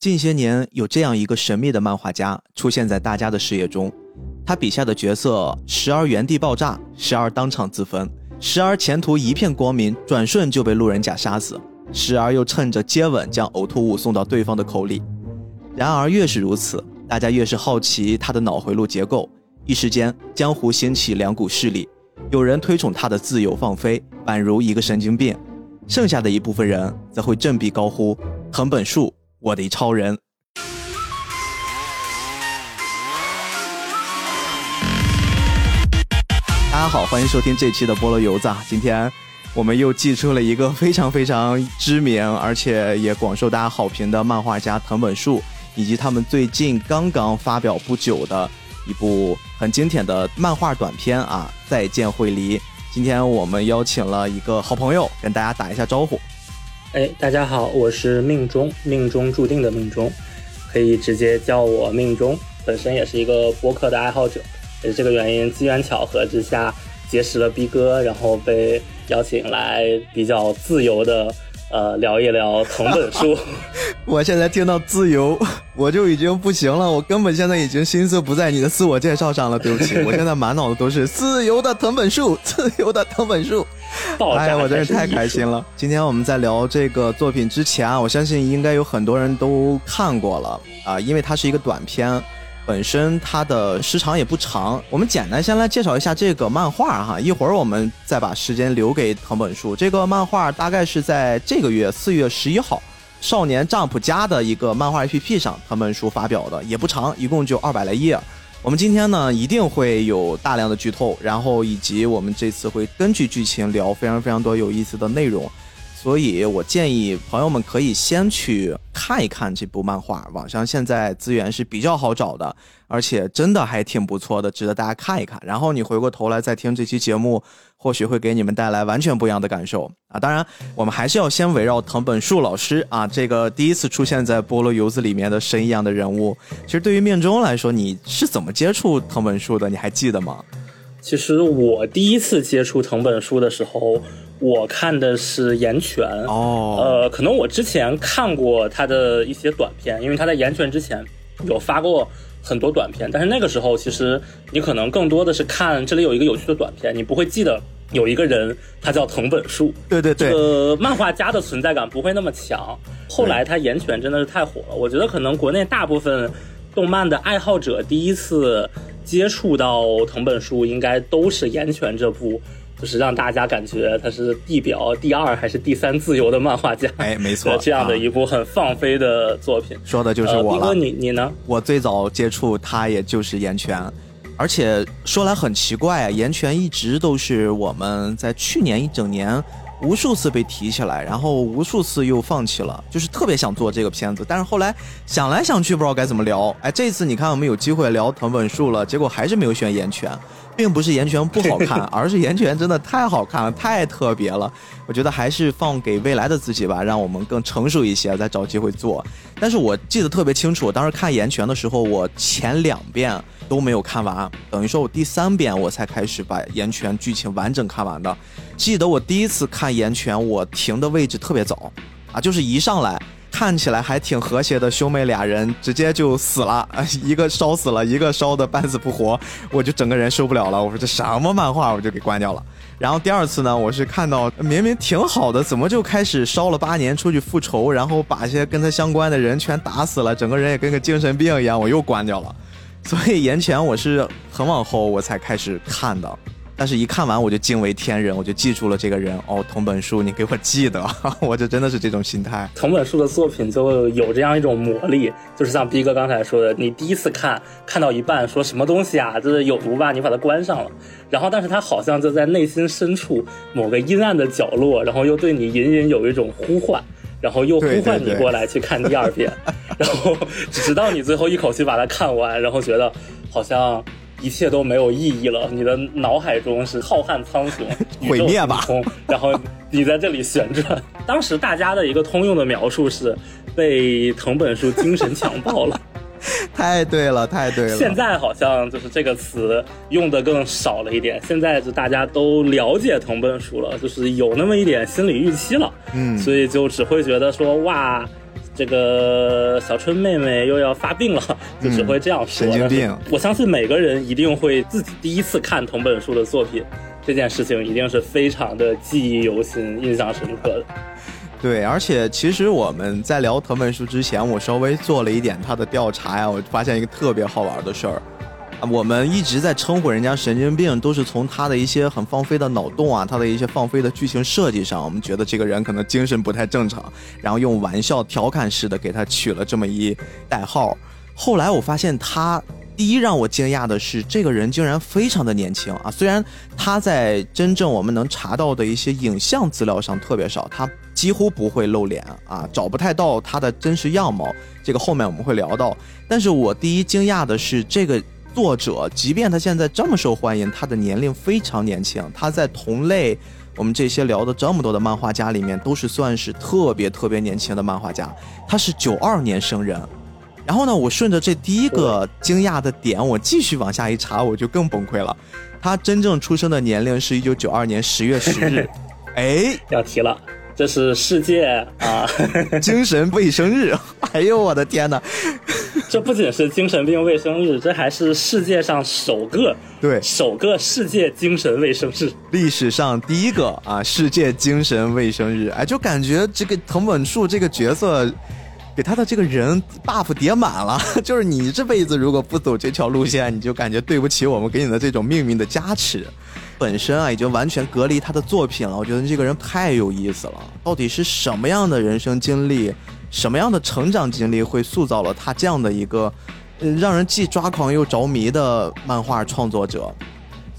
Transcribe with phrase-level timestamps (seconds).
[0.00, 3.92] 近些年有这样一个神秘的漫画家出现在大家的视野中，
[4.46, 8.10] 他笔下的角色时而原地爆炸，时而当场自焚，
[8.40, 11.60] 时而前途一片光明，转瞬就被路人甲杀死，
[11.92, 15.02] 时而又趁着接吻将呕吐物送到对方的口里。
[15.76, 19.28] 然而越是如此，大家越是好奇他的脑回路结构。
[19.66, 21.86] 一时间，江湖兴起两股势力，
[22.30, 25.34] 有人推崇他的自由放飞，宛如一个神经病；
[25.86, 28.16] 剩下的一部分人则会振臂高呼
[28.50, 29.12] ：“藤本树。”
[29.42, 30.18] 我的超人，
[36.70, 38.54] 大家好，欢迎收听这期的菠萝油子。
[38.68, 39.10] 今天
[39.54, 45.42] 我们又寄出了一个非常非常知名，而且也广受大家好评的漫画家藤本树，
[45.74, 48.50] 以及他们最近刚刚发表不久的
[48.86, 51.50] 一部很经典的漫画短片啊！
[51.66, 52.60] 再见惠梨。
[52.92, 56.20] 今天我们邀请了一个好朋友，跟大家打一下招呼。
[56.92, 60.10] 哎，大家好，我是命中，命中注定的命中，
[60.72, 62.36] 可以直接叫我命中。
[62.66, 64.40] 本身也是一个播客的爱好者，
[64.82, 66.74] 也是这个原因，机缘巧合之下
[67.08, 71.32] 结识了 B 哥，然后被邀请来比较自由的
[71.70, 73.36] 呃聊一聊藤本树。
[74.04, 75.38] 我现在听到自由，
[75.76, 79.58] 我就已经不行了，我根本现在已经心思不在你的自我介绍上了。
[79.58, 83.66] 对不起， 我现在满脑子都是自由的藤本树， 自由的藤本树。
[84.36, 85.64] 哎呀，我真是太开心了！
[85.76, 92.22] 今天我们在聊这个作品之前啊，我相信应该有很多人都看过了啊，因为它是一个短片，
[92.70, 94.80] 本身它的时长也不长。
[94.88, 99.74] 我们简单先来介绍一下这个漫画哈，一会儿我们再把时间留给藤本树。
[99.74, 102.80] 这个漫画大概是在这个月四月十一号，
[103.20, 108.16] 少年 Jump 家的一个漫画 APP 上藤本树发表的，也不长，一共就二百来页。
[108.62, 115.50] 我们今天呢，一定会有大量的剧透，然后以及我们这次会根据剧情聊非常非常多有意思的内容，
[116.02, 122.56] 所以我建议朋友们可以先去看一看这部漫画，网上现在资源是比较好找的。
[122.88, 125.38] 而且真的还挺不错的，值得大家看一看。
[125.44, 127.40] 然后你回过头来再听这期节目，
[127.76, 130.18] 或许会给你们带来完全不一样的感受啊！
[130.18, 130.44] 当然，
[130.74, 136.36] 我们还是要先围绕藤本树老师啊，这个第一次出现在菠萝油子里面的神一样的人物。
[136.66, 139.68] 其实对于命中来说，你是怎么接触藤本树的？
[139.68, 140.42] 你还记得吗？
[141.00, 144.02] 其实我第一次接触藤本树的时候，
[144.38, 146.76] 我看的是岩泉哦。
[146.78, 151.04] 呃，可能我之前看过他的一些短片，因为他在岩泉之前
[151.46, 152.08] 有发过。
[152.42, 154.18] 很多短片，但是那个时候其实
[154.50, 157.60] 你可能更多的是看这里有一个有趣的短片，你不会记得
[157.92, 159.74] 有一个人他叫藤本树。
[159.90, 162.74] 对对对，呃，漫画家的存在感不会那么强。
[163.10, 166.30] 后来他岩泉真的是太火了，我觉得可能国内大部分
[166.74, 168.66] 动漫的爱好者第一次
[169.10, 172.40] 接触到藤本树，应该都是岩泉这部。
[172.80, 176.88] 就是让大家感觉他是地表第二还是第三自由的漫画家？
[176.96, 180.74] 哎，没错， 这样的一部很放飞的作品，说的就是我了。
[180.74, 181.30] 你你呢？
[181.44, 183.78] 我最早接触他也就是岩泉，
[184.38, 189.28] 而且说来很奇怪啊，岩泉一直都是我们在去年一整年
[189.82, 194.74] 无数次被提起来，然后无数次又放弃了，就是特别想做这个片子，但是后来
[195.06, 196.54] 想来想去不知道该怎么聊。
[196.60, 200.10] 哎，这次你看我们有机会聊藤本树了，结果还是没有选岩泉。
[200.56, 204.52] 并不是 岩泉不好看，而是岩泉真的太好看了，太特别了。
[204.86, 209.02] 我觉得还是放给未来的自己吧，让我们更成熟一些，再找机会做。
[209.38, 213.10] 但是我记得特别清楚，当时看岩泉的时候，我前两遍
[213.50, 218.16] 都没有看完，等于说我第三遍我才开始把岩泉剧情完整看完的。
[218.56, 221.72] 记得我第一次看岩泉，我停的位置特别早，
[222.12, 222.96] 啊，就是一上来。
[223.32, 226.68] 看起来还挺和谐的兄妹俩人，直接就死了，
[227.02, 229.18] 一个烧死了，一个烧的半死不活，
[229.52, 230.62] 我就整个人受不了了。
[230.62, 232.42] 我说这什么漫画，我就给关掉了。
[232.76, 242.34] 然后第二次呢，我是看到明明挺好的，怎么就开始烧了八年出去复仇，然后把一些跟他相关的人全打死了，整个人也跟个精神病一样，我又关掉了。
[242.84, 246.18] 所以言前我是很往后我才开始看的。
[246.56, 249.42] 但是，一看完我就惊为天人，我就记住了这个人哦。
[249.50, 250.86] 藤本树，你给我记得，
[251.18, 252.46] 我就真的是这种心态。
[252.54, 259.90] 藤本树的作品就有这样一种魔力，就是像逼哥刚才说的，你第一次看看到一半，说什么东西啊，这是有毒吧？
[259.90, 260.70] 你把它关上了。
[261.08, 266.84] 然后，但是他好像就在内心深处某个阴暗的角落，然后又对你隐隐有一种呼唤，
[267.20, 269.32] 然后又呼唤你过来去看第二遍，
[269.78, 270.16] 然后
[270.50, 272.92] 直到你最后一口气把它看完，然后觉得
[273.30, 273.82] 好像。
[274.22, 277.62] 一切都没有意义了，你的脑海中是浩瀚苍穹，
[278.06, 278.60] 毁灭吧。
[279.06, 279.32] 然后
[279.70, 280.82] 你在这里旋转。
[281.06, 283.16] 当时大家的一个通用的描述是
[283.56, 285.80] 被藤本树精神强暴了。
[286.54, 287.76] 太对了，太对了。
[287.76, 291.20] 现在好像就是这个词用的更少了一点。
[291.26, 295.72] 现在就大家都了解藤本树了，就是有那么一点心理预期了。
[295.94, 298.08] 嗯，所以就只会觉得说哇。
[298.52, 301.22] 这个小春妹妹又要发病了，
[301.62, 302.46] 就只会这样说。
[302.46, 302.94] 神经病！
[303.10, 306.62] 我相信每个人一定会自己第一次看藤本树的作品，
[307.06, 310.64] 这件事情一定是非常的记忆犹新、印象深刻的。
[311.42, 318.02] 对，而且其实我们在聊藤本树之前，我稍微做了一点他的调查呀，我发现一个特别好玩的事儿。
[318.70, 326.92] 我们一直在称呼人家神经病，都是从他的一些很放飞的脑洞啊，他的一些放飞的剧情设计上，我们觉得这个人可能精神不太正常，
[327.22, 329.96] 然后用玩笑调侃式的给他取了这么一
[330.28, 330.76] 代号。
[331.14, 332.42] 后来我发现他
[332.76, 335.90] 第一让我惊讶的是，这个人竟然非常的年轻啊！
[335.90, 336.22] 虽然
[336.54, 340.68] 他在真正我们能查到的一些影像资料上特别少，他
[341.00, 344.30] 几乎不会露脸啊，找不太到他的真实样貌。
[344.62, 345.74] 这个后面我们会聊到。
[346.06, 348.02] 但是我第一惊讶的是这个。
[348.32, 352.00] 作者，即便他现在这么受欢迎，他的年龄非常年轻。
[352.14, 353.18] 他在同类
[353.56, 358.08] 我们这些聊的这么多的漫画家里面，都是算是特别特别年轻的漫画家。
[358.46, 359.82] 他是九二年生人。
[360.46, 365.14] 然后呢，我顺着这第一个惊讶的点，我继续往下一查，我就更崩溃了。
[365.60, 368.64] 他真正出生的年龄是一九九二年十月十日。
[369.16, 370.16] 哎，要提了。
[370.60, 372.06] 这是世界啊，
[372.60, 373.74] 精神卫生日！
[374.12, 375.02] 哎呦，我的天哪！
[375.88, 385.48] 这不仅是精神病卫生日，这还是世界上首个对首个世界精神卫生日，历史上第一个啊世界精神卫生日！
[385.48, 388.12] 哎，就感觉这个藤本树这个角色，
[388.76, 390.78] 给他的这个人 buff 叠满了。
[391.02, 396.06] 就是你这辈子如果不走这条路线，你就感觉对不起我们给你的这种命运的加持。
[396.60, 398.76] 本身啊，已经完全隔离他的作品了。
[398.76, 400.34] 我觉得这个人太有意思了。
[400.62, 402.70] 到底是什么样的人生经历，
[403.10, 406.12] 什么样的成长经历，会塑造了他这样的一个，
[406.78, 409.90] 让人既抓狂又着迷的漫画创作者？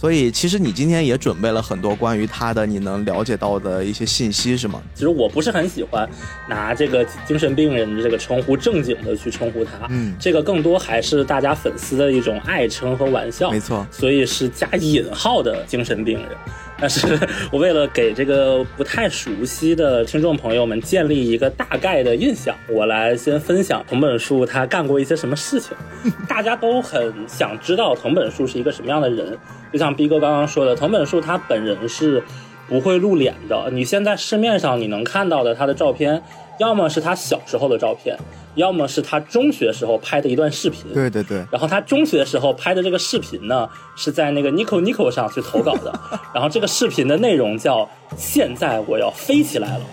[0.01, 4.81] 所以，其实你今天也准备了很多关于他的你能了解到的一些信息，是吗？
[4.95, 6.09] 其实我不是很喜欢
[6.49, 16.29] 拿这个精神病人的这个称呼正经的去称呼他，嗯，这个更多还是大家粉丝的一种爱称和玩笑，没错，所以是加引号的精神病人。
[16.81, 17.07] 但是
[17.51, 25.77] 我为了给这个不太熟悉的听众朋友们建立一个大概的印象，我来先分享藤本树他干过一些什么事情。
[26.27, 29.37] 大家都很想知道藤本树是一个什么样的人，
[29.71, 32.23] 就像逼哥刚刚说的，藤本树他本人是
[32.67, 33.69] 不会露脸的。
[33.71, 36.23] 你现在市面上你能看到的他的照片。
[36.61, 38.15] 要么是他小时候的照片，
[38.53, 40.93] 要么是他中学时候拍的一段视频。
[40.93, 41.43] 对对对。
[41.51, 43.67] 然后他中学时候拍的这个视频呢，
[43.97, 45.91] 是在那个 Nico Nico 上去投稿的。
[46.35, 49.83] 然后这个视频的内容叫“现在我要飞起来了”。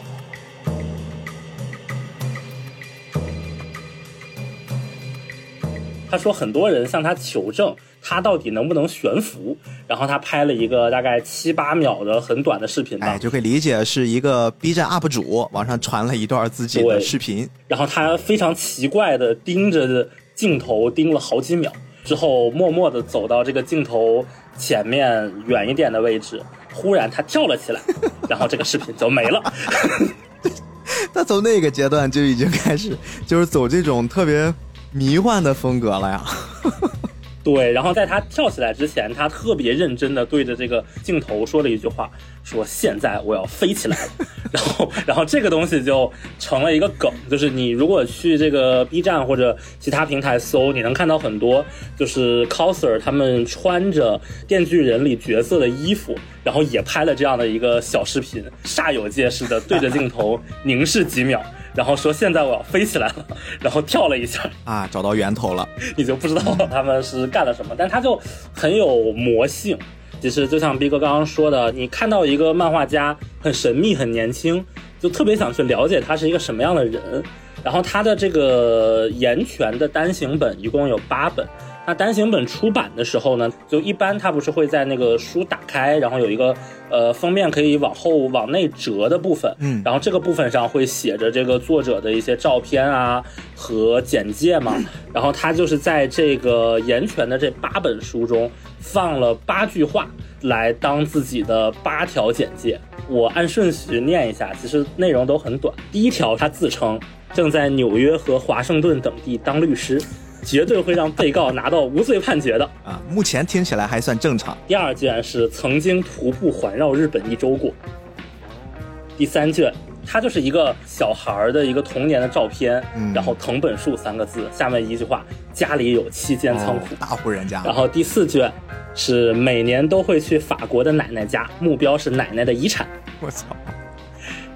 [6.11, 7.75] 他说很多人向他求证。
[8.03, 9.57] 他到底能不能悬浮？
[9.87, 17.49] 然后他拍了一个大概七八秒的很短的视频吧，哎，就可以理解是一个 B 站 UP 主往上传了一段自己的视频。
[17.67, 21.73] 然后他非常奇怪的盯着镜头盯了好几秒，
[22.05, 24.25] 之后默默的走到这个镜头
[24.57, 26.43] 前面远一点的位置，
[26.73, 27.81] 忽然他跳了起来，
[28.29, 29.43] 然后这个视频就没了。
[31.13, 32.97] 他从那个阶段就已经开始
[33.27, 34.53] 就是走这种特别
[34.93, 36.25] 迷幻的风格了呀。
[37.49, 42.11] 对，然后在他跳起来之前，他特别认真的对着这个镜头说了一句话，
[42.45, 44.13] 说：“现在我要飞起来了。”
[44.53, 51.65] 然后，然后这个东西就成了一个梗，就是你如果去这个 B 站或者其他平台搜，你能看到很多
[51.97, 56.15] 就是 coser 他们穿着电锯人里角色的衣服，
[56.45, 61.43] 然后也拍了这样的一个小视频，煞有介事的对着镜头凝视几秒。
[61.79, 63.27] 然后说现在我要飞起来了，
[63.63, 65.65] 然后跳了一下啊，找到源头了，
[65.97, 68.21] 你就不知道他们是干了什么，但他就
[68.53, 69.79] 很有魔性。
[70.21, 74.65] 其实就像逼哥刚刚说的，你看到一个漫画家很神秘、很年轻，
[74.99, 77.23] 就特别想去了解他是一个什么样的人。
[77.63, 81.47] 然后他的这个岩泉的单行本一共有八本。
[81.89, 86.55] 那单行本出版的时候呢，就一般它不是会在那个书打开，然后有一个
[86.91, 93.25] 呃封面可以往后往内折的部分，嗯，然后这个部分上会写着这个作者的一些照片啊
[93.57, 94.77] 和简介嘛，
[95.15, 100.11] 然后他就是在这个岩泉的这八本书中放了八句话
[100.43, 102.79] 来当自己的八条简介，
[103.09, 105.75] 我按顺序念一下，其实内容都很短。
[105.91, 107.01] 第一条，他自称
[107.33, 109.99] 正在纽约和华盛顿等地当律师。
[110.45, 113.01] 绝对会让被告拿到无罪判决的啊！
[113.11, 114.57] 目前听起来还算正常。
[114.67, 117.73] 第二卷是曾经徒步环绕日本一周过。
[119.17, 119.73] 第三卷，
[120.07, 127.63] 它就是一个小孩的一个童年的照片，然后藤本树三个字，下面一句话：家里有七间仓库，大户人家。
[127.65, 128.51] 然后第四卷
[128.95, 132.87] 是每年都会去法国的奶奶家，目标是奶奶的遗产。
[133.21, 133.45] 我操！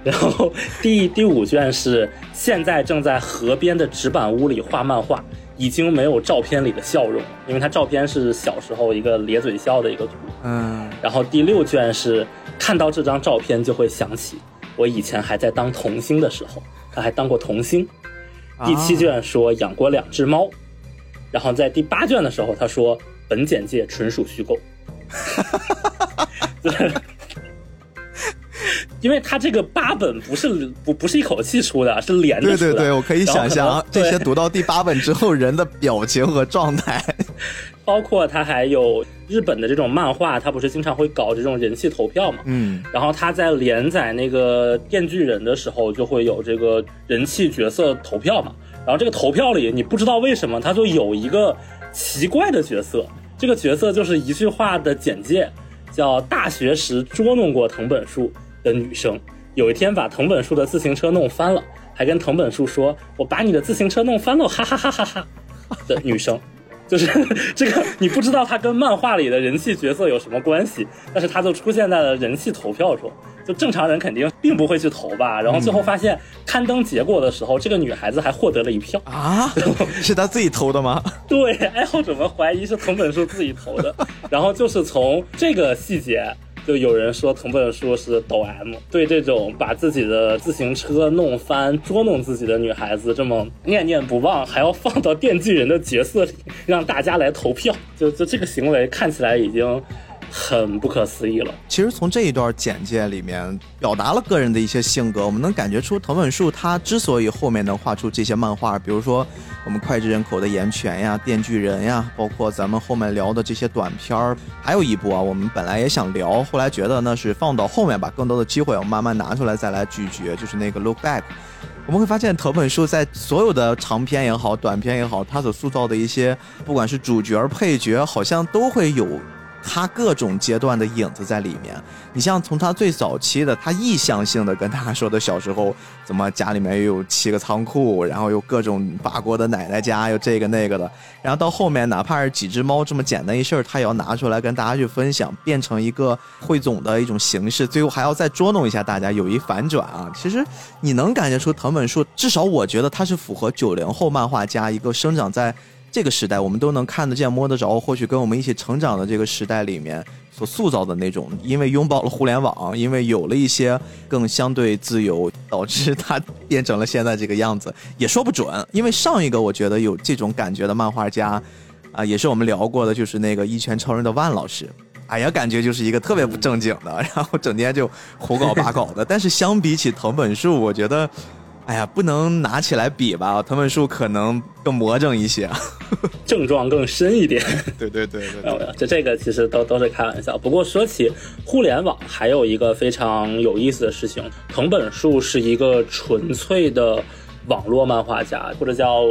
[0.05, 5.25] 然后第第五卷是现在正在河边的纸板屋里画漫画，
[5.57, 10.13] 已经没有照片里的笑容，因为他照片是小时候一个咧嘴笑的一个图。
[10.43, 12.27] 嗯，然后第六卷是
[12.59, 14.39] 看到这张照片就会想起
[14.77, 17.87] 我以前还在当童星的时候，他还当过童星。
[18.65, 20.49] 第七卷说养过两只猫，
[21.31, 22.97] 然后在第八卷的时候他说
[23.29, 24.57] 本简介纯属虚构。
[29.03, 30.49] 因为他这个八本不是
[30.85, 32.57] 不不是一口气出的，是连着出的。
[32.57, 37.05] 对对对，我可以想象这些读到第八本之后人的表情和状态。
[37.85, 42.39] 包括他还有日本的这种漫画，他不是经常会搞这种人气投票嘛？
[42.45, 42.81] 嗯。
[42.93, 48.55] 然后他在连载那个《电锯人》的时候，就会有这个人气角色投票嘛。
[48.87, 51.57] 然后这个投票里，你不知道为什么，他就有一个
[51.93, 53.05] 奇怪的角色。
[53.37, 55.51] 这个角色就是一句话的简介，
[55.93, 58.33] 叫“大学时捉弄过藤本树”。
[58.63, 59.19] 的女生
[59.55, 61.63] 有一天把藤本树的自行车弄翻了，
[61.95, 65.27] 还跟藤本树说：“我把你的自行车弄翻了，哈哈哈哈哈！”
[65.87, 66.39] 的女生，
[66.89, 67.07] 就是
[67.55, 73.11] 这个，你不知道她跟漫画里的人气角色有什么关系，但是她就出现在了人气投票中。
[73.45, 76.17] 就正常人肯定并不会去投吧，然后最后发现
[76.47, 79.53] 刊登结果的时候，这个女孩子还获得了一票啊！
[80.01, 81.03] 是她自己投的吗？
[81.27, 83.93] 对，爱好者们怀疑是藤本树自己投的，
[84.31, 86.33] 然后就是从这个细节。
[86.67, 96.33] 就有人说藤本树是抖 M，对这种把自己的自行车弄翻、捉弄自己的女孩子这么念念不忘，还要放到电锯人的角色里
[96.67, 99.83] 让大家来投票，就就这个行为看起来已经。
[100.33, 101.55] 很不可思议了。
[101.69, 109.27] 其实从这一段简介里面表达了个人的一些性格，我们能感觉出藤本树他之所以后面能画出这些漫画，比如说
[109.67, 121.21] 我们脍炙人口的《岩泉》呀、《电锯人》呀，包括咱们后面聊的这些短片儿，还有一部啊，我们本来也想聊，后来觉得呢是放到后面吧，更多的机会我们慢慢拿出来再来咀嚼，就是那个《Look Back》。
[121.85, 129.21] 我们会发现藤本树在所有的长篇也好、短篇也好，他所塑造的一些，不管是主角、配角，好像都会有。
[129.63, 131.75] 他各种阶段的影子在里面，
[132.13, 140.91] 你像从他最早期的，他意向性的跟大家说的小时候怎么家里面又有七个仓库，然后有各种法国的奶奶家，有这个那个的，
[141.23, 150.11] 然后到后面哪怕是几只猫这么简单一事儿，他也要拿出来跟大家去分享，变成一个汇总的一种形式，最后还要再捉弄一下大家，有一反转啊。
[150.15, 150.45] 其实
[150.81, 155.55] 你能感觉出藤本树，至少我觉得他是符合九零后漫画家一个生长在。
[155.93, 160.03] 这个时代，我们都能看得见、摸得着，或许跟我们一起成长的这个时代里面
[160.35, 166.19] 所塑造的那种，因为拥抱了互联网，因为有了一些更相对自由，导致它
[166.49, 168.67] 变成了现在这个样子，也说不准。
[168.73, 171.41] 因为上一个我觉得有这种感觉的漫画家，
[171.93, 174.67] 啊，也是我们聊过的，就是那个一拳超人的万老师。
[175.09, 179.05] 哎呀，感觉就是一个特别不正经的，然后整天就胡搞八搞的。
[179.05, 181.09] 但是相比起藤本树，我觉得。
[181.67, 183.41] 哎呀，不能拿起来比吧？
[183.43, 185.49] 藤本树可能更魔怔一些，
[186.27, 187.43] 症状更深一点。
[187.79, 190.37] 对对对对，就这个其实都都是开玩笑。
[190.37, 191.11] 不过说起
[191.45, 197.03] 互联网，还有一个非常有意思的事情，藤本树是一个纯粹的
[197.47, 199.05] 网络漫画家，或者叫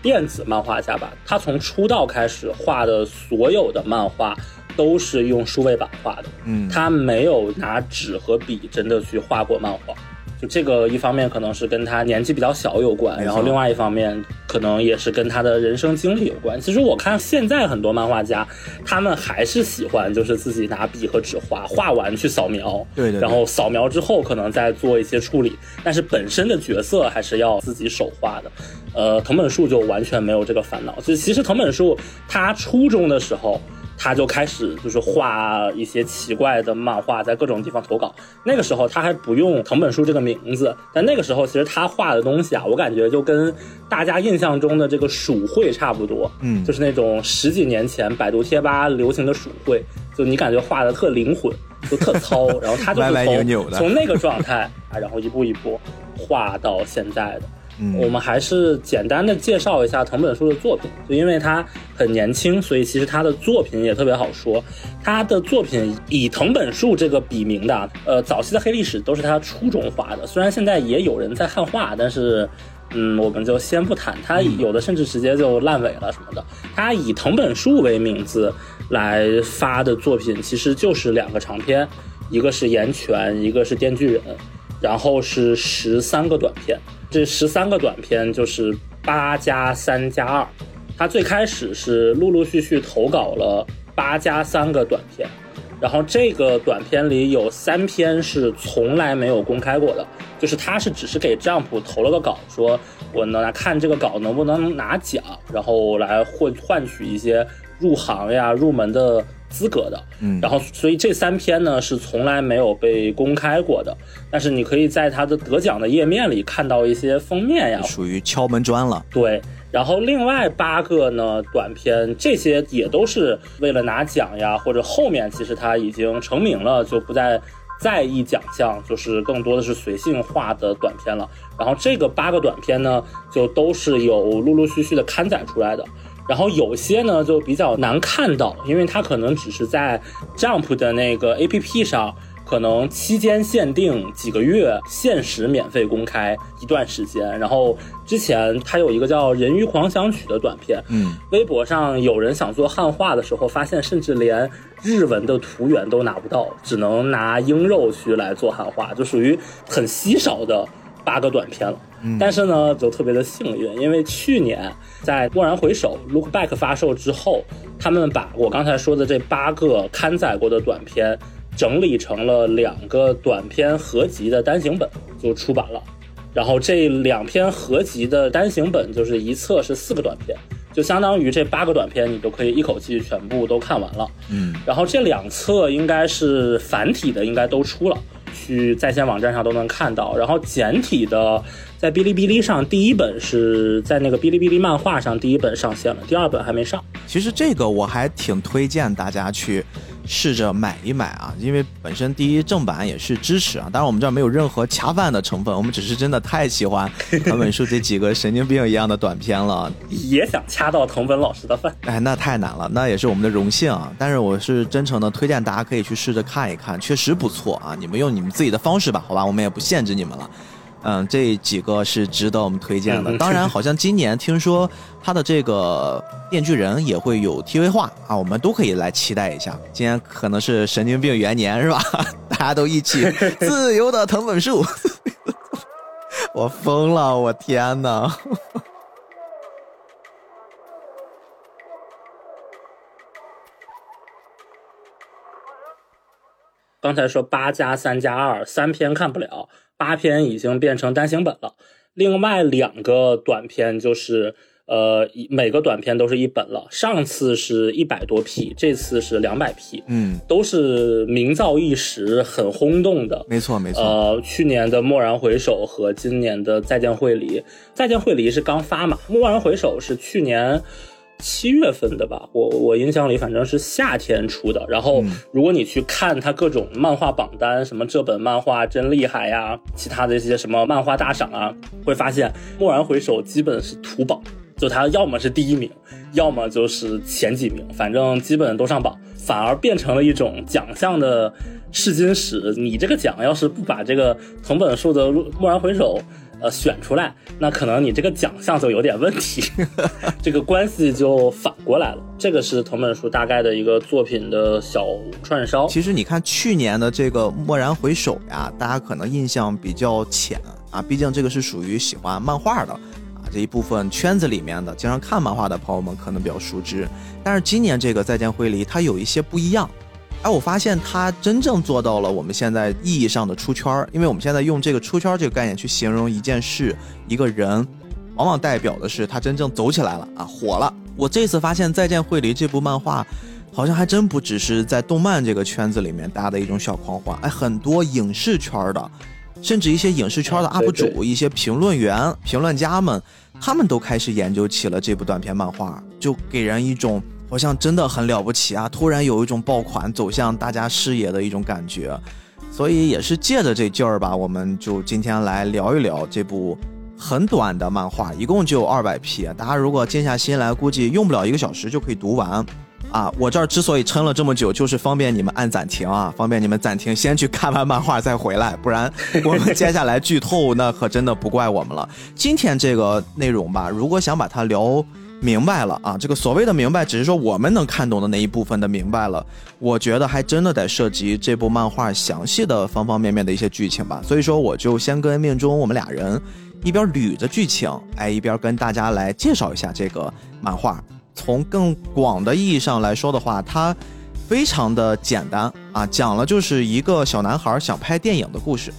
[0.00, 1.12] 电子漫画家吧。
[1.26, 4.34] 他从出道开始画的所有的漫画
[4.76, 9.92] 都是用数位板画的，嗯，他没有拿纸和笔真的去画过漫画。
[10.40, 16.58] 就这个一方面可能是跟他年纪比较小有关，然后另外一方面可能也是跟他的人生经历有关。
[16.58, 18.46] 其实我看现在很多漫画家，
[18.84, 28.50] 他们还是喜欢就是自己拿笔和纸画，画完去扫描，对对，然后扫描之后可能再做一些处理，但是本身的角色还是要自己手画的。
[28.94, 30.94] 呃，藤本树就完全没有这个烦恼。
[31.02, 33.60] 就其实藤本树他初中的时候。
[34.02, 38.14] 他就开始就是画一些奇怪的漫画，在各种地方投稿。
[38.42, 43.54] 那个时候他还不用藤本树这个名字，但那个时候其实他画的东西啊，我感觉就跟
[43.90, 49.84] 大家印象中的这个鼠绘差不多，嗯，就是那种十几年前百度贴吧流行的鼠绘，
[50.16, 51.54] 就你感觉画的特灵魂，
[51.90, 52.48] 就特糙。
[52.60, 55.78] 然后他就是从从那个状态啊，然后一步一步
[56.16, 57.42] 画到现在的。
[57.96, 61.64] 我们还是简单的介绍一下藤本树的作品，就因为他
[61.96, 64.62] 很年轻，所以其实他的作品也特别好说。
[65.02, 72.46] 他的作品以藤本树这个笔名的，呃，早期的黑历史都是他初中画的，虽然现在也有人在汉化，但是，
[72.92, 74.14] 嗯，我们就先不谈。
[74.22, 76.44] 他有的甚至直接就烂尾了什么的。
[76.74, 78.52] 他以藤本树为名字
[78.90, 81.88] 来发的作品，其实就是两个长篇，
[82.28, 84.22] 一个是岩泉，一个是电锯人，
[84.82, 86.78] 然后是十三个短片。
[87.10, 90.46] 这十三个短片就是八加三加二，
[90.96, 95.28] 他最开始是陆陆续续投稿了八加三个短片，
[95.80, 100.06] 然后这个短片里有三篇是从来没有公开过的，
[100.38, 102.78] 就是他是只是给 Jump 投了个稿，说
[103.12, 105.20] 我能来看这个稿能不能拿奖，
[105.52, 107.44] 然后来换换取一些
[107.80, 110.00] 入行呀、入门的资格的。
[110.20, 113.96] 嗯，然后所以这三篇呢是从来没有被公开过的，
[114.30, 119.04] 但是你可以在他的得奖的页面里看到一些封面呀，属于敲门砖了。
[119.10, 119.40] 对。
[119.72, 127.40] 然后另外八个呢短片，这些也都是为了拿奖呀，或者后面其实他已经成名了，就不再
[127.80, 131.28] 在意奖项，就是更多的是随性化的短片了。
[131.56, 133.00] 然后这个八个短片呢，
[133.32, 135.84] 就都是有陆陆续续的刊载出来的。
[136.30, 140.00] 然后有些呢就比较难看到，因为它可能只是在
[140.36, 142.14] Jump 的那个 APP 上。
[142.42, 147.38] 可能期间限定几个月，限时免费公开一段时间。
[147.38, 154.50] 然后之前它有一个叫《人鱼狂想曲》的短片，嗯，微博上有人想做汉化的时候，发现甚至连
[154.82, 160.66] 日文的图源都拿不到，只能拿英肉去来做汉化，就属于很稀少的
[161.04, 161.78] 八个短片了。
[162.18, 167.44] 但是呢，就特别的幸运，因为去年在《蓦然回首》Look Back 发售之后，
[167.78, 171.18] 他们把我刚才说的这八个刊载过的短片。
[171.56, 174.88] 整理成了两个短片合集的单行本，
[175.20, 175.82] 就出版了。
[176.32, 180.34] 然后这两篇合集的单行本就是一册是四个短片，
[180.72, 184.06] 就相当于这八个短片你都可以一口气全部都看完了。
[184.30, 187.98] 嗯，然后这两册应该是繁体的，应该都出了，
[188.34, 190.16] 去在线网站上都能看到。
[190.16, 191.42] 然后简体的
[191.78, 196.82] 在哔哩哔哩上，第一本是在那个哔哩哔哩漫画上第一本上线了，第二本还没上。
[197.06, 199.64] 其实这个我还挺推荐大家去。
[200.06, 203.68] 试着买一买啊，因为本身第一正版也是支持啊。
[203.72, 206.90] 当然我们这儿没有任何恰饭的成分，我们只是真的太喜欢
[207.24, 211.74] 藤本树这几个神经病一样的短片了，也想掐到藤本老师的饭。
[211.82, 213.92] 哎，那太难了，那也是我们的荣幸啊。
[213.98, 217.76] 但是我是真诚的推荐大家可以去试着看一看，确实不错啊。
[217.78, 220.30] 你们用你们自己的方式吧，好吧，我们也不限制你们了。
[220.82, 223.16] 嗯，这几个是值得我们推荐的。
[223.18, 224.68] 当然，好像今年听说
[225.02, 229.58] 他的这个《电锯人》也会有 TV 化 啊，我们都可以来期待一下。
[229.72, 231.80] 今年可能是神经病元年，是吧？
[232.30, 234.64] 大家都一起自由的藤本树，
[236.34, 238.16] 我疯了，我天哪！
[246.82, 249.50] 刚才说八加三加二，三篇看不了。
[249.80, 251.54] 八篇已经变成单行本了，
[251.94, 254.34] 另外两个短篇就是，
[254.66, 256.66] 呃，每个短篇都是一本了。
[256.70, 263.24] 上次是一百多 P，这次是两百 P，嗯，都是名噪一时，很轰动的。
[263.26, 263.80] 没错，没错。
[263.80, 267.38] 呃，去年的《蓦然回首》和今年的《再见会离》，
[267.72, 270.60] 《再见会离》是刚发嘛，《蓦然回首》是去年。
[271.20, 274.64] 七月份的吧，我我印象里反正是夏天出的。
[274.68, 281.54] 然后如果你去看它各种漫画榜单，什么这本漫画真厉害呀，其他的一些什么漫画大赏啊，
[281.84, 282.28] 会发现
[282.58, 284.20] 《蓦然回首》基本是土榜，
[284.56, 285.70] 就它要么是第一名，
[286.14, 291.32] 要么就是前几名，反正基本都上榜，反而变成了一种奖项的
[291.70, 292.54] 试金石。
[292.56, 295.08] 你这个奖要是不把这个藤本树的
[295.40, 295.98] 《蓦然回首》。
[296.40, 299.42] 呃，选出来，那可能你这个奖项就有点问题，
[300.22, 302.02] 这个关系就反过来了。
[302.18, 304.86] 这个是藤本树大概的一个作品的小
[305.22, 305.66] 串烧。
[305.68, 312.80] 其实你看去年的这个《蓦然回首》呀，大家可能印象比较浅啊，毕竟这个是属于喜欢漫画的啊
[313.32, 316.88] 这一部分圈子里面的，经常看漫画的朋友们可能比较熟知。
[317.22, 319.68] 但是今年这个《再见会离》，它有一些不一样。
[320.22, 326.76] 哎，我发现他真正做到了我们现在意义上的出圈儿，因为我们现在用这个出圈这个概念去形容一件事、
[327.08, 327.66] 一个人，
[328.16, 330.70] 往往代表的是他真正走起来了啊，火了。
[330.94, 333.06] 我这次发现《再见惠梨》这部漫画，
[333.50, 338.90] 好像还真不只是在动漫这个圈子里面搭的一种小狂欢，哎，很多影视圈的，
[339.40, 343.02] 甚至一些影视圈的 UP 主、一些评论员、评论家们，
[343.40, 347.02] 他们都开始研究起了这部短篇漫画，就给人一种。
[347.30, 348.68] 好像真的很了不起啊！
[348.68, 351.96] 突然有一种爆款走向大家视野的一种感觉，
[352.50, 356.58] 所以也是借着这劲儿吧，我们就今天来聊一聊这部
[356.98, 362.44] 很短的漫画，一共就二百 P，大家如果静下心来，估计用不了一个小时就可以读完
[362.90, 363.12] 啊！
[363.16, 368.92] 我这儿之所以撑了这么久，就是方便你们按暂停啊，方便你们暂停，先去看完漫画再回来，不然
[369.24, 371.88] 我们接下来剧透，那可真的不怪我们了。
[372.16, 374.84] 今天这个内容吧，如果想把它聊。
[375.20, 379.24] 明白了啊，这个所谓的明白，只是说我们能看懂的那一部分的明白了。
[379.58, 384.00] 我觉得还真的得涉及这部漫画详细的方方面面的一些剧情吧。
[384.02, 386.20] 所以说，我就先跟命中我们俩人
[386.64, 390.82] 一边捋着剧情，哎，一边跟大家来介绍一下这个漫画。
[391.14, 393.76] 从更广的意义上来说的话，它
[394.26, 398.72] 非常的简单啊，讲了就是一个小男孩想拍电影的故事，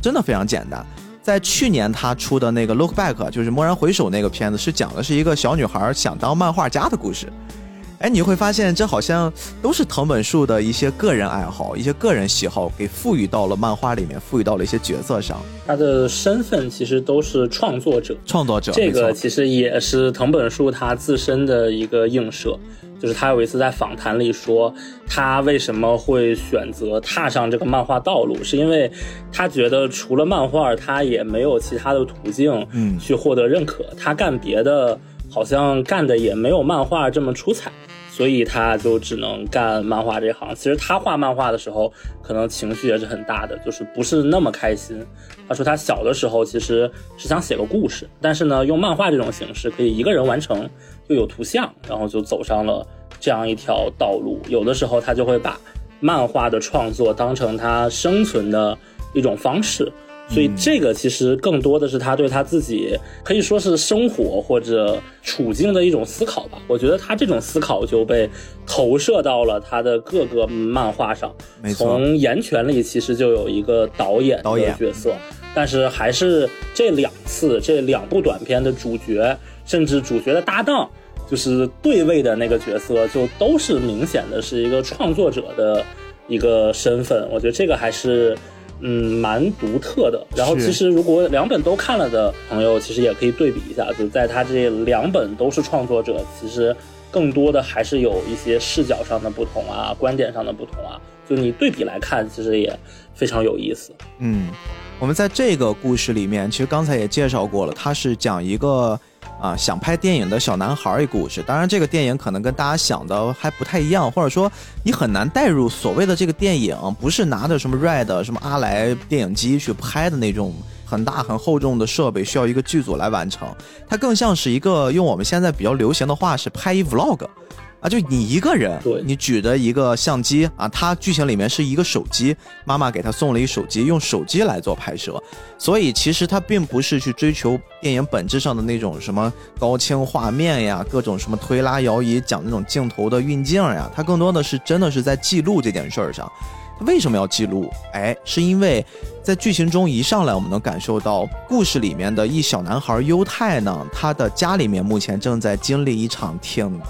[0.00, 0.84] 真的非常简单。
[1.24, 7.32] 在去年他出的那个《Look Back》，就是蓦然回首那个片子，是讲的是一个小女孩想当漫画家的故事。
[7.98, 9.32] 哎，你会发现这好像
[9.62, 15.40] 都是藤本树的一些个人爱好、一些个人喜好，给赋予到了漫画里面，赋予到了一些角色上。
[15.66, 22.58] 他的身份其实都是创作者，创作者这个其实也是藤本树他自身的一个映射。
[23.00, 24.72] 就是他有一次在访谈里说，
[25.06, 28.90] 他为什么会选择踏上这个漫画道路，是因为
[29.32, 33.84] 他觉得除了漫画，他也没有其他的途径，嗯，去获得认可。
[33.98, 34.98] 他干别的
[35.30, 37.70] 好像干的也没有漫画这么出彩。
[38.16, 40.54] 所以他就只能干漫画这行。
[40.54, 45.04] 其实他画漫画的时候，可能情绪也是很大的，就是不是那么开心。
[45.48, 50.70] 他说他小的时候其实是想写个故事，但是呢，用漫画这种形式可以一个人完成，
[51.08, 52.86] 又有图像，然后就走上了
[53.18, 54.40] 这样一条道路。
[54.48, 55.58] 有的时候他就会把
[55.98, 58.78] 漫画的创作当成他生存的
[59.12, 59.92] 一种方式。
[60.26, 66.58] 所以这个其实更多的是他对他自己可以说是生活或者处境的一种思考吧。
[66.66, 68.28] 我觉得他这种思考就被
[68.66, 71.32] 投射到了他的各个漫画上。
[71.76, 75.14] 从《岩泉》里其实就有一个导演的角色，
[75.54, 80.90] 但是还是这两次这两部短片的主角，甚至主角的搭档，
[81.30, 85.84] 就是对位的那个角色，就都是明显的是一个创作者的
[86.28, 87.28] 一个身份。
[87.30, 88.36] 我觉得这个还是。
[88.80, 90.26] 嗯，蛮独特的。
[90.36, 96.74] 然后，其实如果两本都看了的朋友，其实也可以对比一下，就在他这两本都是创作者，其实
[97.10, 101.00] 更多的还是有一些视角上的不同啊，观点上的不同啊。
[101.28, 102.78] 就你对比来看，其实也
[103.14, 103.92] 非常有意思。
[104.18, 104.48] 嗯，
[104.98, 108.98] 我们在这个故事里面，其实刚才也介绍过了，它是讲一个。
[109.44, 114.50] 啊，想拍电影的小男孩一故事，当然这个电影可能跟大家想的还不太一样，或者说
[114.82, 120.54] 你很难带入所谓的这个电影，不是拿着什么 Red 什么阿莱电影机去拍的那种
[120.86, 123.46] 很大很厚重的设备，需要一个剧组来完成，
[123.86, 127.28] 它更像是一个用我们现在比较流行的话是拍一 Vlog。
[127.84, 135.22] 啊，就你一个人，你举着一个相机啊，他剧情里面是一个手机，妈妈给他送了一手机，用手机来做拍摄，
[135.58, 146.26] 所以其实他并不是去追求电影本质上的那种什么高清画面呀，各种什么推拉摇移讲那种镜头的运镜呀，他更多的是真的是在记录这件事儿上。
[146.78, 147.70] 他为什么要记录？
[147.92, 148.82] 哎，是因为
[149.22, 156.80] 在剧情中一上来，我们能感受到故事里面的一小男孩优太呢，他的家里面目前正在经历一场挺。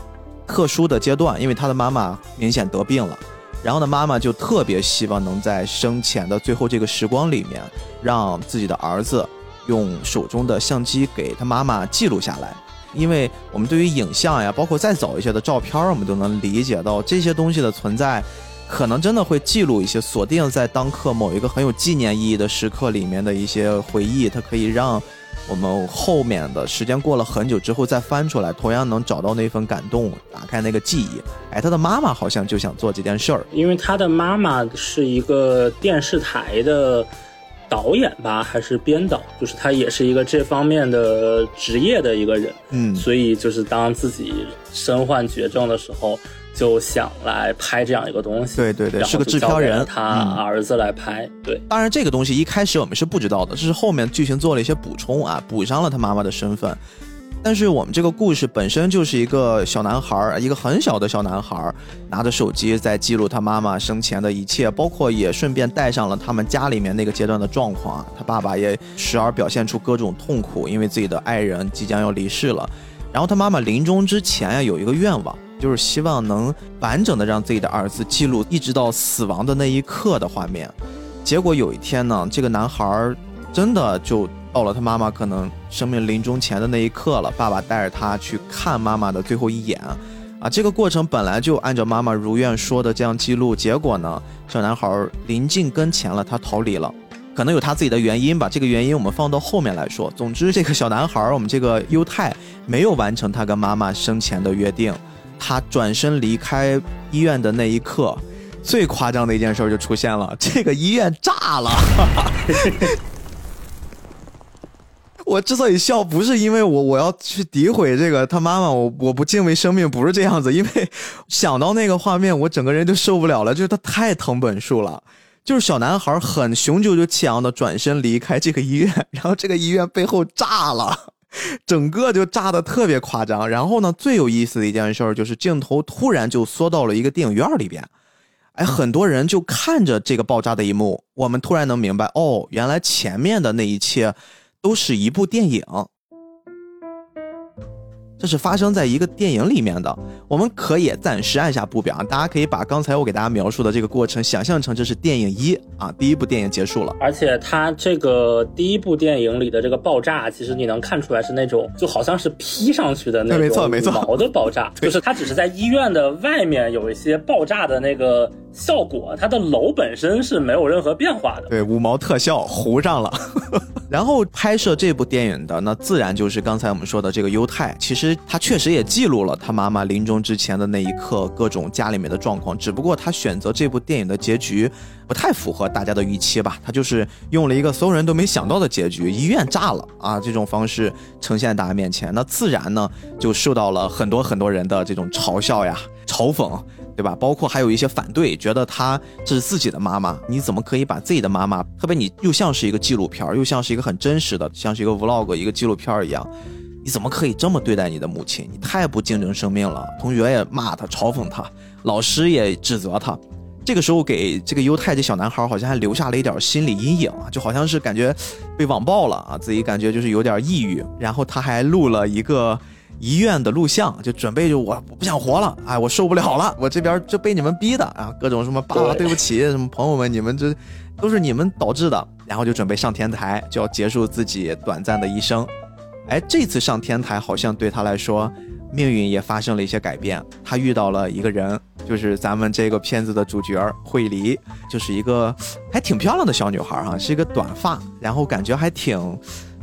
[0.46, 3.18] 特殊的阶段，因为他的妈妈明显得病了，
[3.62, 7.62] 然后呢，妈妈就特别希望能在生前的最后这个时光里面，
[8.02, 9.26] 让自己的儿子
[9.66, 12.54] 用手中的相机给他妈妈记录下来。
[12.92, 18.22] 因为我们对于影像呀，包括再早一些的照片，我们都能理解到这些东西的存在，
[18.68, 25.02] 可能真的会记录一些锁定在当刻某一个很有纪念意义的时刻里面的一些回忆，它可以让。
[25.48, 31.20] 我们后面的时间过了很久之后再翻出来，同样能找到那份感动，打开那个记忆。
[31.50, 37.06] 哎，他的妈妈好像就想做这件事儿，因为他的妈妈是一个电视台的
[37.68, 42.52] 导演吧，还是编导，就是他也是一个这方面的职业的一个人。
[42.70, 46.18] 嗯，所以就是当自己身患绝症的时候。
[46.54, 50.02] 就想来拍这样一个东西，对对对，是个制片人，他
[50.38, 51.28] 儿子来拍。
[51.42, 56.76] 对，当然这个东西一开始我们是不知道的，这是后面剧情做了一些补充啊，补上了他妈妈的身份。
[57.42, 61.74] 但是我们这个故事本身就是一个小男孩，一个很小的小男孩，
[62.08, 68.06] 拿着手机在记录他妈妈生前的一切，包括也顺便带上了他们家里面那个阶段的状况。
[68.16, 72.66] 他爸爸也时而表现出各种痛苦，因为自己的爱人即将要离世了。
[73.12, 75.36] 然后他妈妈临终之前呀，有一个愿望。
[75.64, 80.70] 就是希望能完整的让自己的儿子记录一直到死亡的那一刻的画面。
[81.24, 83.16] 结果有一天呢，这个男孩
[83.50, 87.30] 真的就到了他妈妈可能生命临终前的那一刻了。
[87.34, 89.80] 爸爸带着他去看妈妈的最后一眼，
[90.38, 93.56] 啊，这个过程本来就按照妈妈如愿说的这样记录。
[93.56, 94.86] 结果呢，小男孩
[95.26, 96.92] 临近跟前了，他逃离了，
[97.34, 98.50] 可能有他自己的原因吧。
[98.50, 100.12] 这个原因我们放到后面来说。
[100.14, 104.92] 总之，这个小男孩，我们这个犹太没有完成他跟妈妈生前的约定。
[105.38, 108.16] 他转身离开医院的那一刻，
[108.62, 111.70] 最夸张的一件事就出现了， 这个医院炸了。
[115.24, 120.52] 我之所以笑，不是因为我我要去诋毁这个他妈妈，我我不敬畏生命，不是这样子。
[120.52, 120.90] 因为
[121.28, 125.02] 想到那个画面，我整个人就受不了了，就是他太疼本树了。
[125.42, 131.13] 就是小男孩很雄赳赳气昂的转身离开这个医院，然后这个医院背后炸了。
[131.66, 133.48] 整个就炸的特别夸张。
[133.48, 137.84] 然后呢，最有意思的一件事就是镜头突然就缩到了一个电影院里边，
[138.52, 144.14] 哎，很多人就看着这个爆炸的一幕，我们突然能明白，哦，原来前面的那一切
[144.60, 145.62] 都是一部电影。
[148.24, 149.94] 这是发生在一个电影里面的，
[150.26, 156.96] 我们可以暂时按下不表，大家可以把刚才我给大家描述的这个过程想象成这是电影一啊，第一部电影结束了。
[156.98, 171.48] 而且它这个第一部电影里的这个爆炸，其实你能看出来是那种就好像是 P 上去的那种没错毛的爆炸， 就是它只是在医院的外面有一些爆炸的那个效果，它的楼本身是没有任何变化的。
[171.50, 173.12] 对，五毛特效糊上了。
[173.90, 177.76] 然后拍摄这部电影的，那自然就是刚才我们说的这个犹太。
[177.78, 184.70] 其实他确实也记录了他妈妈临终之前的那一刻各种家里面的状况，只不过他选择这部电影的结局
[185.06, 186.58] 不太符合大家的预期吧。
[186.64, 196.60] 他就是用了一个所有人都没想到的结局，医院炸了啊这种方式呈现大家面前，那自然呢就受到了很多很多人的这种嘲笑呀、嘲讽。
[196.96, 197.12] 对吧？
[197.18, 198.96] 包括还有一些反对，觉得她
[199.26, 206.24] 这是自己的妈妈，你怎么可以把自己的妈妈，特别你又像是一个纪录片，又像是一个很真实的，像是一个 vlog 一个纪录片一样，
[206.84, 208.46] 你怎么可以这么对待你的母亲？
[208.52, 209.88] 你太不敬重生命了！
[209.98, 211.42] 同学也骂他，嘲讽他，
[211.84, 213.18] 老师也指责他。
[213.64, 218.14] 这个时候给这个犹太这小男孩好像还留下了一点心理阴影啊，就好像是感觉
[218.58, 220.84] 被网暴了啊，自己感觉就是有点抑郁。
[220.98, 222.58] 然后他还录了一个。
[223.00, 230.54] 医院的录像就准备就我我不想活了，哎，我受不了了，我这边就被你们逼的啊，各种什么爸爸对不起，什么朋友们你们这
[231.02, 235.44] 都是你们导致的，然后就准备上天台，就要结束自己短暂的一生。
[236.08, 238.30] 哎，这次上天台好像对他来说
[238.72, 244.38] 命运也发生了一些改变，他遇到了一个人，就是咱们这个片子的主角惠梨，
[244.70, 245.34] 就是一个
[245.72, 249.18] 还挺漂亮的小女孩儿哈，是一个短发，然后感觉还挺。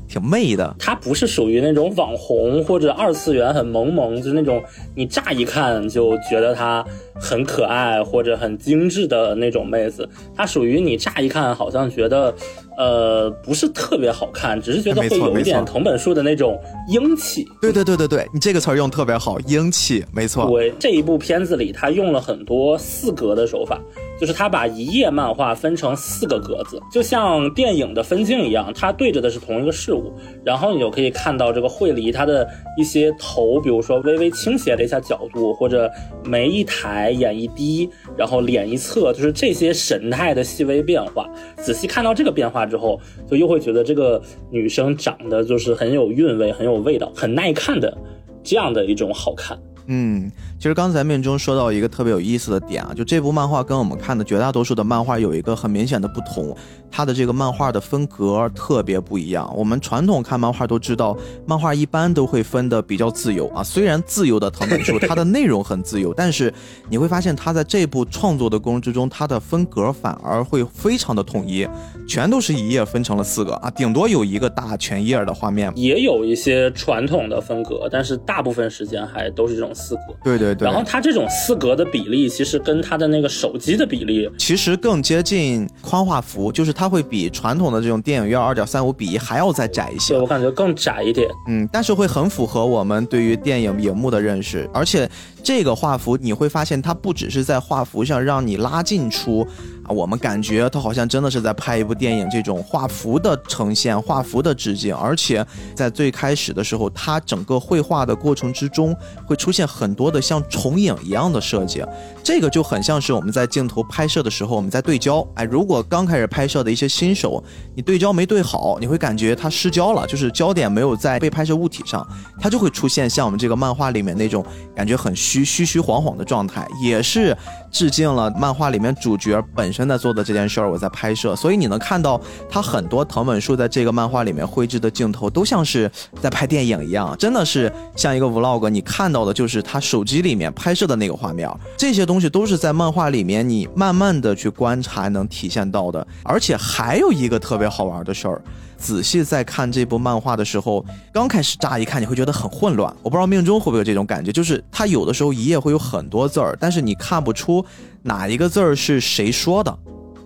[0.08, 4.62] 挺媚的，她不是属于那种网红或者二次元很萌萌，就是那种
[4.94, 10.06] 你乍一看就觉得她很可爱或者很精致的那种妹子。
[10.36, 12.36] 她属于你乍一看好像觉得，
[12.78, 17.46] 呃，不是特别好看，只是觉得会有一点藤本树的那种英气。
[17.62, 20.50] 对对对对对，你这个词儿用特别好，英气，没错。
[20.50, 23.80] 对，这一部片子里他用了很多四格的手法。
[24.20, 30.14] 就是他把一页漫画分成四个格子，就像电影的分镜一样，它对着的是同一个事物，
[30.46, 35.90] 然后你就可以看到这个惠梨她的一些头，比如说微微倾斜了一下角度，或者
[36.24, 41.30] 眉一抬，眼一低，然后脸一侧，就是这些神态的细微变化。
[41.58, 47.98] 仔细看到这个变化之后，就又会觉得这个女生长得就是很有韵味，很有味道，很耐看的
[48.44, 49.58] 这样的一种好看。
[49.88, 56.56] 嗯，其实刚才面中说到一个特别有意思的点啊，就这部漫画跟我们看的绝大多数的漫画有一个很明显的不同，
[56.92, 59.52] 它的这个漫画的分格特别不一样。
[59.58, 66.54] 我们传统看漫画都知道，漫画一般都会分的比较自由啊， 虽然自由的藤本树它的内容很自由，但是
[66.90, 71.68] 你会发现它在这部创作的过程之中，它的分格反而会非常的统一，
[72.08, 79.72] 全都是一页分成了四个啊，顶多有一个大全页的画面，也有一些传统的分格，但是大部分时间还都是这种。
[79.74, 90.14] 四格，对对对，然后它这种四格的比例，其实跟它的那个手机的比例，其实更接近宽画幅，就是它会比传统的这种电影院二点三五比一还要再窄一些。
[90.14, 95.10] 对我感觉更窄一点，嗯，但是会很符合我们对于电影荧幕的认识，而且
[95.44, 99.46] 这个画幅你会发现，它不只是在画幅上让你拉近出。
[99.84, 105.44] 啊，我们感觉它好像真的是在拍一部电影，这种画幅的呈现、画幅的致敬，而且
[105.76, 111.84] 在最开始的时候，它整个绘画的过程之中会出现很多的像重影一样的设计，
[112.24, 115.28] 这个就很像是我们在镜头拍摄的时候，我们在对焦。
[115.34, 117.44] 哎，如果刚开始拍摄的一些新手，
[117.76, 122.08] 你对焦没对好，你会感觉它失焦了，就是焦点没有在被拍摄物体上，
[122.40, 127.36] 它就会出现像我们这个漫画里面那种感觉很虚、虚虚晃晃的状态，也是
[127.72, 129.72] 致敬了漫画里面主角本。
[129.72, 135.90] 身在做的这件事儿，我在拍摄，所以你能看到他很多藤本树在这个漫画里面绘制的镜头，都像是
[136.22, 138.70] 在拍电影一样，真的是像一个 vlog。
[138.70, 146.06] 你看到的就是他手机里面拍摄的那个画面，这些东西都是在漫画里面你慢慢的去观察能体现到的。
[146.24, 148.42] 而且还有一个特别好玩的事儿，
[148.82, 157.64] 仔细在看这部漫画的时候，刚开始乍一看你会觉得很混乱，我不知道命中会不会有这种感觉，就是他有的时候一页会有很多字儿，但是你看不出。
[158.04, 159.78] 哪一个字儿是谁说的？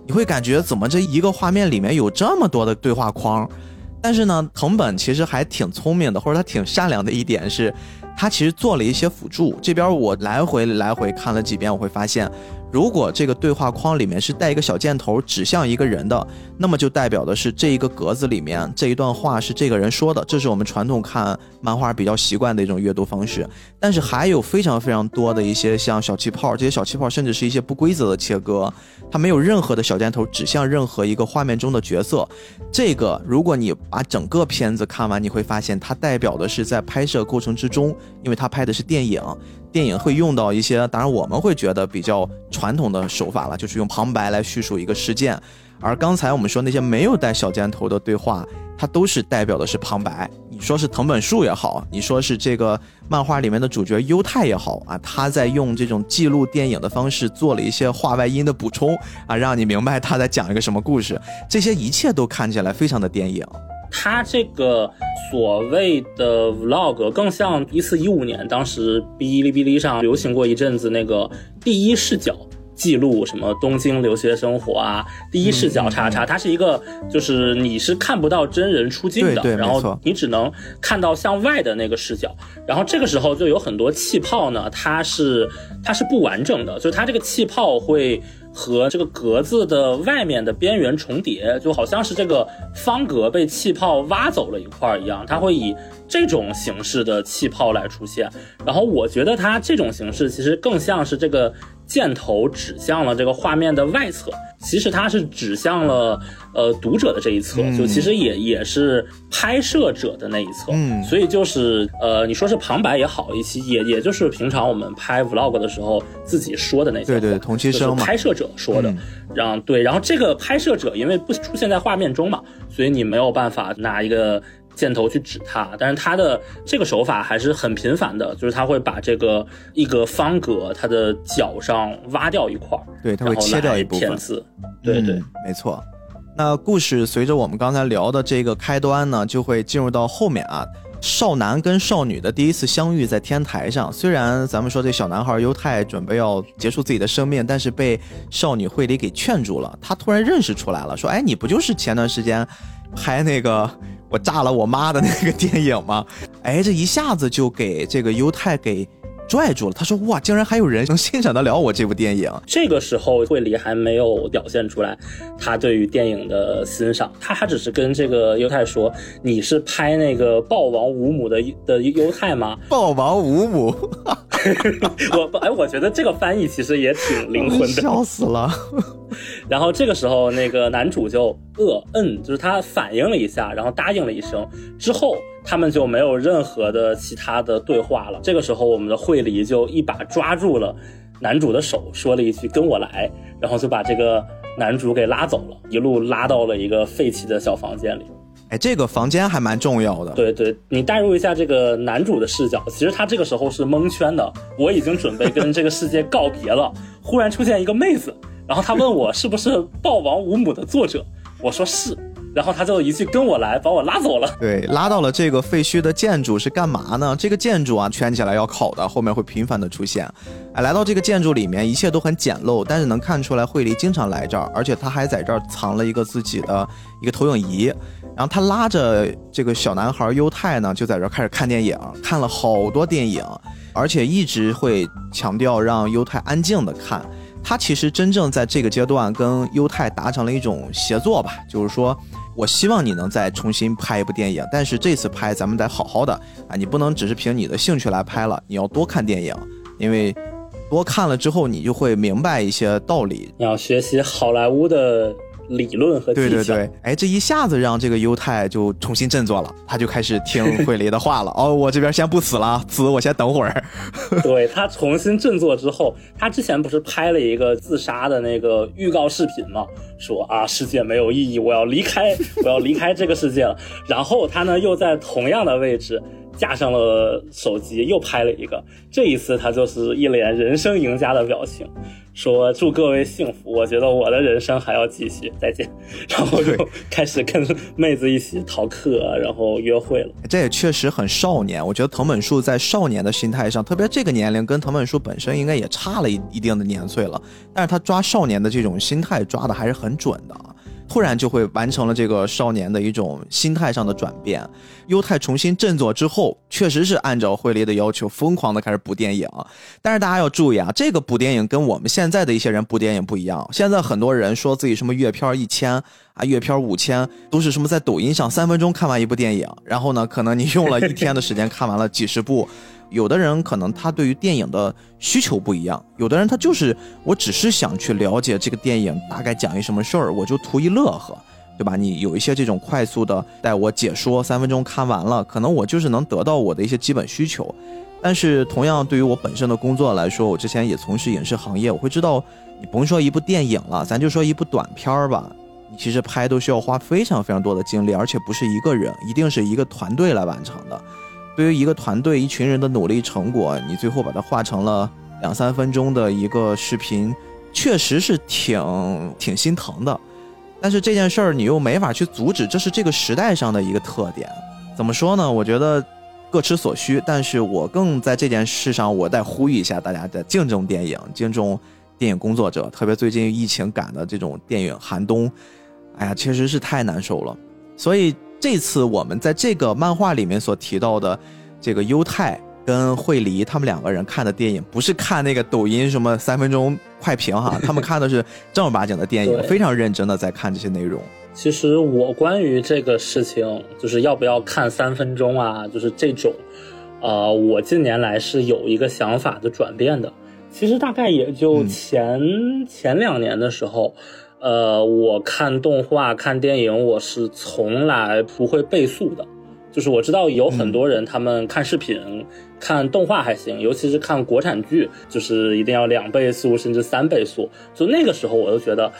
[0.06, 3.46] 你会感觉怎么这一个画面里面有这么多的对话框？
[4.00, 7.74] 但是呢，藤本其实还挺聪明的，或者他挺善良的一点是，
[8.16, 9.54] 他其实做了一些辅助。
[9.60, 12.30] 这边我来回来回看了几遍，我会发现，
[12.76, 23.48] 如果这个对话框里面是带一个小箭头指向一个人的，那么就代表的是这一个格子里面这一段话是这个人说的，这是我们传统看漫画比较习惯的一种阅读方式。
[23.80, 28.70] 但是还有非常非常多的一些像小气泡，这些小气泡甚至是一些不规则的切割，
[29.10, 32.28] 它没有任何的小箭头指向任何一个画面中的角色。
[32.70, 39.22] 这个如果你把整个片子看完，你会发现它代表的是在拍摄过程之中，因为它拍的是电影。
[39.76, 45.38] 电影会用到一些，当然我们会觉得比较传统的手法了，就是用旁白来叙述一个事件。
[45.82, 48.42] 而刚才我们说那些没有带小箭头的对话，
[48.78, 50.30] 它都是代表的是旁白。
[50.48, 61.20] 你说是藤本树也好，你说是这个漫画里面的主角优太也好啊，他在用这种记录电影的方式做了一些话外音的补充啊，让你明白他在讲一个什么故事。
[61.50, 63.44] 这些一切都看起来非常的电影。
[63.90, 64.90] 他这个
[65.30, 72.36] 所谓的 vlog 更像一四一五年，当时哔哩哔哩上流行过一阵子那个第一视角
[72.74, 85.48] 记录什么东京留学生活啊，第一视角叉叉，它是一个就是你是看不到真人出镜的，然后你只能看到向外的那个视角，然后这个时候就有很多气泡呢，它是
[85.82, 88.22] 它是不完整的，就是它这个气泡会。
[88.56, 95.76] 和这个格子的外面的边缘重叠，就好像是这个方格被气泡挖走了一块一样，它会以
[96.08, 98.26] 这种形式的气泡来出现。
[98.64, 101.52] 然后我觉得它这种形式其实更像是这个
[101.86, 104.30] 箭头指向了这个画面的外侧。
[104.58, 106.18] 其实它是指向了
[106.54, 118.92] 呃读者的这一侧，就其实也也是拍摄者的那一侧，嗯，所以就是呃你说是旁白也好，一期也也就是平常我们拍 vlog 的时候自己说的那些，对对，同期声嘛，拍摄者说的，
[119.34, 124.42] 让对，然后这个拍摄者因为不出现在画面中嘛，所以你没有办法拿一个。
[124.76, 134.44] 箭头去指它，但是它的这个手法还是很频繁的，就是他会把这个一个方格它的角上挖掉一块，对，他会切掉一部分字，
[134.84, 135.82] 对对，没错。
[136.36, 140.66] 那故事随着我们刚才聊的这个开端呢，就会进入到后面啊，
[141.00, 143.90] 少男跟少女的第一次相遇在天台上。
[143.90, 147.98] 虽然咱们说这小男孩犹太准备要结束自己的生命，但是被
[148.30, 149.78] 少女惠里给劝住了。
[149.80, 152.46] 他突然认识出来了，说：“哎，你不就是前段时间
[152.94, 153.70] 拍那个？”
[154.08, 156.04] 我炸了我妈的那个电影吗？
[156.42, 158.86] 哎，这一下子就给这个犹太给
[159.28, 159.72] 拽住了。
[159.72, 164.96] 他说：“哇，竟然还有人能欣赏得了我这部电影。”这个时候，惠理还没有表现出来
[165.36, 168.92] 他对于电影的欣赏，他还只是跟这个犹太说
[169.22, 173.74] ：“你是拍那个暴王五母的的犹太吗？”暴王五母，
[175.16, 178.50] 我哎，我觉得这个翻译其实也挺灵魂的， 笑死了。
[179.48, 184.46] 然后这个时候，那个男主就呃嗯，就是他反应了一下，然后答应了一声，
[184.78, 188.18] 之后他们就没有任何的其他的对话了。
[188.22, 190.74] 这个时候，我们的惠梨就一把抓住了
[191.20, 194.24] 男主的手，说了一句“跟我来”，然后就把这个
[194.58, 198.04] 男主给拉走了，一路拉到了一个废弃的小房间里。
[198.48, 200.12] 哎，这个房间还蛮重要的。
[200.12, 204.32] 对对，你代入一下这个男主的视角，其实他这个时候是蒙圈的。
[204.56, 208.14] 我已经准备跟这个世界告别了，忽然出现一个妹子。
[208.46, 209.50] 然后他问我是不是
[209.82, 211.04] 《暴王无母》的作者，
[211.42, 211.98] 我说是，
[212.36, 214.36] 然后他就一句跟我来，把我拉走了。
[214.38, 217.16] 对，拉到了这个废墟的建筑是干嘛呢？
[217.18, 220.06] 这个建筑啊，圈起来要烤的，后面会频繁的出现。
[220.52, 226.68] 哎，来到这个建筑里面，一切都很简陋，但是能看出来惠梨经常来这儿，而且他还在这儿藏了一个自己的
[227.00, 227.72] 一个投影仪。
[228.14, 233.24] 然后他拉着这个小男孩优太呢，就在这儿开始看电影，看了好多电影，
[233.72, 237.02] 而且一直会强调让优太安静的看。
[237.48, 241.96] 他其实真正在这个阶段跟优太达成了一种协作吧，就是说
[242.36, 246.12] 我希望你能再重新拍一部电影，但是这次拍咱们得好好的
[246.48, 249.34] 啊，你不能只是凭你的兴趣来拍了，你要多看电影，
[249.78, 250.14] 因为
[250.68, 255.14] 多看了之后你就会明白一些道理，你要学习好莱坞的。
[255.48, 261.32] 理论和对对对，哎，这一下子让这个犹太就重新振作了，他就开始听 惠梨的话了。
[261.36, 263.64] 哦，我这边先不死了，死我先等会儿。
[264.22, 269.66] 对他重新振作之后，他之前不是拍了一个自杀的那个预告视频吗？
[269.98, 273.56] 说啊，世界没有意义，我要离开，我要离开这个世界了。
[273.86, 276.02] 然后他呢，又在同样的位置。
[276.36, 278.62] 架上了手机，又拍了一个。
[278.90, 281.66] 这一次他就是一脸人生赢家的表情，
[282.14, 285.68] 说：“祝各位幸福，我觉得我的人生还要继续，再见。
[286.08, 286.52] ”然后就
[286.90, 290.10] 开始跟妹子一起逃课，然后约会了。
[290.28, 291.66] 这也确实很少年。
[291.66, 297.20] 我觉得藤本树在少年的心态上，特别这个年龄跟藤本树本身应该也差了一一定的年岁了，
[297.52, 300.34] 但是他抓少年的这种心态抓的还是很准的。
[300.88, 304.48] 突然就会完成了这个少年的一种心态上的转变。
[304.86, 309.28] 优太重新振作之后，确实是按照惠利的要求疯狂的开始补电影。
[309.82, 313.46] 但是大家要注意啊，这个补电影跟我们现在的一些人补电影不一样。
[313.52, 315.72] 现在很多人说自己什么月片一千
[316.14, 322.48] 啊，月片五千，都是什么在抖音上三分钟看完一部电影，然后呢，可能你用了一天的时间看完了几十部。
[322.90, 331.16] 有的人可能他对于电影的需求不一样，有的人他就是我只是想去了解这个电影大概讲一什么事儿，我就图一乐呵。
[331.58, 331.74] 对吧？
[331.74, 337.54] 你有一些这种快速的带我解说，三分钟看完了，可能我就是能得到我的一些基本需求。
[338.02, 342.22] 但是同样对于我本身的工作来说，我之前也从事影视行业，我会知道，
[342.60, 345.34] 你甭说一部电影了，咱就说一部短片儿吧，
[345.70, 350.78] 你其实拍都需要花非常非常多的精力，而且不是一个人，一定是一个团队来完成的。
[351.36, 357.14] 对于一个团队一群人的努力成果，你最后把它画成了两三分钟的一个视频，
[357.52, 360.00] 确实是挺挺心疼的。
[360.60, 364.26] 但是这件事儿你又没法去阻止，这是这个时代上的一个特点。
[364.74, 365.30] 怎么说呢？
[365.30, 365.84] 我觉得
[366.30, 367.02] 各持所需。
[367.06, 371.58] 但是我更在这件事上，我再呼吁一下大家：的敬重电影，敬重
[371.98, 372.70] 电影工作者。
[372.70, 375.30] 特别最近疫情赶的这种电影寒冬，
[375.98, 377.36] 哎呀，确实是太难受了。
[377.76, 381.18] 所以这次我们在这个漫画里面所提到的
[381.60, 382.40] 这个优太。
[382.66, 391.00] 跟惠梨他们两个人看的电影，不是看那个抖音什么 三分钟快评哈， 他们看的是正儿八经的电影，非常认真的在看这些内容。
[391.32, 396.32] 其实我关于这个事情，就是要不要看三分钟啊，就是这种，
[397.00, 400.12] 呃，我近年来是有一个想法的转变的。
[400.50, 402.20] 其实大概也就前
[402.68, 403.94] 前两年的时候，
[404.40, 409.26] 呃，我看动画看电影，我是从来不会倍速的。
[409.72, 412.24] 就是我知道有很多人，他们看视频、
[412.58, 417.50] 看动画还行，尤其是看国产剧，就是一定要两倍速甚至三倍速。
[417.74, 418.90] 就那个时候，我就觉得，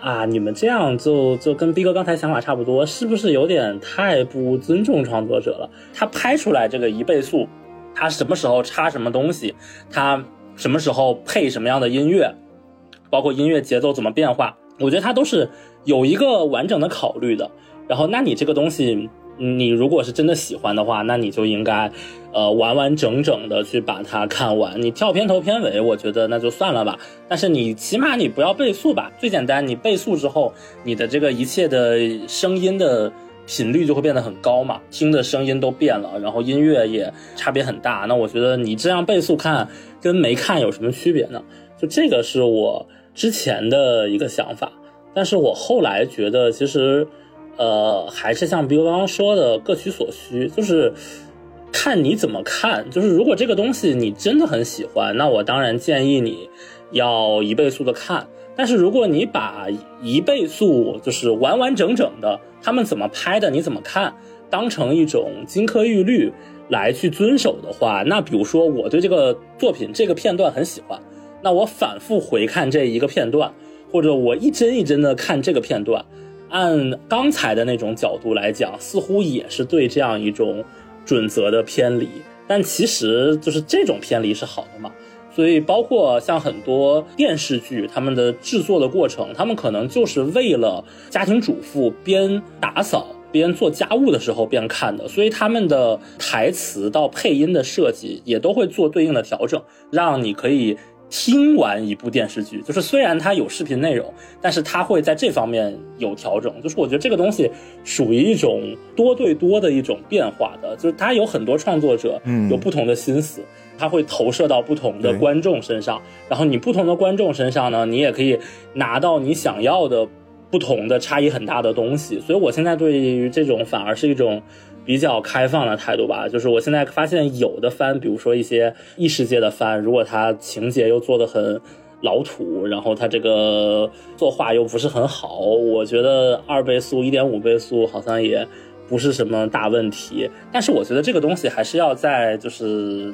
[0.00, 5.70] 啊，你们这样就就跟逼哥刚才想法差不多，是不是有点太不尊重创作者了？
[5.94, 7.46] 他拍出来这个一倍速，
[7.94, 9.54] 他什么时候插什么东西，
[9.88, 10.24] 他
[10.56, 12.34] 什么时候配什么样的音乐，
[13.08, 15.48] 包括音乐节奏怎么变化，我觉得他都是
[15.84, 17.50] 有一个完整的考虑的。
[17.88, 19.08] 然后，那你这个东西。
[19.36, 21.90] 你如果是真的喜欢的话，那你就应该，
[22.32, 24.80] 呃，完完整整的去把它看完。
[24.80, 26.96] 你跳片头片尾，我觉得那就算了吧。
[27.28, 29.10] 但是你起码你不要倍速吧。
[29.18, 30.52] 最简单，你倍速之后，
[30.84, 31.98] 你的这个一切的
[32.28, 33.12] 声音的
[33.44, 38.06] 频率就会变得很高嘛，听的声音都变了，然后音乐也差别很大。
[38.08, 39.66] 那我觉得你这样倍速看
[40.00, 41.42] 跟没看有什么区别呢？
[41.76, 44.72] 就这个是我之前的一个想法，
[45.14, 47.06] 但是我后来觉得其实。
[47.56, 50.92] 呃，还是像比如刚刚说的，各取所需，就是
[51.70, 52.90] 看你怎么看。
[52.90, 56.50] 就是如果这个东西你真的很喜欢，那我当然建议你
[56.90, 58.26] 要一倍速的看。
[58.56, 59.68] 但是如果你把
[60.02, 64.12] 一倍速就是完完整整的他们怎么拍的你怎么看，
[64.50, 66.32] 当成一种金科玉律
[66.70, 71.00] 来去遵守的话，那比如说我对这个作品这个片段很喜欢，
[71.44, 73.52] 那我反复回看这一个片段，
[73.92, 76.02] 或者我一帧一帧的看这个片段。
[76.48, 80.64] 按刚才的那种角度来讲，似乎也是对这样一种
[81.04, 82.08] 准则的偏离。
[82.46, 84.90] 但其实就是这种偏离是好的嘛？
[85.34, 100.78] 所以包括像很多电视剧，他们的制作的过程，他们可能就是为了家庭主妇边打扫边做家务的时候边看的，所以他们的台词到配音的设计也都会做对应的调整，让你可以。
[101.16, 106.52] 听完一部电视剧，就是虽然它有视频内容，但是它会在这方面有调整。
[106.60, 107.48] 就是我觉得这个东西
[107.84, 113.40] 属于一种多对多的一种变化的，就是它有很多创作者，嗯，有不同的心思，
[113.78, 116.02] 它会投射到不同的观众身上。
[116.28, 118.36] 然后你不同的观众身上呢，你也可以
[118.72, 120.04] 拿到你想要的
[120.50, 122.18] 不同的差异很大的东西。
[122.18, 124.42] 所以我现在对于这种反而是一种。
[124.84, 131.60] 比较开放的态度吧，就是我现在发现有的番，比如说一些异世界的番，如果它情节又做的很
[132.02, 138.46] 老土，然后它这个作画又不是很好，我觉得二倍速、一点五倍速好像也
[138.86, 140.30] 不是什么大问题。
[140.52, 142.64] 但是我觉得这个东西还是要在就是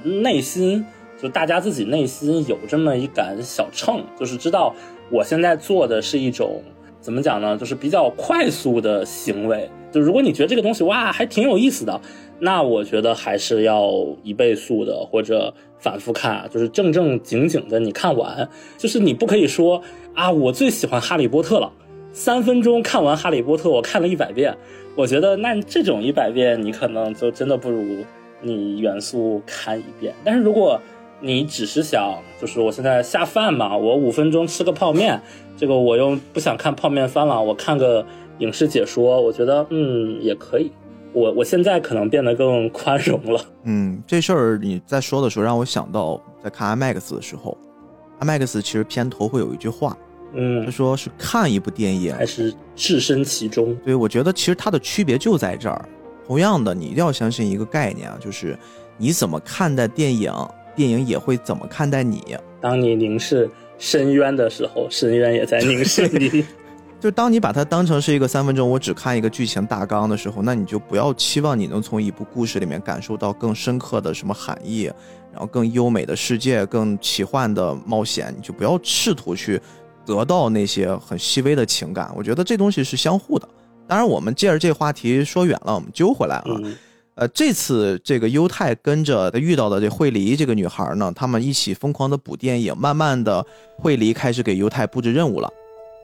[0.05, 0.85] 内心，
[1.23, 4.75] 就大家自己内心有这么一杆小秤，就是知道
[5.09, 6.61] 我现在做的是一种
[7.01, 9.71] 怎么讲呢，就是比较快速的行为。
[9.91, 12.01] 就如果你觉得这个东西哇还挺有意思的，
[12.38, 18.49] 那我觉得还是要一倍速的或者反复看，就是正正经经的你看完。
[18.78, 19.82] 就是你不可以说
[20.14, 21.70] 啊，我最喜欢哈利波特了，
[22.12, 24.57] 三分钟看完哈利波特，我看了一百遍。
[24.97, 28.05] 我觉得那这种一百遍，你可能就真的不如
[28.43, 30.14] 你元素看一遍。
[30.24, 30.80] 但是如果
[31.20, 35.20] 你只是想，就是我现在下饭嘛，我五分钟吃个泡面，
[35.57, 38.05] 这个我又不想看泡面番了，我看个
[38.41, 40.70] 影视解说，我觉得嗯也可以。
[41.12, 43.45] 我我现在可能变得更宽容了。
[43.64, 47.57] 嗯，这事儿你在说的时候，让我想到在看 IMAX 的时候
[48.20, 49.97] ，IMAX 其实片头会有一句话，
[50.34, 53.76] 嗯，他说是看一部电影还是置身其中。
[53.84, 55.84] 对，我觉得其实它的区别就在这儿。
[56.26, 58.57] 同样的，你一定要相信一个概念啊，就是
[58.97, 60.32] 你怎么看待电影，
[60.76, 62.36] 电影也会怎么看待你。
[62.61, 66.45] 当你凝视深渊的时候，深渊也在凝视你。
[67.01, 74.82] 就当你把它当成是一个三分钟，我只看一个剧情大纲的时候，那你就不要期望你能从一部故事里面感受到更深刻的什么含义，
[75.32, 79.59] 然后更优美的世界、更奇幻的冒险，你就不要试图去
[80.05, 82.12] 得到那些很细微的情感。
[82.14, 83.48] 我觉得这东西是相互的。
[83.88, 86.61] 当然，我们借着这话题说远了，我们揪回来啊。
[87.14, 93.44] 呃，这次这个犹太跟着他遇到的这惠梨这个女孩呢，他们一起疯狂的补电影，慢慢的
[93.78, 95.51] 惠梨开始给犹太布置任务了。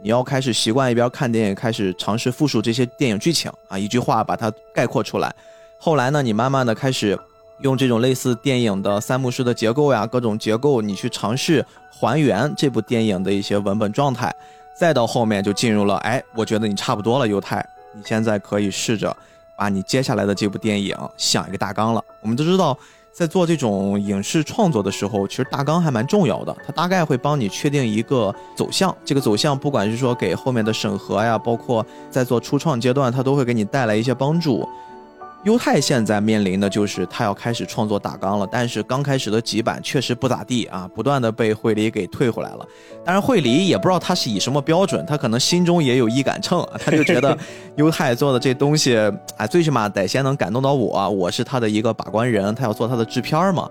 [0.07, 5.35] 你要开始习惯一边看电影，开始尝试复述这些电影剧情啊，一句话把它概括出来。
[5.81, 7.19] 后来呢，你慢慢的开始
[7.59, 14.33] 用这种类似电影的三幕式的结构呀，各种结构，你去尝试还原这部电影的一些文本状态。
[14.79, 19.13] 再到后面就进入了，哎，我觉得你差不多了，犹太，你现在可以试着
[19.59, 22.01] 把你接下来的这部电影想一个大纲了。
[22.23, 22.79] 我们都知道。
[23.17, 26.55] 在做这种影视创作的时候，其实大纲还蛮重要的。
[26.67, 34.69] 它大概会帮你确定一个走向，这个走向不管是说给后面的审核呀，包括在做初创阶段，它都会给你带来一些帮助。
[35.47, 42.67] 优太现在面临的就是他要开始创作大纲了，但是刚开始的几版确实不咋地啊，不断的被惠梨给退回来了。
[43.05, 47.39] 当然，惠梨也不知道他是以什么标准，他可能心中也有一杆秤，他就觉得
[47.77, 48.97] 犹太做的这东西，
[49.37, 53.71] 哎，最起码得先能感动到我，我是他的一个把关人，他要做他的制片嘛。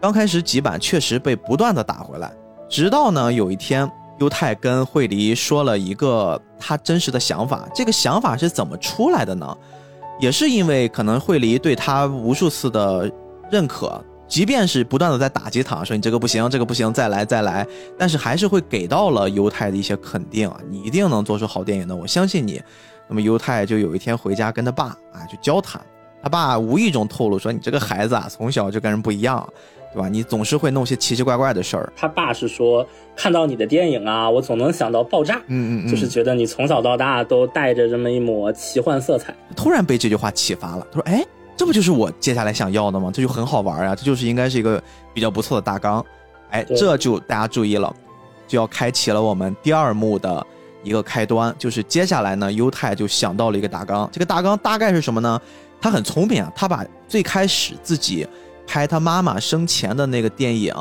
[0.00, 2.30] 刚开始几版确实被不断的打回来，
[2.68, 3.90] 直到呢有一天，
[4.20, 9.56] 犹太跟惠梨说了一个他真实的想法，这个想法是怎么出来的呢？
[10.20, 13.10] 也是因为可能惠梨对他无数次的
[13.50, 17.66] 认可，即便是不断的在打击他，说你这个不行，这个不行，再来再来，
[17.98, 22.62] 但是还是会给到了犹太的一些肯定啊，你一定能做出好电影的，我相信你。
[23.08, 25.80] 那么犹太就有一天回家跟他爸啊就交谈，
[26.22, 29.48] 他爸无意中透露说你这个孩子啊从小就跟人不一样。
[29.92, 30.08] 对吧？
[30.08, 31.92] 你总是会弄些奇奇怪怪的事儿。
[31.96, 32.86] 他爸是说，
[33.16, 35.36] 看到你的电影啊，我总能想到爆炸。
[35.48, 39.34] 嗯嗯嗯，就是觉得你从小到大都带着这么一抹奇幻色彩。
[39.56, 41.24] 突然被这句话启发了，他说：“哎，
[41.56, 43.10] 这不就是我接下来想要的吗？
[43.12, 44.82] 这就很好玩啊，这就是应该是一个
[45.12, 46.04] 比较不错的大纲。”
[46.50, 47.94] 哎，这就大家注意了，
[48.46, 50.46] 就要开启了我们第二幕的
[50.82, 54.08] 一个开端，就是接下来呢，犹太就想到了一个大纲。
[54.12, 55.40] 这个大纲大概是什么呢？
[55.80, 58.26] 他很聪明啊，他把最开始自己。
[58.72, 60.72] 拍他妈妈生前的那个电影，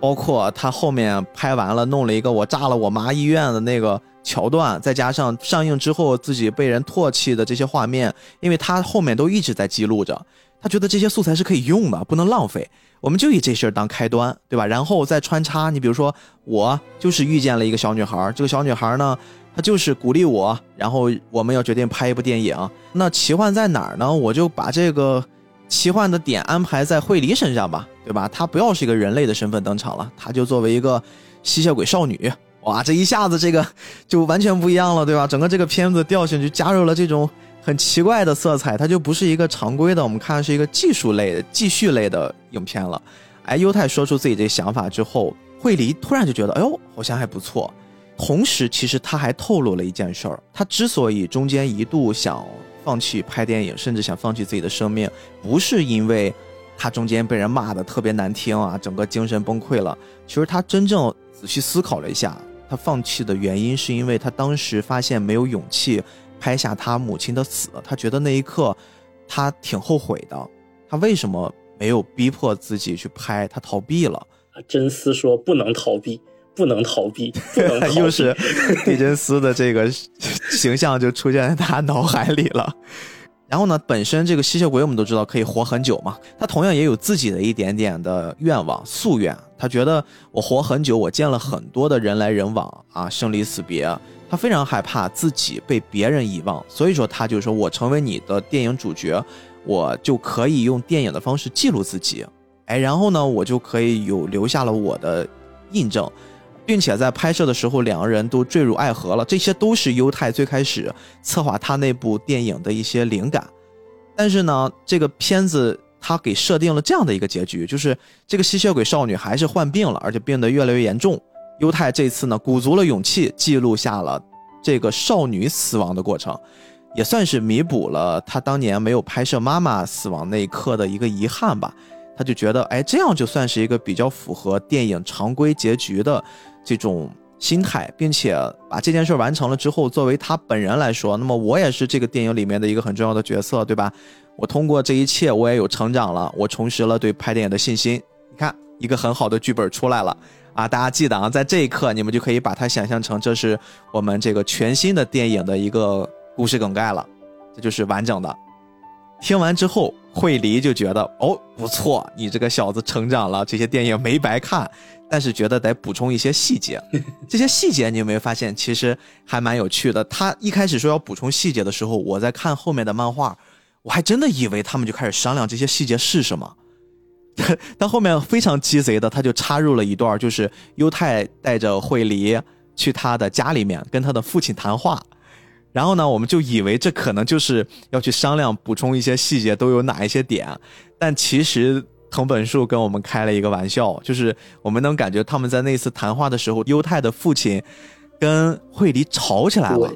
[0.00, 10.18] 包括他后面拍完了弄了一个我炸了我妈医院的那个桥段，再加上上映之后自己被人唾弃的这些画面，因为他后面都一直在记录着，
[10.58, 12.66] 他觉得这些素材是可以用的，不能浪费。
[13.02, 14.64] 我们就以这事儿当开端，对吧？
[14.64, 16.14] 然后再穿插，你比如说
[16.46, 19.14] 我就是遇见了一个小女孩，这个小女孩呢，
[19.54, 22.56] 她就是鼓励我，然后我们要决定拍一部电影。
[22.94, 24.10] 那奇幻在哪儿呢？
[24.10, 25.22] 我就把这个。
[25.68, 28.28] 奇幻的点安排在惠梨身上吧，对吧？
[28.28, 31.02] 她不要是一个人类的身份登场了，她就作为一个
[31.42, 33.66] 吸血鬼少女，哇，这一下子这个
[34.06, 35.26] 就完全不一样了，对吧？
[35.26, 37.28] 整个这个片子调性就加入了这种
[37.62, 43.00] 很奇怪的色彩，它就不是一个常规的，我们看是一个技术类的、继续类的影片了。
[43.44, 47.72] 哎，优太说出自己这想法之后，惠梨突然就觉得，哎呦，好像还不错。
[48.16, 52.46] 同时，其实他还透露了一件事儿，他之所以中间一度想。
[52.84, 55.10] 放弃拍电影，甚至想放弃自己的生命，
[55.42, 56.32] 不是因为
[56.76, 59.96] 他中间被人骂的特别难听啊，整个精神崩溃了。
[60.26, 62.36] 其实他真正仔细思考了一下，
[62.68, 66.02] 他放弃的原因是因为他当时发现没有勇气
[66.38, 68.76] 拍下他母亲的死，他觉得那一刻
[69.26, 70.50] 他挺后悔的。
[70.86, 73.48] 他为什么没有逼迫自己去拍？
[73.48, 74.26] 他逃避了。
[74.68, 76.20] 真丝说不能逃避。
[76.56, 77.32] 不能逃避，
[77.96, 78.34] 又是
[78.84, 79.90] 狄真斯的这个
[80.50, 82.72] 形象就出现在他脑海里了。
[83.46, 89.36] 然后呢，本身这个吸血鬼我们都知道可以活很久嘛，他同样也有自己的一点点的愿望夙愿。
[89.58, 93.86] 他觉得我活很久，我见了很多的人来人往啊，生离死别，
[94.30, 99.24] 他非常害怕自己被别人遗忘，所以说他就说我成为你的电影主角，
[99.64, 102.26] 我就可以用电影的方式记录自己，
[102.66, 105.26] 哎，然后呢，我就可以有留下了我的
[105.72, 106.10] 印证。
[106.66, 109.24] 并且在拍摄的时候，两个人都坠入爱河了。
[109.24, 110.92] 这些都是犹太最开始
[111.22, 113.46] 策划他那部电影的一些灵感。
[114.16, 117.96] 但是呢，这个片子他给设定了这样的一个结局，就是
[118.26, 121.20] 这个吸血鬼少女还是患病了，而且病得越来越严重。
[121.60, 124.22] 犹太这次呢，鼓足了勇气，记录下了
[124.62, 126.38] 这个少女死亡的过程，
[126.94, 131.74] 也算是弥补了他当年没有拍摄妈妈死亡那一刻的一个遗憾吧。
[132.16, 136.22] 他就觉得，哎，这样就算是一个比较符合电影常规结局的
[136.64, 138.34] 这种心态，并且
[138.70, 143.92] 把这件事完成了之后，作为他本人来说，那么我也是这个电影里面的一个很重要的角色，对吧？
[144.36, 148.02] 我通过这一切，我也有成长了，我重拾了对拍电影的信心。
[148.30, 150.16] 你看，一个很好的剧本出来了
[150.54, 150.66] 啊！
[150.66, 153.56] 大家记得啊，在这一刻，你们就可以把它想象成这是
[153.92, 157.06] 我们这个全新的电影的一个故事梗概了，
[157.54, 158.36] 这就是完整的。
[159.20, 164.70] 听完之后，惠梨就觉得哦不错，你这个小子成长了，这些电影没白看。
[165.10, 166.80] 但是觉得得补充一些细节，
[167.28, 170.02] 这些细节你有没有发现，其实还蛮有趣的。
[170.04, 173.36] 他一开始说要补充细节的时候，我在看后面的漫画，
[173.82, 176.56] 我还真的以为他们就开始商量这些细节是什么。
[177.78, 182.40] 他后面非常鸡贼的，他就插入了一段，就是优太带着惠梨
[182.74, 185.00] 去他的家里面跟他的父亲谈话。
[185.74, 190.48] 然后呢，我们就以为这可能就是要去商量补充一些细节都有哪一些点，
[191.00, 197.60] 但其实藤本树跟我们开了一个玩笑，就是我们能感觉他们在那次谈话的时候，优太的父亲
[198.20, 199.90] 跟惠梨吵起来了，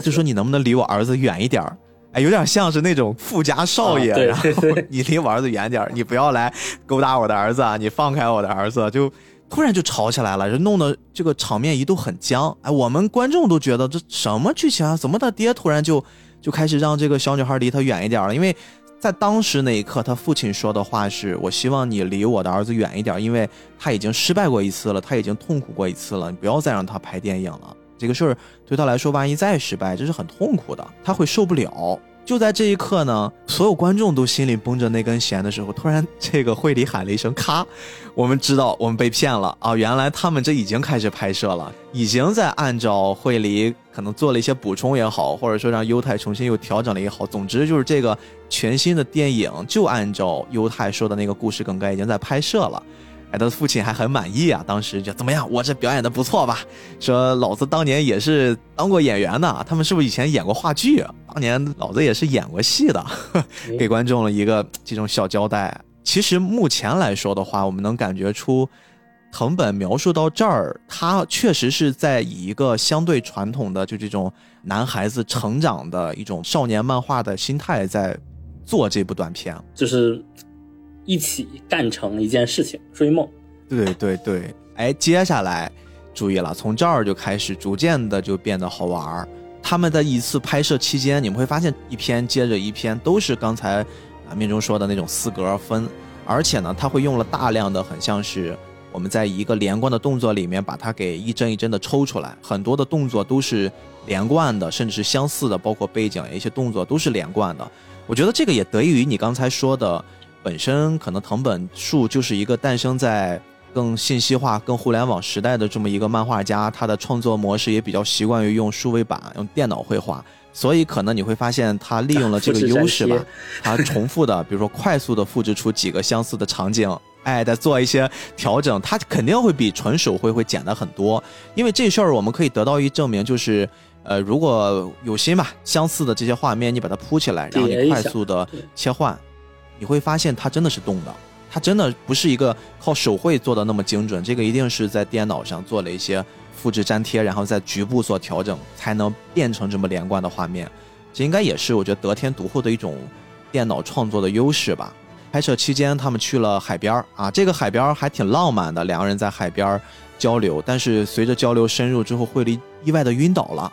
[0.00, 1.76] 就说你能不能离我儿子远一点儿？
[2.12, 4.48] 哎，有点像是那种富家少爷，然后
[4.88, 6.54] 你离我儿子远点儿，你不要来
[6.86, 9.12] 勾搭我的儿子啊，你放开我的儿子就。
[9.54, 12.54] 突然就吵起来了，就弄得这个场面一度很僵。
[12.60, 14.96] 哎，我们观众都觉得这什么剧情啊？
[14.96, 16.04] 怎么他爹突然就
[16.42, 18.34] 就开始让这个小女孩离他远一点了？
[18.34, 18.54] 因为
[18.98, 23.48] 在当时那一刻，他父亲说的话是：“我希望你离我的儿子远一点，因为
[23.78, 27.76] 他已经失败过一次了，他已经痛苦过一次了，你不要再让他拍电影了。
[27.96, 28.36] 这个事儿
[28.66, 37.64] 对他来说，万一再失败，这是很痛苦的，他会受不了。”就在这一刻呢，所有观众都心里绷着那根弦的时候，突然这个惠理喊了一声“咔”，
[38.14, 39.76] 我们知道我们被骗了啊！
[39.76, 48.16] 原来他们这已经开始拍摄了，已经在按照惠理可能做了一些补充也好，或者说让优太重新又调整了也好，总之就是这个
[48.48, 52.82] 全新的电影就按照优太说的那个故事梗概已经在拍摄了。
[53.38, 55.50] 他的父亲还很满意啊，当时就怎么样？
[55.50, 56.60] 我这表演的不错吧？
[57.00, 61.04] 说老子当年也是当过演员的，他们是不是以前演过话剧？
[61.26, 63.04] 当年老子也是演过戏的，
[63.78, 65.78] 给观众了一个这种小交代。
[66.02, 68.68] 其实目前来说的话，我们能感觉出
[69.32, 74.32] 藤本描述到这儿，他确实是在以一个相对传统的就这种
[74.62, 78.16] 男孩子成长的一种少年漫画的心态在
[78.64, 80.24] 做这部短片，就是。
[81.04, 83.28] 一起干成一件事情，追梦。
[83.68, 85.70] 对对对，哎，接下来
[86.12, 89.28] 注意了，从这儿就开始逐渐的就变得好玩儿。
[89.62, 93.80] 他们的一次拍摄期间，你们会发现一篇接着一篇都是刚才
[94.28, 95.88] 啊命中说的那种四格分，
[96.26, 98.56] 而且呢，他会用了大量的很像是
[98.92, 103.72] 我们在一个连贯的动作里面把它给一帧一帧的抽出来，很多的动作都是
[104.06, 107.66] 连贯的，甚至是相似的，包括背景一些动作都是连贯的。
[108.06, 110.04] 我觉得这个也得益于你刚才说的。
[110.44, 113.40] 本身可能藤本树就是一个诞生在
[113.72, 120.22] 更信息化、更互联网时代的这么一个漫画家，他的创作模式也比较习惯于用数位板、用电脑绘画，
[120.52, 123.16] 所以可能你会发现他利用了这个优势吧，
[123.64, 131.24] 他重复的，比如说快速的复制出几个相似的场景，哎，再做一些调整，他肯定会比纯手绘会简单很多。
[131.54, 133.66] 因为这事儿我们可以得到一证明，就是
[134.02, 139.18] 呃，如果有心吧，相似的这些画面你把它铺起来，然后你快速的切换。
[139.78, 141.14] 你会发现它真的是动的，
[141.50, 150.70] 它真的不是一个靠手绘做的那么精准，这个一定是在电脑上做了一些复制粘贴，然后在局部做调整，才能变成这么连贯的画面。
[151.12, 152.96] 这应该也是我觉得得天独厚的一种
[153.52, 154.92] 电脑创作的优势吧。
[155.30, 159.80] 拍摄期间，他们去了海边儿啊，这个海边还挺浪漫的，两个人在海边
[160.16, 160.62] 交流。
[160.64, 163.72] 但是随着交流深入之后，惠利意外的晕倒了，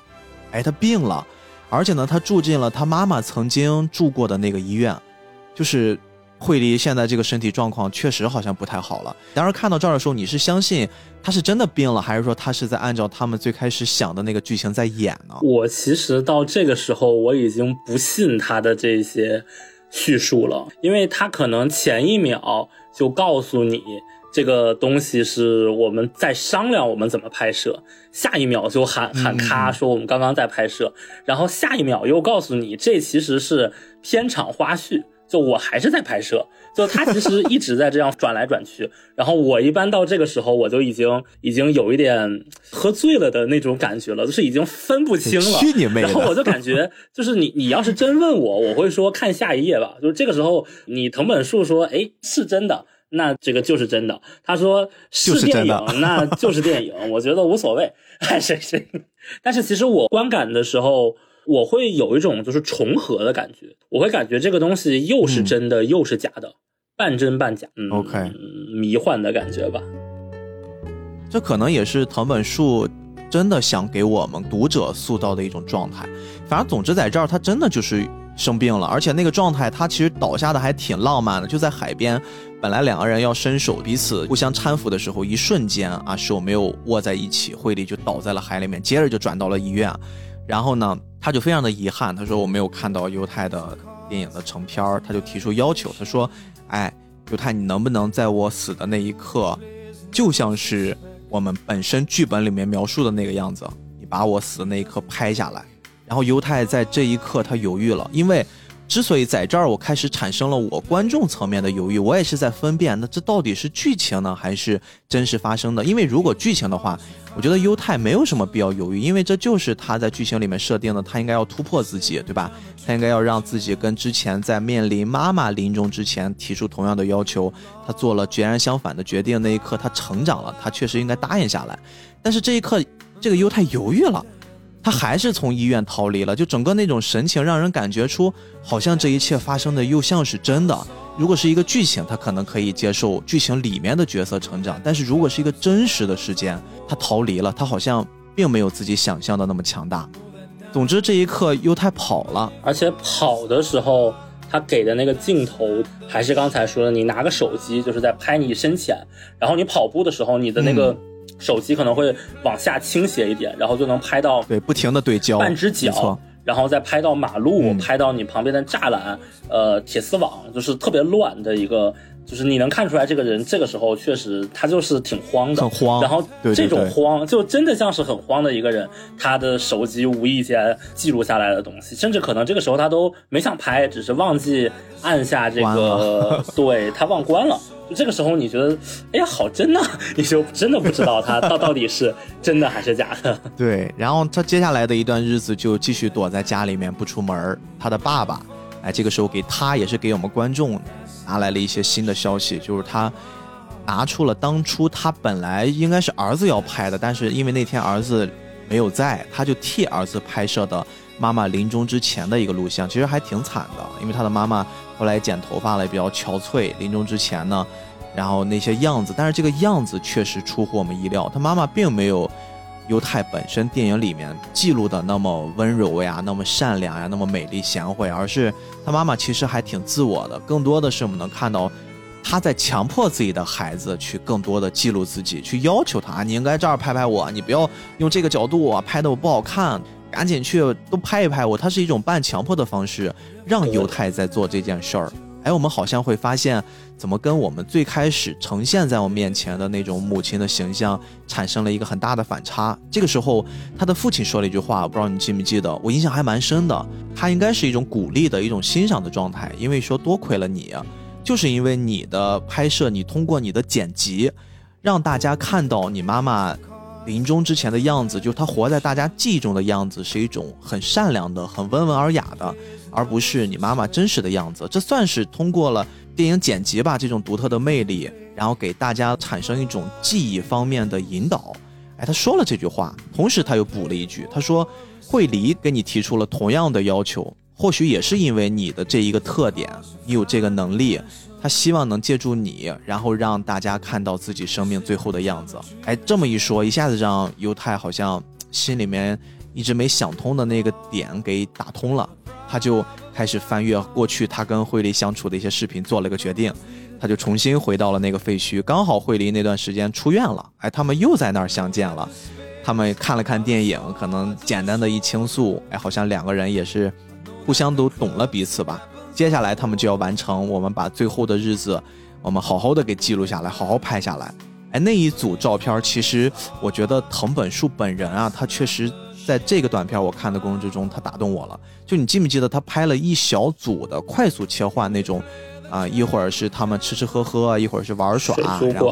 [0.51, 1.25] 哎，他病了，
[1.69, 4.95] 而且呢，他住进了他妈妈曾经住过的那个医院。
[5.53, 5.97] 就是
[6.39, 9.15] 惠梨现在这个身体状况确实好像不太好了。
[9.33, 10.87] 当时看到这儿的时候，你是相信
[11.21, 15.35] 他是真的病了，还是说他是在按照他们最开始想的那个剧情在演呢？
[15.43, 19.43] 我其实到这个时候我已经不信他的这些
[19.91, 23.83] 叙述了，因为他可能前一秒就告诉你
[24.33, 30.91] 这个东西是我们在商量我们怎么拍摄，下一秒就喊喊咔说我们刚刚在拍摄，
[31.23, 33.71] 然后下一秒又告诉你这其实是
[34.01, 35.03] 片场花絮。
[35.31, 45.59] 就我还是在拍摄，就他其实一直在这样转来转去，然后我一般到这个时候我就已经已经有一点喝醉了的那种感觉了，就是已经分不清了。
[45.59, 46.09] 去你妹的！
[46.09, 49.95] 然后我就感觉， 就是你你要是真问我，我会说看下一页吧。
[50.01, 54.21] 就是这个时候，你藤本树说，哎，是真的，那这个就是真的。
[54.43, 56.93] 他说是电影，那就是电影。
[57.09, 58.85] 我觉得无所谓，还是谁？
[59.41, 61.15] 但是其实我观感的时候。
[61.45, 66.53] 我会有一种就是重合的感觉，我会感觉这个东西又是真的又是假的，
[66.95, 67.67] 半真半假。
[67.75, 68.31] 嗯，OK，
[68.73, 69.81] 迷幻的感觉吧。
[71.29, 72.87] 这可能也是藤本树
[73.29, 76.07] 真的想给我们读者塑造的一种状态。
[76.45, 82.21] 反正总之在这儿，他真的就是生病了，而且那个状态他其实倒下的还挺浪漫的，就在海边。
[82.61, 89.91] 本来两个人要伸手彼此互相搀扶的时候，一瞬间啊手没有握在一起，惠利就倒在了海里面，接着就转到了医院。
[90.51, 90.99] 然后呢？
[91.21, 93.77] 他就非常的遗憾，他说我没有看到犹太的
[94.09, 96.29] 电影的成片儿，他就提出要求，他说，
[96.67, 96.93] 哎，
[97.29, 99.57] 犹太，你能不能在我死的那一刻，
[100.11, 100.97] 就像是
[101.29, 103.65] 我们本身剧本里面描述的那个样子，
[103.97, 105.63] 你把我死的那一刻拍下来。
[106.05, 108.45] 然后犹太在这一刻他犹豫了，因为。
[108.91, 115.81] 之所以在这儿，我开始产生了我观众层面的犹豫，我也是在分辨，那这到底是剧情呢，还是真实发生的？
[115.85, 116.99] 因为如果剧情的话，
[117.33, 122.51] 我觉得犹太没有什么必要犹豫，因为这就是他在剧情里面设定的，他应该要突破自己，对吧？
[122.85, 127.49] 他应该要让自己跟之前在面临妈妈临终之前提出同样的要求，
[127.87, 131.79] 他做了截然相反的决定，那一刻他成长了，他确实应该答应下来。
[132.21, 132.83] 但是这一刻，
[133.21, 134.21] 这个犹太犹豫了。
[134.83, 140.75] 他还是从医院逃离了，就整个那种神情让人感觉出，好像这一切发生的又像是真的。
[141.17, 150.09] 如果是一个剧情，他可能可以接受剧情里面的角色成长，但是如果是一个真实的事件，他逃离了，他好像并没有自己想象的那么强大。
[150.71, 154.11] 总之，这一刻犹太跑了，而且跑的时候，
[154.49, 155.67] 他给的那个镜头
[156.07, 158.97] 还是刚才说的，你拿个手机就是在拍你身前，
[159.37, 160.97] 然后你跑步的时候，你的那个。
[161.39, 169.17] 手机可能会往下倾斜一点，然后就能拍到对，不停的对焦半只脚，然后再拍到马路，拍到你旁边的栅栏，
[169.49, 171.93] 呃，铁丝网，就是特别乱的一个，
[172.25, 176.01] 就是你能看出来这个人这个时候确实他就是挺慌的，很慌。
[176.01, 176.23] 然后
[176.55, 187.59] 这种慌就真的像是很慌的一个人，他的手机无意间记录下来的东西，甚至可能这个时候他都没想拍，只是忘记按下这个， 对他忘关了。
[187.95, 188.77] 这个时候你觉得，
[189.13, 189.79] 哎呀，好真呐！
[190.15, 193.39] 你就真的不知道他到 到底是真的还是假的。
[193.55, 198.41] 对，然后他接下来的一段日子就继续躲在家里面不出门他的爸爸，
[198.81, 200.79] 哎，这个时候给他也是给我们观众
[201.25, 203.11] 拿来了一些新的消息，就是他
[203.85, 208.29] 拿出了当初他本来应该是儿子要拍的，但是因为那天儿子
[208.69, 210.85] 没有在，他就替儿子拍摄的
[211.17, 214.65] 妈妈临终之前的一个录像，其实还挺惨的，因为他的妈妈。
[215.01, 216.75] 后来剪头发了，也比较憔悴。
[216.77, 217.65] 临终之前呢，
[218.15, 221.27] 然后那些样子，但是这个样子确实出乎我们意料。
[221.33, 222.29] 他妈妈并没有
[222.87, 228.53] 犹太本身电影里面记录的那么温柔呀，那么善良呀，那么美丽贤惠，而是
[228.85, 230.37] 他妈妈其实还挺自我的。
[230.41, 231.71] 更多的是我们能看到
[232.23, 239.81] 他在强迫自己的孩子去更多的记录自己，去要求他：你应该这儿拍拍我，你不要用这个角度啊，拍的我不好看。
[240.11, 243.15] 赶紧去都拍一拍我，它是一种半强迫的方式，
[243.45, 245.11] 让犹太在做这件事儿。
[245.43, 246.63] 哎，我们好像会发现，
[246.95, 252.77] 怎么跟我们最开始呈现在我面前的那种母亲的形象产生了一个很大的反差。
[252.91, 253.43] 这个时候，
[253.75, 256.85] 他的父亲说了一句话，我不知道你记不记得，我印象还蛮深的。
[257.15, 260.75] 他应该是一种鼓励的一种欣赏的状态，因为说多亏了你，
[261.23, 264.31] 就是因为你的拍摄，你通过你的剪辑，
[264.79, 266.55] 让大家看到你妈妈。
[267.07, 272.55] 临终之前的样子，就是他活在大家记忆中的样子，是一种很善良的、很温文尔雅的，
[272.91, 274.67] 而不是你妈妈真实的样子。
[274.69, 275.85] 这算是通过了
[276.15, 281.53] 电影剪辑吧，这种独特的魅力，然后给大家产生一种记忆方面的引导。
[281.97, 284.67] 哎，他说了这句话，同时他又补了一句，他说
[285.05, 289.69] ：“惠梨给你提出了同样的要求，或许也是因为你的这一个特点，
[290.05, 290.99] 你有这个能力。”
[291.43, 295.57] 他希望能借助你，然后让大家看到自己生命最后的样子。
[295.85, 299.17] 哎，这么一说，一下子让犹太好像心里面
[299.51, 302.07] 一直没想通的那个点给打通了。
[302.51, 302.83] 他就
[303.13, 306.53] 开始翻阅过去他跟惠梨相处的一些视频，做了个决定。
[306.99, 310.45] 他就重新回到了那个废墟，刚好惠梨那段时间出院了。
[310.57, 312.07] 哎，他们又在那儿相见了。
[312.63, 316.93] 他们看了看电影，可能简单的一倾诉，哎，好像两个人也是
[317.45, 318.79] 互相都懂了彼此吧。
[319.15, 321.81] 接下来他们就要完成，我们把最后的日子，
[322.21, 324.31] 我们好好的给记录下来，好好拍下来。
[324.73, 326.31] 哎，那一组照片，其实
[326.61, 328.91] 我觉得藤本树本人啊，他确实
[329.25, 331.59] 在这个短片我看的过程之中，他打动我了。
[331.85, 335.21] 就你记不记得他拍了一小组的快速切换那种，
[335.69, 338.89] 啊，一会儿是他们吃吃喝喝，一会儿是玩耍，然后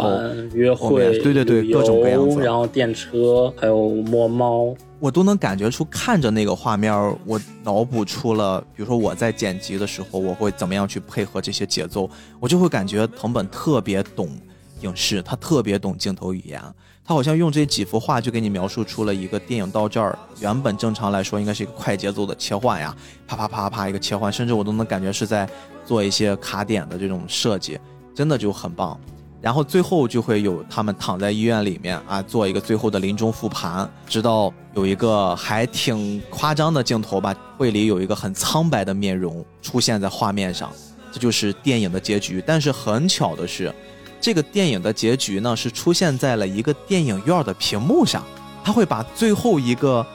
[0.53, 6.93] 约会，对对对，各种各样子，然后电车，还有摸猫，我都能感觉出，看着那个画面，
[7.25, 12.09] 我脑补出了，比如说我在剪辑的时候，我会怎么样去配合这些节奏，
[12.39, 14.29] 我就会感觉藤本特别懂
[14.81, 16.61] 影视，他特别懂镜头语言。
[17.09, 22.95] 他好像用这几幅画就给你描述出了一个电影到这儿，原本正常来说应该是一个快节奏的切换呀，
[23.25, 25.49] 啪啪啪啪一个切换，甚至我都能感觉是在
[25.83, 27.79] 做一些卡点的这种设计，
[28.13, 28.95] 真的就很棒。
[29.41, 40.71] 然后最后就会有他们躺在医院里面啊，做一个最后的临终复盘，直到有一个还挺夸张的镜头吧，会里有一个很苍白的面容出现在画面上，
[41.11, 42.43] 这就是电影的结局。
[42.45, 43.73] 但是很巧的是。
[44.21, 48.23] 这个电影的结局呢，是出现在了一个电影院的屏幕上，
[48.63, 50.05] 他会把最后一个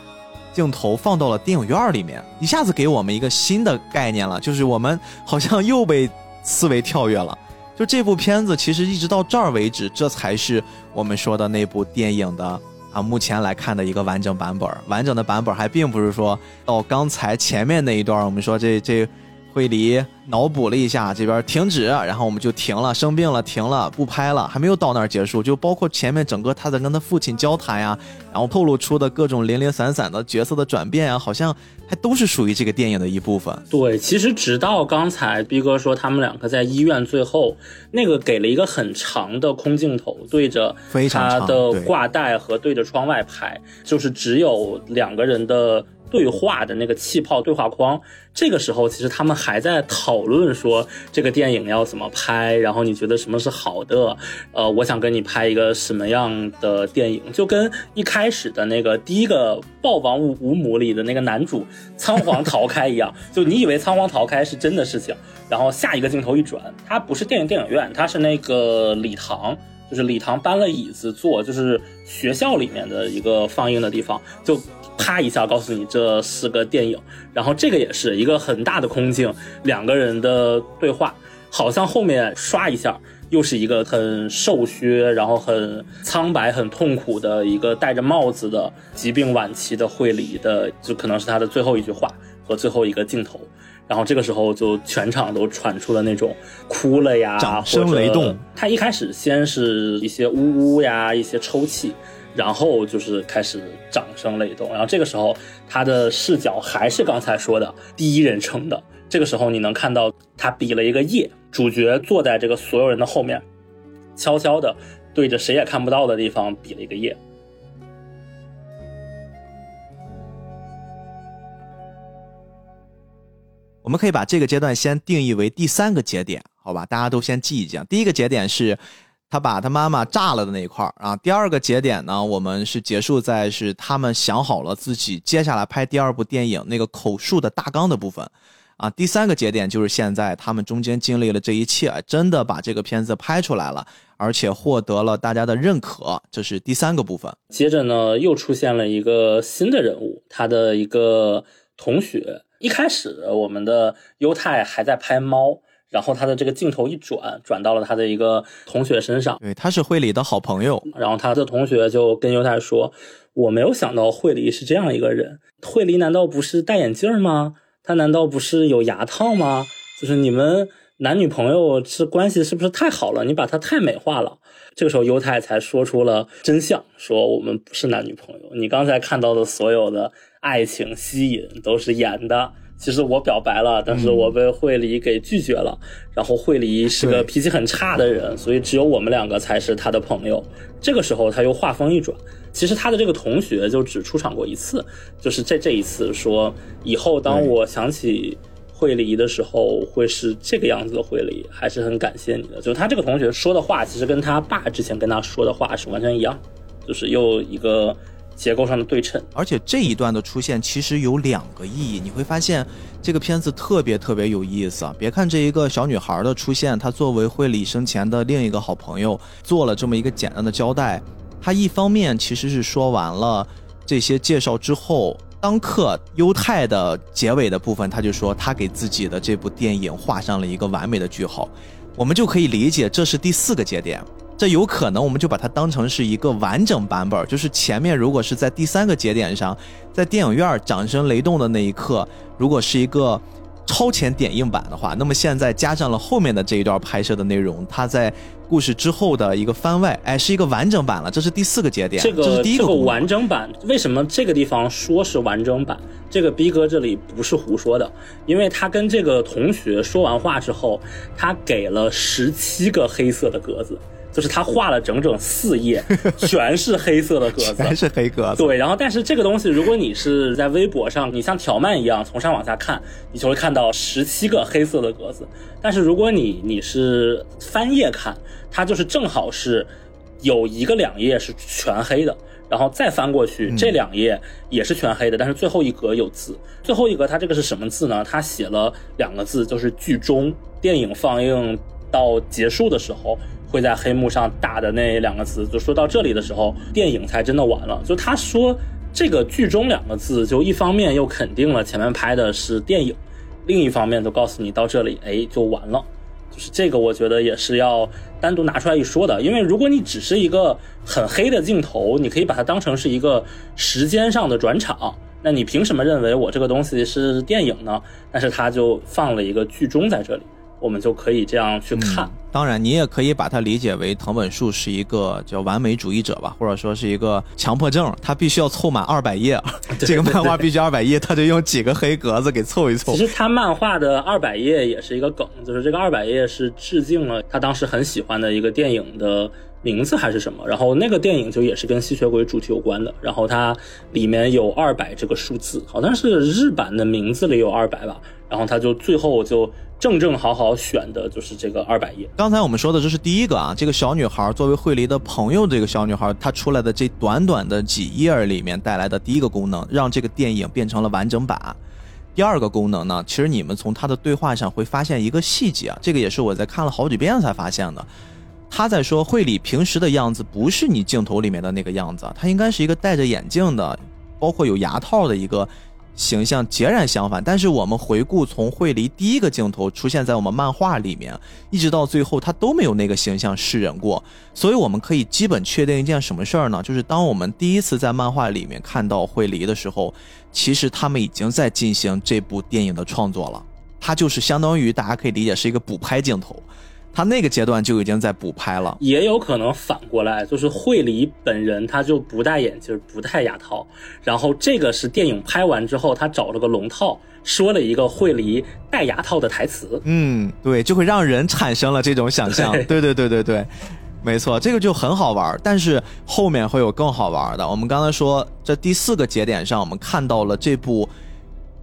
[0.52, 6.08] 镜头放到了电影院里面，一下子给我们一个新的概念了，就是我们好像又被
[6.42, 7.36] 思维跳跃了。
[7.76, 12.60] 就这部片子，其实一直到这儿为止，这才是我们说的那部电影的
[12.92, 14.68] 啊，目前来看的一个完整版本。
[14.86, 19.08] 完整的版本还并不是说到刚才前面那一段，我们说这这。
[19.54, 27.96] 惠梨脑补了一下，这边停止，然后我们就停了，生病了，停了，不拍了，还没有到那儿结束，就包括前面整个他在跟他父亲交谈呀，
[28.32, 31.54] 然后透露出的各种零零散散的角色的转变啊，好像
[31.86, 33.56] 还都是属于这个电影的一部分。
[33.70, 37.56] 对，其实直到刚才逼哥说他们两个在医院最后
[37.92, 40.74] 那个给了一个很长的空镜头，对着
[41.12, 45.84] 他的挂带和对着窗外拍，就是只有两个人的。
[46.14, 48.00] 对话的那个气泡对话框，
[48.32, 54.16] 这个时候其实他们还在讨论说这个电影要怎么拍，然后你觉得什么是好的？
[54.52, 57.20] 呃，我想跟你拍一个什么样的电影？
[57.32, 65.12] 就跟一开始的那个第一个《暴王无无母》里的那个男主仓皇逃开一样，就你以为仓皇逃开是真的事情，
[65.48, 69.58] 然后下一个镜头一转，它不是电影电影院，它是那个礼堂，
[69.90, 74.56] 就是礼堂搬了椅子坐，就是学校里面的一个放映的地方，就。
[74.96, 76.98] 啪一下告诉你这是个电影，
[77.32, 79.32] 然后这个也是一个很大的空镜，
[79.64, 81.14] 两个人的对话，
[81.50, 82.98] 好像后面刷一下
[83.30, 92.08] 又是一个很瘦削，然后很苍白、很痛苦的一个戴着帽子的疾病晚期的惠理的，就可能是他的最后一句话
[92.46, 93.40] 和最后一个镜头，
[93.88, 96.34] 然后这个时候就全场都传出了那种
[96.68, 98.36] 哭了呀，掌声雷动。
[98.54, 101.92] 他一开始先是一些呜呜呀，一些抽泣。
[102.34, 105.36] 然后就是开始掌声雷动，然后这个时候
[105.68, 108.82] 他的视角还是刚才说的第一人称的。
[109.08, 113.40] 这个时候你能看到他比了一个耶，主角坐在这个所有人的后面，
[114.16, 114.74] 悄悄的
[115.14, 117.16] 对着谁也看不到的地方比了一个耶。
[123.82, 126.84] 我们可以把这个阶段先定义为第三个节点，好吧？
[126.86, 127.78] 大家都先记一记。
[127.88, 128.76] 第一个节点是。
[129.34, 138.24] 他把他妈妈炸了的那一块儿啊，第二个节点呢，我们是结束在是他们想好了自己接下来拍第二部电影那个口述的大纲的部分，
[138.76, 143.84] 啊，第三个节点就是现在他们中间经历了这一切，真的把这个片子拍出来了，
[144.16, 147.34] 而且获得了大家的认可，这是第三个部分。
[147.48, 151.44] 接着呢，又出现了一个新的人物，他的一个
[151.76, 152.42] 同学。
[152.60, 155.58] 一开始我们的犹太还在拍猫。
[155.94, 159.38] 然后他的这个镜头一转，转到了他的一个同学身上。
[159.40, 160.82] 对，他是惠里的好朋友。
[160.96, 162.92] 然后他的同学就跟犹太说
[163.34, 165.38] ：“我没有想到惠里是这样一个人。
[165.62, 167.54] 惠里难道不是戴眼镜吗？
[167.84, 169.64] 他难道不是有牙套吗？
[170.00, 173.24] 就是你们男女朋友是关系是不是太好了？
[173.24, 174.38] 你把他太美化了。”
[174.74, 178.50] 这个时候犹太才说出了真相，说我们不是男女朋友。
[178.56, 182.50] 你刚才看到的所有的爱情吸引都是演的。
[182.76, 185.78] 其实我表白了，但是我被惠理给拒绝了。
[186.12, 190.44] 然后惠理是个脾气很差的人，所以只有我们两个才是他的朋友。
[190.80, 192.14] 这个时候他又话锋一转，
[192.52, 194.84] 其实他的这个同学就只出场过一次，
[195.18, 198.36] 就是这这一次说以后当我想起
[198.70, 202.60] 惠理的时候，会是这个样子的惠理，还是很感谢你的。
[202.60, 206.38] 就他这个同学说的话，其实跟他爸之前跟他说的话是完全一样，
[206.86, 207.96] 就是又一个。
[208.34, 212.00] 结构上的对称，而且这一段的出现其实有两个意义。
[212.02, 212.66] 你会发现
[213.02, 214.94] 这个片子特别特别有意思啊！
[214.98, 221.00] 别看这一个小女孩的出现，她作为惠理生前的另一个好朋友，做了这么一个简单的交代。
[221.40, 223.46] 她一方面其实是说完了
[223.86, 231.48] 这些介绍之后，当刻犹太的结尾的部分，他就说他给自己的这部电影画上了一个完美的句号。
[231.96, 234.02] 我们就可以理解这是第四个节点。
[234.36, 239.56] 这有可能，我们就把它当成是一个完整版本，就是前面如果是在第三个节点上，
[239.92, 242.06] 在电影院掌声雷动的那一刻，
[242.36, 243.20] 如果是一个
[243.66, 248.12] 超前点映版的话，那么现在加上了后面的这一段拍摄的内容，它在
[248.48, 251.10] 故事之后的一个番外，哎，是一个完整版了。
[251.10, 255.78] 这是第四个节点，这个是第一这个完整版，为什么这个地方说是完整版？
[256.10, 257.90] 这个逼哥这里不是胡说的，
[258.26, 260.78] 因为他跟这个同学说完话之后，
[261.16, 263.78] 他给了十七个黑色的格子，
[264.14, 265.84] 就是他画了整整四页，
[266.16, 268.42] 全是黑色的格子，全是黑格子。
[268.42, 275.26] 对，然后但是这个东西，如果你是在微博上，你像条漫一样从上往下看，你就会看到十七个黑色的格子。
[275.60, 278.16] 但是如果你你是翻页看，
[278.50, 279.66] 它就是正好是
[280.22, 282.16] 有一个两页是全黑的，
[282.48, 286.38] 然后再翻过去，这两页也是全黑的，但是最后一格有字。
[286.62, 288.04] 最后一格它这个是什么字呢？
[288.08, 290.32] 它写了两个字，就是剧终。
[290.60, 291.58] 电影放映
[291.90, 293.18] 到结束的时候，
[293.54, 297.80] 会在黑幕上打的那两个词，就说到这里的时候，电影才真的完了。
[297.84, 298.58] 就他说
[298.92, 302.92] 这个剧中两个字，就一方面又肯定了前面拍的是电影，
[303.46, 305.80] 另一方面就告诉你到这里，哎，就完了。
[306.32, 307.88] 就是这个，我觉得也是要
[308.20, 313.24] 单独拿出来一说的，因为如果你只是一个很黑的镜头，你可以把它当成是一个
[313.54, 314.92] 时间上的转场，
[315.22, 317.80] 那你凭什么认为我这个东西是电影呢？
[318.10, 320.22] 但是他就放了一个剧中在这里。
[320.64, 322.10] 我们就可以这样去看。
[322.32, 329.38] 当然，你也可以把它理解为藤本树是一个叫完美主义者吧，或者说是一个强迫症，他必须要凑满二百页，
[329.78, 332.92] 这个漫画必须二百页，他就用几个黑格子给凑一凑。
[332.92, 339.30] 其实他漫画的二百页也是一个梗，就是这个二百页是致敬了他当时很喜欢的一个电影的
[339.64, 343.56] 名字还是什么，然后那个电影就也是跟吸血鬼主题有关的，然后它
[343.90, 349.50] 里面有二百这个数字，好像是日版的名字里有二百吧，然后他就最后就。
[349.76, 352.08] 正正好好选的就是这个二百页。
[352.16, 361.54] 刚才我们说的这是第一个啊，这个小女孩作为惠梨的朋友，这个小女孩她出来的这短短的几页里面带来的第一个功能，让这个电影变成了完整版。
[362.14, 367.86] 第二个功能呢，其实你们从她的对话上会发现一个细节啊，这个也是我在看了好几遍才发现的。
[368.56, 373.76] 他在说惠理平时的样子不是你镜头里面的那个样子，他应该是一个戴着眼镜的，
[374.20, 375.48] 包括有牙套的一个。
[375.96, 381.16] 形象截然相反，但是我们回顾从惠梨第一个镜头出现在我们漫画里面，
[381.50, 384.02] 一直到最后，他都没有那个形象示人过，
[384.34, 386.60] 所以我们可以基本确定一件什么事儿呢？
[386.64, 389.94] 就是当我们第一次在漫画里面看到惠梨的时候，
[390.32, 393.40] 其实他们已经在进行这部电影的创作了，
[393.78, 396.42] 它就是相当于大家可以理解是一个补拍镜头。
[396.94, 403.66] 他那个阶段就已经在补拍了，也有可能反过来，就是惠梨本人他就不戴眼镜，不戴牙套，
[404.04, 409.80] 然后这个是电影拍完之后，他找了个龙套，说了一个惠梨戴牙套的台词。
[409.84, 412.52] 嗯，对，就会让人产生了这种想象。
[412.68, 413.44] 对对对对对，
[414.02, 415.36] 没错，这个就很好玩。
[415.42, 417.48] 但是后面会有更好玩的。
[417.48, 420.88] 我们刚才说这第四个节点上，我们看到了这部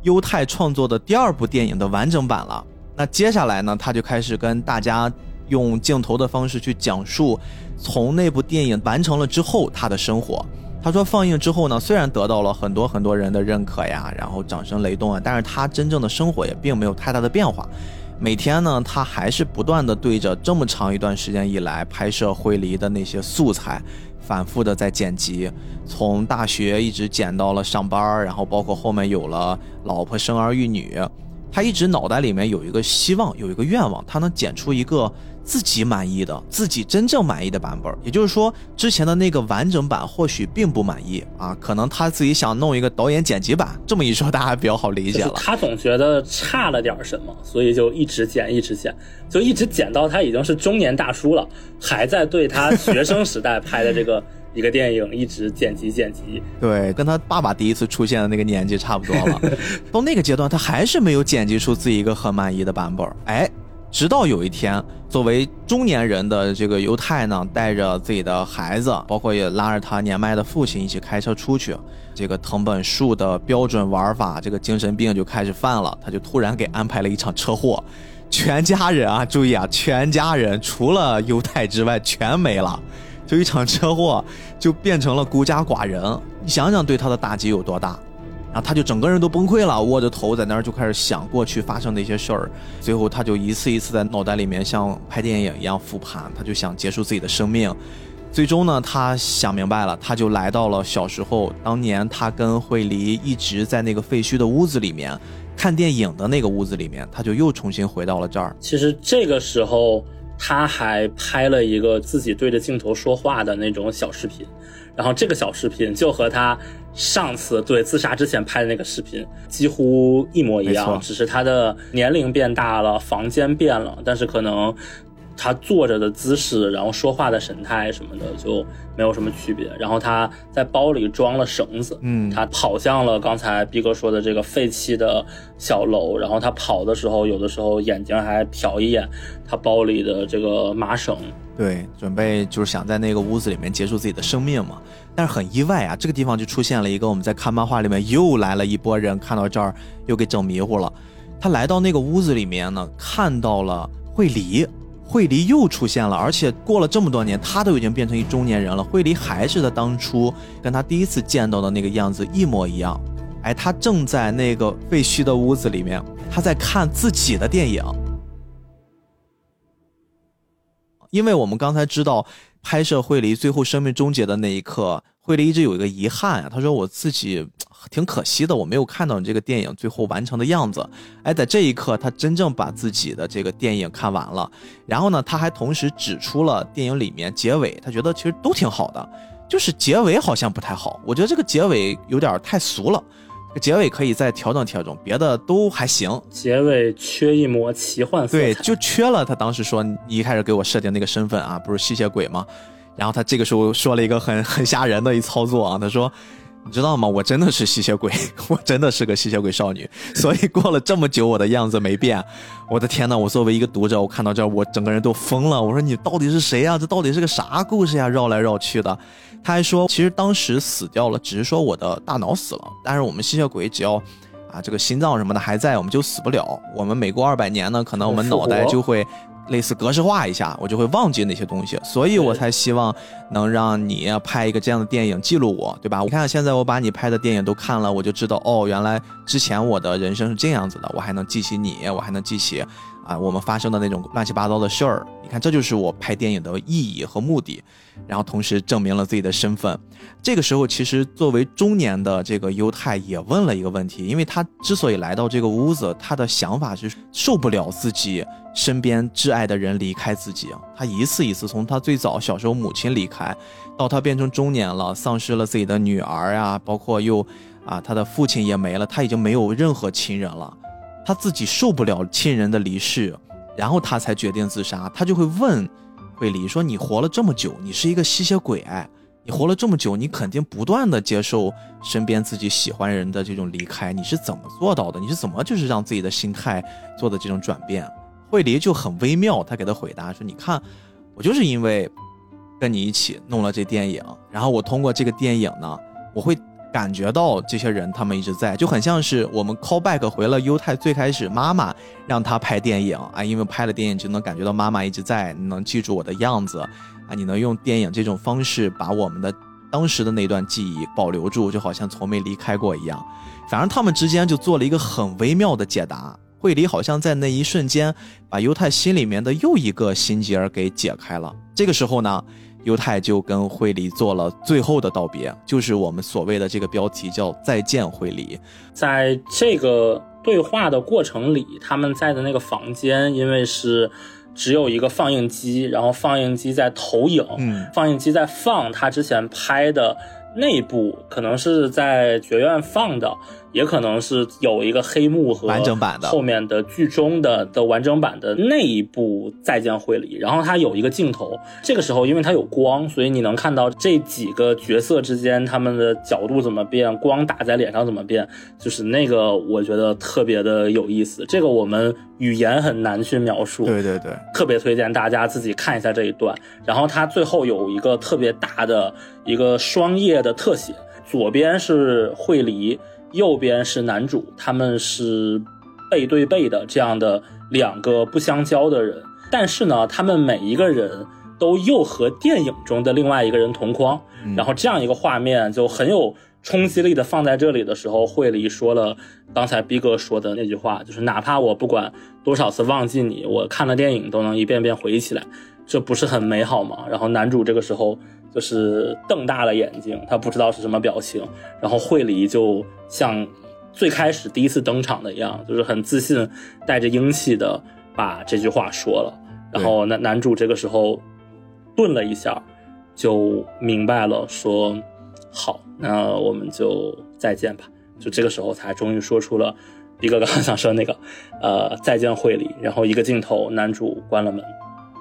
[0.02, 2.66] 优太创作的第二部电影的完整版了。
[3.02, 5.12] 那接下来呢，他就开始跟大家
[5.47, 7.39] 用镜头的方式去讲述，
[7.76, 10.45] 从那部电影完成了之后他的生活。
[10.84, 17.68] 他说放映之后呢，虽然得到了很多很多人的认可呀，然后掌声雷动啊，但是他真正的生活也并没有太大的变化。
[18.20, 23.82] 每天呢，他还是不断的对着这么长一段时间以来拍摄惠梨的那些素材，
[24.20, 25.52] 反复的在剪辑，
[25.88, 31.02] 从大学一直剪到了上班，然后包括后面有了老婆生儿育女。
[31.52, 35.12] 他一直脑袋里面有一个希望，有一个愿望，他能剪出一个
[35.43, 37.93] 自己满意的、自己真正满意的版本。
[38.04, 43.80] 也就是说，之前的那个完整版或许并不满意啊，可能他自己想弄一个导演剪辑版。
[43.86, 45.34] 这么一说，大家比较好理解了。
[45.36, 48.95] 他总觉得差了点什么，所以就一直剪，一直剪，
[49.30, 51.47] 就一直剪到他已经是中年大叔了，
[51.82, 54.24] 还在对他学生时代拍的这个。
[54.54, 59.41] 一个电影一直剪辑剪辑，对，跟他爸爸第一次出现的那个年纪差不多了。
[59.91, 63.08] 到那个阶段，他还是没有剪辑出自己一个很满意的版本。
[63.26, 63.49] 哎，
[63.89, 71.76] 直到有一天，作为中年人的这个犹太呢，带着自己的孩子，包括也拉着他年迈的父亲一起开车出去。
[72.14, 75.97] 这个藤本树的标准玩法，这个精神病就开始犯了。
[76.04, 77.82] 他就突然给安排了一场车祸，
[78.30, 82.78] 全家人啊，注意啊，全家人除了犹太之外全没了。
[83.26, 84.24] 就一场车祸，
[84.60, 86.04] 就变成了孤家寡人。
[86.44, 88.00] 你想想，对他的打击有多大？
[88.54, 92.52] 然后他就整个人都崩溃了，握着头在那儿就开始想过去发生的一些事儿。
[92.82, 97.74] 最后，他就一次一次在脑袋里面像拍电影一样复盘，他就想结束自己的生命。
[98.30, 105.18] 最终呢，他想明白了，他就来到了小时候，当年他跟惠梨一直在那个废墟的屋子里面
[105.56, 108.54] 看电影的那个屋子里面，他就又重新回到了这儿。
[108.60, 110.04] 其实这个时候。
[110.44, 114.44] 他还拍了一个自己对着镜头说话的那种小视频，
[114.96, 116.58] 然后这个小视频就和他
[116.96, 124.76] 上次对自杀之前拍的那个视频几乎一模一样，只是他的年龄变大了，房间变了，但是可能
[125.44, 128.64] 他坐着的姿势，然后说话的神态什么的就
[128.96, 129.68] 没有什么区别。
[129.80, 135.26] 然后他在包里装了绳子，嗯他跑向了刚才逼哥说的这个废弃的
[135.58, 136.16] 小楼。
[136.16, 139.10] 然后他跑的时候，有的时候眼睛还瞟一眼
[139.44, 141.18] 他包里的这个麻绳。
[141.58, 144.80] 对，准备就是想在那个屋子里面结束自己的生命嘛。
[145.16, 149.74] 但是很意外啊，这个地方就出现了一个我们在看漫画里面又来了一波人，看到这儿
[150.06, 150.94] 又给整迷糊了。
[151.39, 154.68] 他来到那个屋子里面呢，看到了惠梨，
[155.12, 160.34] 惠梨又出现了，而且过了这么多年，他都已经变成一中年人了，惠梨还是他当初
[160.64, 162.97] 跟他第一次见到的那个样子一模一样。
[163.43, 166.01] 哎，他正在那个废墟的屋子里面，
[166.32, 167.84] 他在看自己的电影。
[171.09, 172.26] 因为我们刚才知道，
[172.64, 177.48] 拍摄惠梨最后生命终结的那一刻，惠利一直有一个遗憾啊，他说我自己
[177.92, 180.88] 挺可惜的，我没有看到你这个电影最后完成的样子。
[181.22, 184.52] 哎，在这一刻，他真正把自己的这个电影看完了，
[184.88, 189.10] 然后呢，他还同时指出了电影里面结尾，他觉得其实都挺好的，
[189.48, 193.02] 就是结尾好像不太好，我觉得这个结尾有点太俗了。
[193.50, 196.10] 这个结尾可以再调整调整，别的都还行。
[196.30, 198.54] 结尾缺一抹奇幻色彩。
[198.54, 202.46] 对，就缺了他当时说你一开始给我设定那个身份啊，不是吸血鬼吗？
[203.02, 206.12] 然后他这个时候说了一个很很吓人的一操作啊，他说。
[206.64, 207.08] 你知道吗？
[207.08, 208.14] 我真的是吸血鬼，
[208.47, 212.24] 我真的是个吸血鬼少女， 所以过了这么久，我的样子没变。
[212.70, 213.18] 我的天呐！
[213.18, 215.60] 我作为一个读者，我看到这儿，我整个人都疯了。
[215.60, 218.08] 我说你到底是谁呀、这到底是个啥故事呀？
[218.08, 218.95] 绕来绕去的。
[219.43, 223.95] 他还说，其实当时死掉了，只是说我的大脑死了，但是我们吸血鬼只要
[224.52, 226.45] 啊这个心脏什么的还在，我们就死不了。
[226.76, 229.04] 我们每过二百年呢，可能我们脑袋就会
[229.52, 232.95] 类似格式化一下，我就会忘记那些东西，所以我才希望
[233.30, 235.99] 能让你拍一个这样的电影记录我，对吧？
[236.02, 242.66] 你看现在我把你拍的电影都看了，我就知道哦，原来之前我的人生是这样子的，我还能记起你，我还能记起
[243.12, 245.05] 啊我们发生的那种乱七八糟的事儿。
[245.22, 247.62] 你看，这就是我拍电影的意义和目的，
[248.07, 249.78] 然后同时证明了自己的身份。
[250.22, 260.47] 这个时候，其实作为中年的这个犹太也问了一个问题，因为他之所以来到这个屋子，他的想法是受不了自己身边挚爱的人离开自己。
[260.76, 263.36] 他一次一次从他最早小时候母亲离开，
[263.78, 267.26] 到他变成中年了，丧失了自己的女儿呀、包括又
[267.66, 270.57] 啊他的父亲也没了，他已经没有任何亲人了，
[271.12, 273.14] 他自己受不了亲人的离世，
[273.57, 274.89] 然后他才决定自杀。
[274.95, 275.70] 他就会问
[276.16, 278.66] 惠梨说：“你活了这么久，你是一个吸血鬼。”
[279.24, 281.53] 你活了这么久，你肯定不断的接受
[281.84, 285.01] 身边自己喜欢人的这种离开，你是怎么做到的？
[285.01, 286.64] 你是怎么就是让自己的心态
[286.97, 287.86] 做的这种转变？
[288.30, 290.59] 惠梨就很微妙，他给他回答说：“你看，
[291.14, 291.91] 我就是因为
[292.57, 294.01] 跟你一起弄了这电影，
[294.32, 295.78] 然后我通过这个电影呢，
[296.14, 296.36] 我会
[296.72, 301.74] 感觉到这些人他们一直在，就很像是我们 call back 回了犹太最开始妈妈
[302.08, 306.60] 让他拍电影啊，因为拍了电影就能感觉到妈妈一直在，你能记住我的样子。”
[307.10, 309.34] 啊，你能用电影这种方式把我们的
[309.70, 313.06] 当时的那段记忆保留住，就好像从没离开过一样。
[313.50, 316.18] 反正他们之间就做了一个很微妙的解答。
[316.40, 317.94] 惠梨好像在那一瞬间
[318.30, 321.36] 把犹太心里面的又一个心结儿给解开了。
[321.54, 322.24] 这个时候呢，
[322.64, 328.39] 犹太就跟惠梨做了最后的道别，就是我们所谓的这个标题叫“再见，惠梨”。
[328.74, 333.89] 在这个对话的过程里，他们在的那个房间，因为是。
[334.34, 339.97] 只有一个放映机，然后放映机在投影，嗯，放映机在放他之前拍的
[340.38, 343.14] 那部，可能是在学院放的，
[343.52, 358.28] 也可能是有一个黑幕和完整版的后面的剧中的的完整版的那一部《再见惠梨》，然后它有一个镜头，这个时候因为它有光，所以你能看到这几个角色之间他们的角度怎么变，光打在脸上怎么变，
[358.58, 366.36] 就是那个我觉得特别的有意思，这个我们语言很难去描述，对对对，特别推荐大家自己看一下这一段。
[366.66, 368.93] 然后它最后有一个特别大的
[369.26, 370.74] 一个双页的特写，
[371.06, 372.80] 左边是惠梨，
[373.12, 375.41] 右边是男主，他们是
[375.89, 381.05] 背对背的这样的两个不相交的人，但是呢，他们每一个人
[381.38, 383.99] 都又和电影中的另外一个人同框，
[384.36, 388.96] 然后这样一个画面就很有冲击力的放在这里的时候，惠梨说了
[389.33, 391.92] 刚才逼哥说的那句话，就是哪怕我不管
[392.24, 395.24] 多少次忘记你，我看了电影都能一遍遍回忆起来，
[395.66, 396.86] 这不是很美好吗？
[396.89, 397.97] 然后男主这个时候
[398.33, 401.28] 就是瞪大了眼睛，他不知道是什么表情，
[401.62, 403.28] 然后惠梨就像
[403.74, 406.28] 最开始第一次登场的一样，就是很自信、
[406.66, 407.62] 带着英气的
[407.95, 409.13] 把这句话说了。
[409.51, 411.01] 然后男男主这个时候
[411.75, 412.41] 顿了一下，
[412.95, 414.78] 就明白了，说
[415.32, 417.66] 好，那我们就再见吧。
[417.99, 419.53] 就这个时候才终于说出了
[419.99, 420.95] 一个刚刚想说那个，
[421.41, 422.49] 呃，再见惠里。
[422.62, 424.43] 然后一个镜头，男主关了门。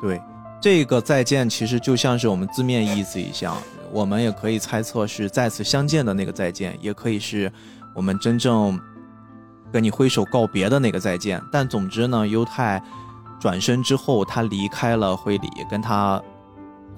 [0.03, 0.21] 对，
[0.61, 3.57] 这个再见其实就像是我们字面意思一样，
[3.91, 7.51] 我们也可以猜测是再次相见的那个再见，也可以是
[7.95, 8.79] 我们真正
[9.73, 11.41] 跟你挥手告别的那个再见。
[11.51, 12.83] 但总之呢，犹太。
[13.41, 16.23] 转身之后，他离开了会里，跟他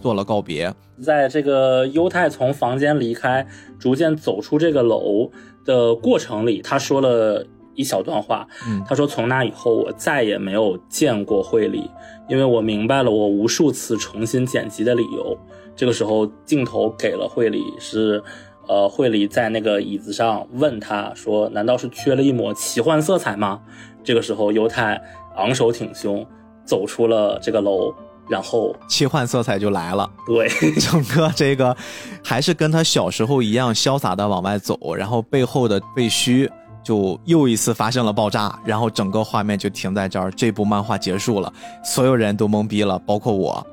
[0.01, 0.75] 做了告别。
[1.01, 3.47] 在这个犹太从房间离开，
[3.79, 5.31] 逐渐走出这个楼
[5.65, 8.45] 的过程里，他说了一小段话。
[8.89, 11.89] 他说：“从那以后，我再也没有见过会里，
[12.33, 15.37] 因为我明白了我无数次重新剪辑的理由。”
[15.77, 18.23] 这个时候，镜头给了惠里，是
[18.67, 23.61] 呃，惠里在那个椅子上问他说：“难道是缺了一抹奇幻色彩吗？”
[24.03, 25.01] 这个时候，犹太。
[25.35, 26.27] 昂首挺胸
[26.63, 27.91] 走出了这个楼，
[28.29, 30.07] 然后奇幻色彩就来了。
[30.27, 30.47] 对，
[30.77, 31.75] 整个这个
[32.23, 36.47] 还是跟他小时候一样潇洒的往外走，然后背后的废墟
[36.83, 41.53] 就又一次发生了爆炸，然后整个画面就停在这儿，这部漫画结束了，
[41.85, 43.67] 所有人都懵逼了，包括我，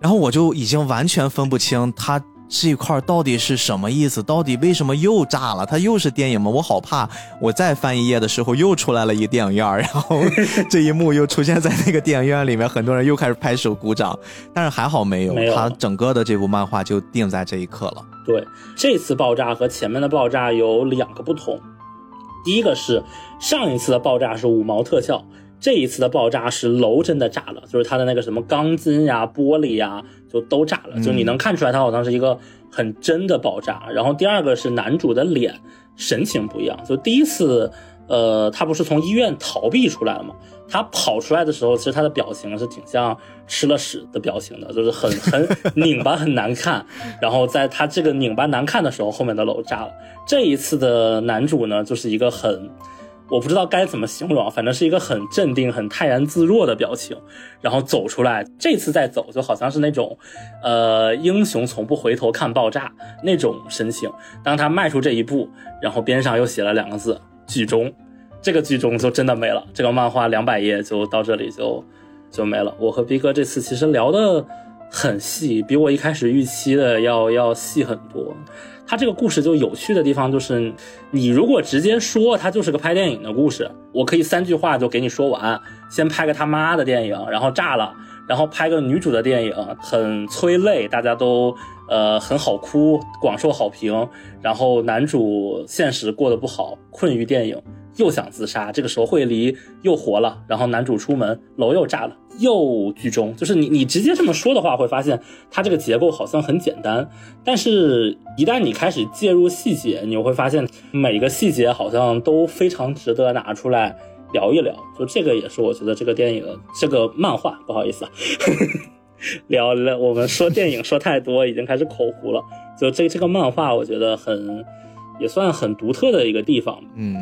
[0.00, 2.22] 然后我就已经完全分不清他。
[2.54, 4.22] 这一块到底是什么意思？
[4.22, 5.64] 到底为什么又炸了？
[5.64, 6.50] 它又是电影吗？
[6.50, 7.08] 我好怕，
[7.40, 10.20] 我再翻一页的时候又出来了一个电影院，然后
[10.68, 14.14] 这一幕又出现在那个电影院里面，很多人又开始拍手鼓掌。
[14.52, 18.04] 但是还好没有，它整个的这部漫画就定在这一刻了。
[18.26, 18.46] 对，
[18.76, 21.58] 这次爆炸和前面的爆炸有两个不同，
[22.44, 23.02] 第一个是
[23.38, 25.24] 上一次的爆炸是五毛特效。
[25.60, 31.00] 这一次的爆炸是楼真的炸了，就是它的那个什么钢筋呀、玻璃呀，就都炸了。
[31.00, 32.36] 就你能看出来，它好像是一个
[32.68, 33.84] 很真的爆炸。
[33.94, 35.54] 然后第二个是男主的脸
[35.94, 37.70] 神情不一样，就第一次，
[38.12, 40.34] 呃，他不是从医院逃避出来了吗？
[40.68, 43.16] 他跑出来的时候，其实他的表情是挺像
[43.46, 46.84] 吃了屎的表情的，就是很 很拧巴、很难看。
[47.22, 49.90] 然后在他这个拧巴难看的时候，后面的楼炸了。
[50.26, 52.70] 这一次的男主呢，就是一个很。
[53.30, 57.16] 我不知道该怎么形容，反正是一个很镇定、很泰然自若的表情，
[57.62, 58.44] 然后走出来。
[58.58, 60.18] 这次再走，就好像是那种，
[60.62, 64.10] 呃，英雄从不回头看爆炸那种神情。
[64.44, 65.48] 当他迈出这一步，
[65.80, 67.90] 然后边上又写了两个字“剧终”，
[68.42, 69.64] 这个剧中就真的没了。
[69.72, 71.82] 这个漫画两百页就到这里就
[72.30, 72.74] 就没了。
[72.78, 74.44] 我和逼哥这次其实聊的
[74.90, 78.36] 很细，比我一开始预期的要要细很多。
[78.84, 80.70] 他这个故事就有趣的地方就是，
[81.12, 85.58] 你如果直接说它就是个拍电影的故事，我可以三句话就给你说完。
[85.88, 87.94] 先拍个他妈的电影，然后炸了，
[88.28, 91.54] 然后拍个女主的电影，很催泪，大家都
[91.88, 94.06] 呃很好哭，广受好评。
[94.42, 97.62] 然后男主现实过得不好，困于电影。
[97.96, 103.34] 又想自杀，这个时候惠梨又活了，然后男主出门，楼又炸了，又剧终。
[103.36, 105.20] 就是你你直接这么说的话，会发现
[105.50, 107.08] 它这个结构好像很简单，
[107.44, 113.96] 但是一旦你开始介入细节，你会发现每个细节好像都非常值得拿出来
[114.32, 114.74] 聊一聊。
[114.98, 116.44] 就这个也是我觉得这个电影
[116.80, 118.10] 这个漫画，不好意思啊，
[119.48, 122.42] 聊了我们说电影说太多，已经开始口糊了。
[122.80, 124.64] 就这这个漫画，我觉得很。
[125.20, 126.78] 也算很独特的一个地方。
[126.96, 127.16] 嗯，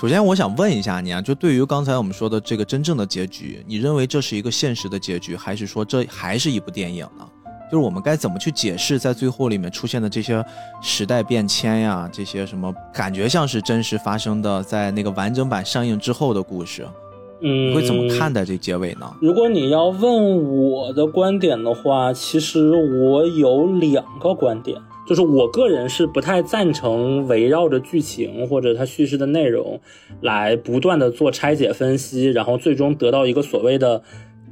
[0.00, 7.26] 首先我想问一下你啊，就对于刚才我们说的这个真正的结局，你认为这是一个现实的结局，还是说这还是一部电影呢？
[7.70, 10.44] 就是我们该怎么去解释在最后里面出现的这些
[10.82, 16.86] 时代变迁呀，这些什么感觉像是真实发生的，在那个完整版上映之后的故事，
[17.40, 19.10] 嗯，会怎么看待这结尾呢？
[19.22, 24.78] 如果你要问我的观点的话，其实我有两个观点。
[25.12, 29.78] 就是我个人是不太赞成围绕着剧情或者它叙事的内容
[30.22, 34.02] 来不断的做拆解分析，然后最终得到一个所谓的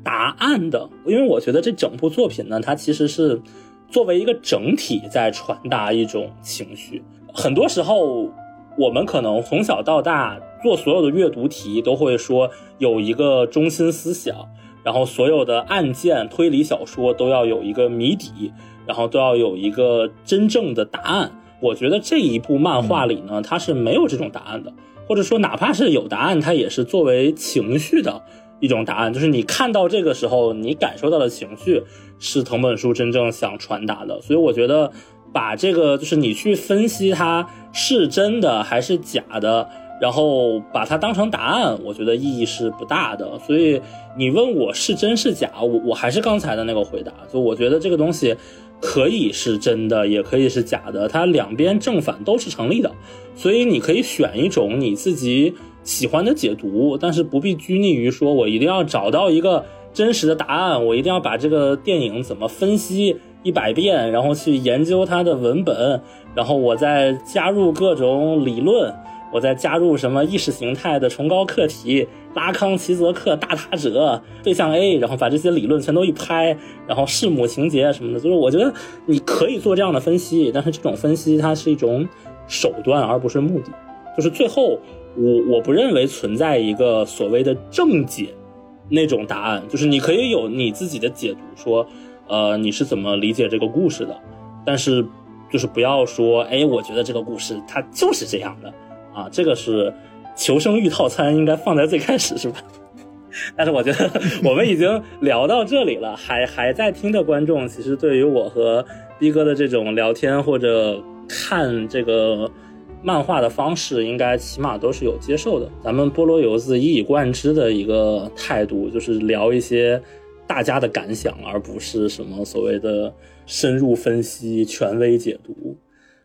[0.04, 0.86] 答案的。
[1.06, 3.40] 因为我觉得这整部作品呢，它其实是
[3.88, 7.02] 作为一个整体在传达一种情绪。
[7.32, 8.30] 很多时候，
[8.76, 14.36] 我们可能从小到大做所有的阅读题都会说有一个中心思想，
[14.84, 18.52] 然后所有的案件推理小说都要有一个谜底。
[18.86, 21.32] 然后都要有一个真正的答案。
[21.62, 24.72] 我觉得这一部漫画里呢，它是没有这种答案的，
[25.06, 28.22] 或者说哪怕是有答案，它也是作为情绪的
[28.60, 29.12] 一种答案。
[29.12, 31.82] 就是你看到这个时候，你感受到的情绪
[32.18, 34.22] 是藤本树真正想传达的。
[34.22, 34.90] 所以我觉得
[35.34, 39.68] 把这个就是你去分析它是真的还是假的，
[40.00, 43.38] 然后把它当成答案，我觉得意义是不大的。
[43.46, 43.78] 所以
[44.16, 48.34] 你问我是真是假，我我还是刚才的那个回答，就我觉得这个东西。
[48.80, 52.90] 可以是真的，也可以是假的，它两边正反都是成立的，
[53.36, 55.54] 所以你可以选一种你自己
[55.84, 66.00] 喜欢的解读，但是不必拘泥于说我一定要找到一个真实的答案，我一定要把这个电影怎么分析一百遍，然后去研究它的文本，
[66.34, 68.94] 然后我再加入各种理论，
[69.32, 78.72] 我再加入什么意识形态的崇高课题，拉康、齐泽克、大他者、对象 A，然后把这些理论全都一拍，然后弑母情节什么的，就是我觉得
[79.06, 82.08] 你可以做这样的分析，但是这种分析它是一种
[82.48, 83.70] 手段，而不是目的。
[84.16, 84.78] 就是最后，
[85.16, 88.34] 我我不认为存在一个所谓的正解
[88.88, 91.86] 那种答案，就是你可以有你自己的解读，说，
[92.26, 94.20] 呃，你是怎么理解这个故事的，
[94.66, 95.06] 但是
[95.50, 98.72] 就是不要说，哎，我觉得这个故事它就是这样的
[99.14, 99.92] 啊，这个是
[100.36, 102.62] 求生欲套餐应该放在最开始是吧？
[103.56, 104.10] 但是我觉得
[104.42, 108.84] 我们已经聊到这里了，还还在听的观众，其实对于我和
[109.18, 112.50] 逼哥的这种聊天或者看这个。
[113.02, 115.66] 漫画的方式应该起码都是有接受的。
[115.82, 119.98] 咱们菠萝油子一以贯之的一个态度就是聊一些
[120.46, 123.10] 大家的感想，而不是什么所谓的
[123.46, 125.74] 深入分析、权威解读。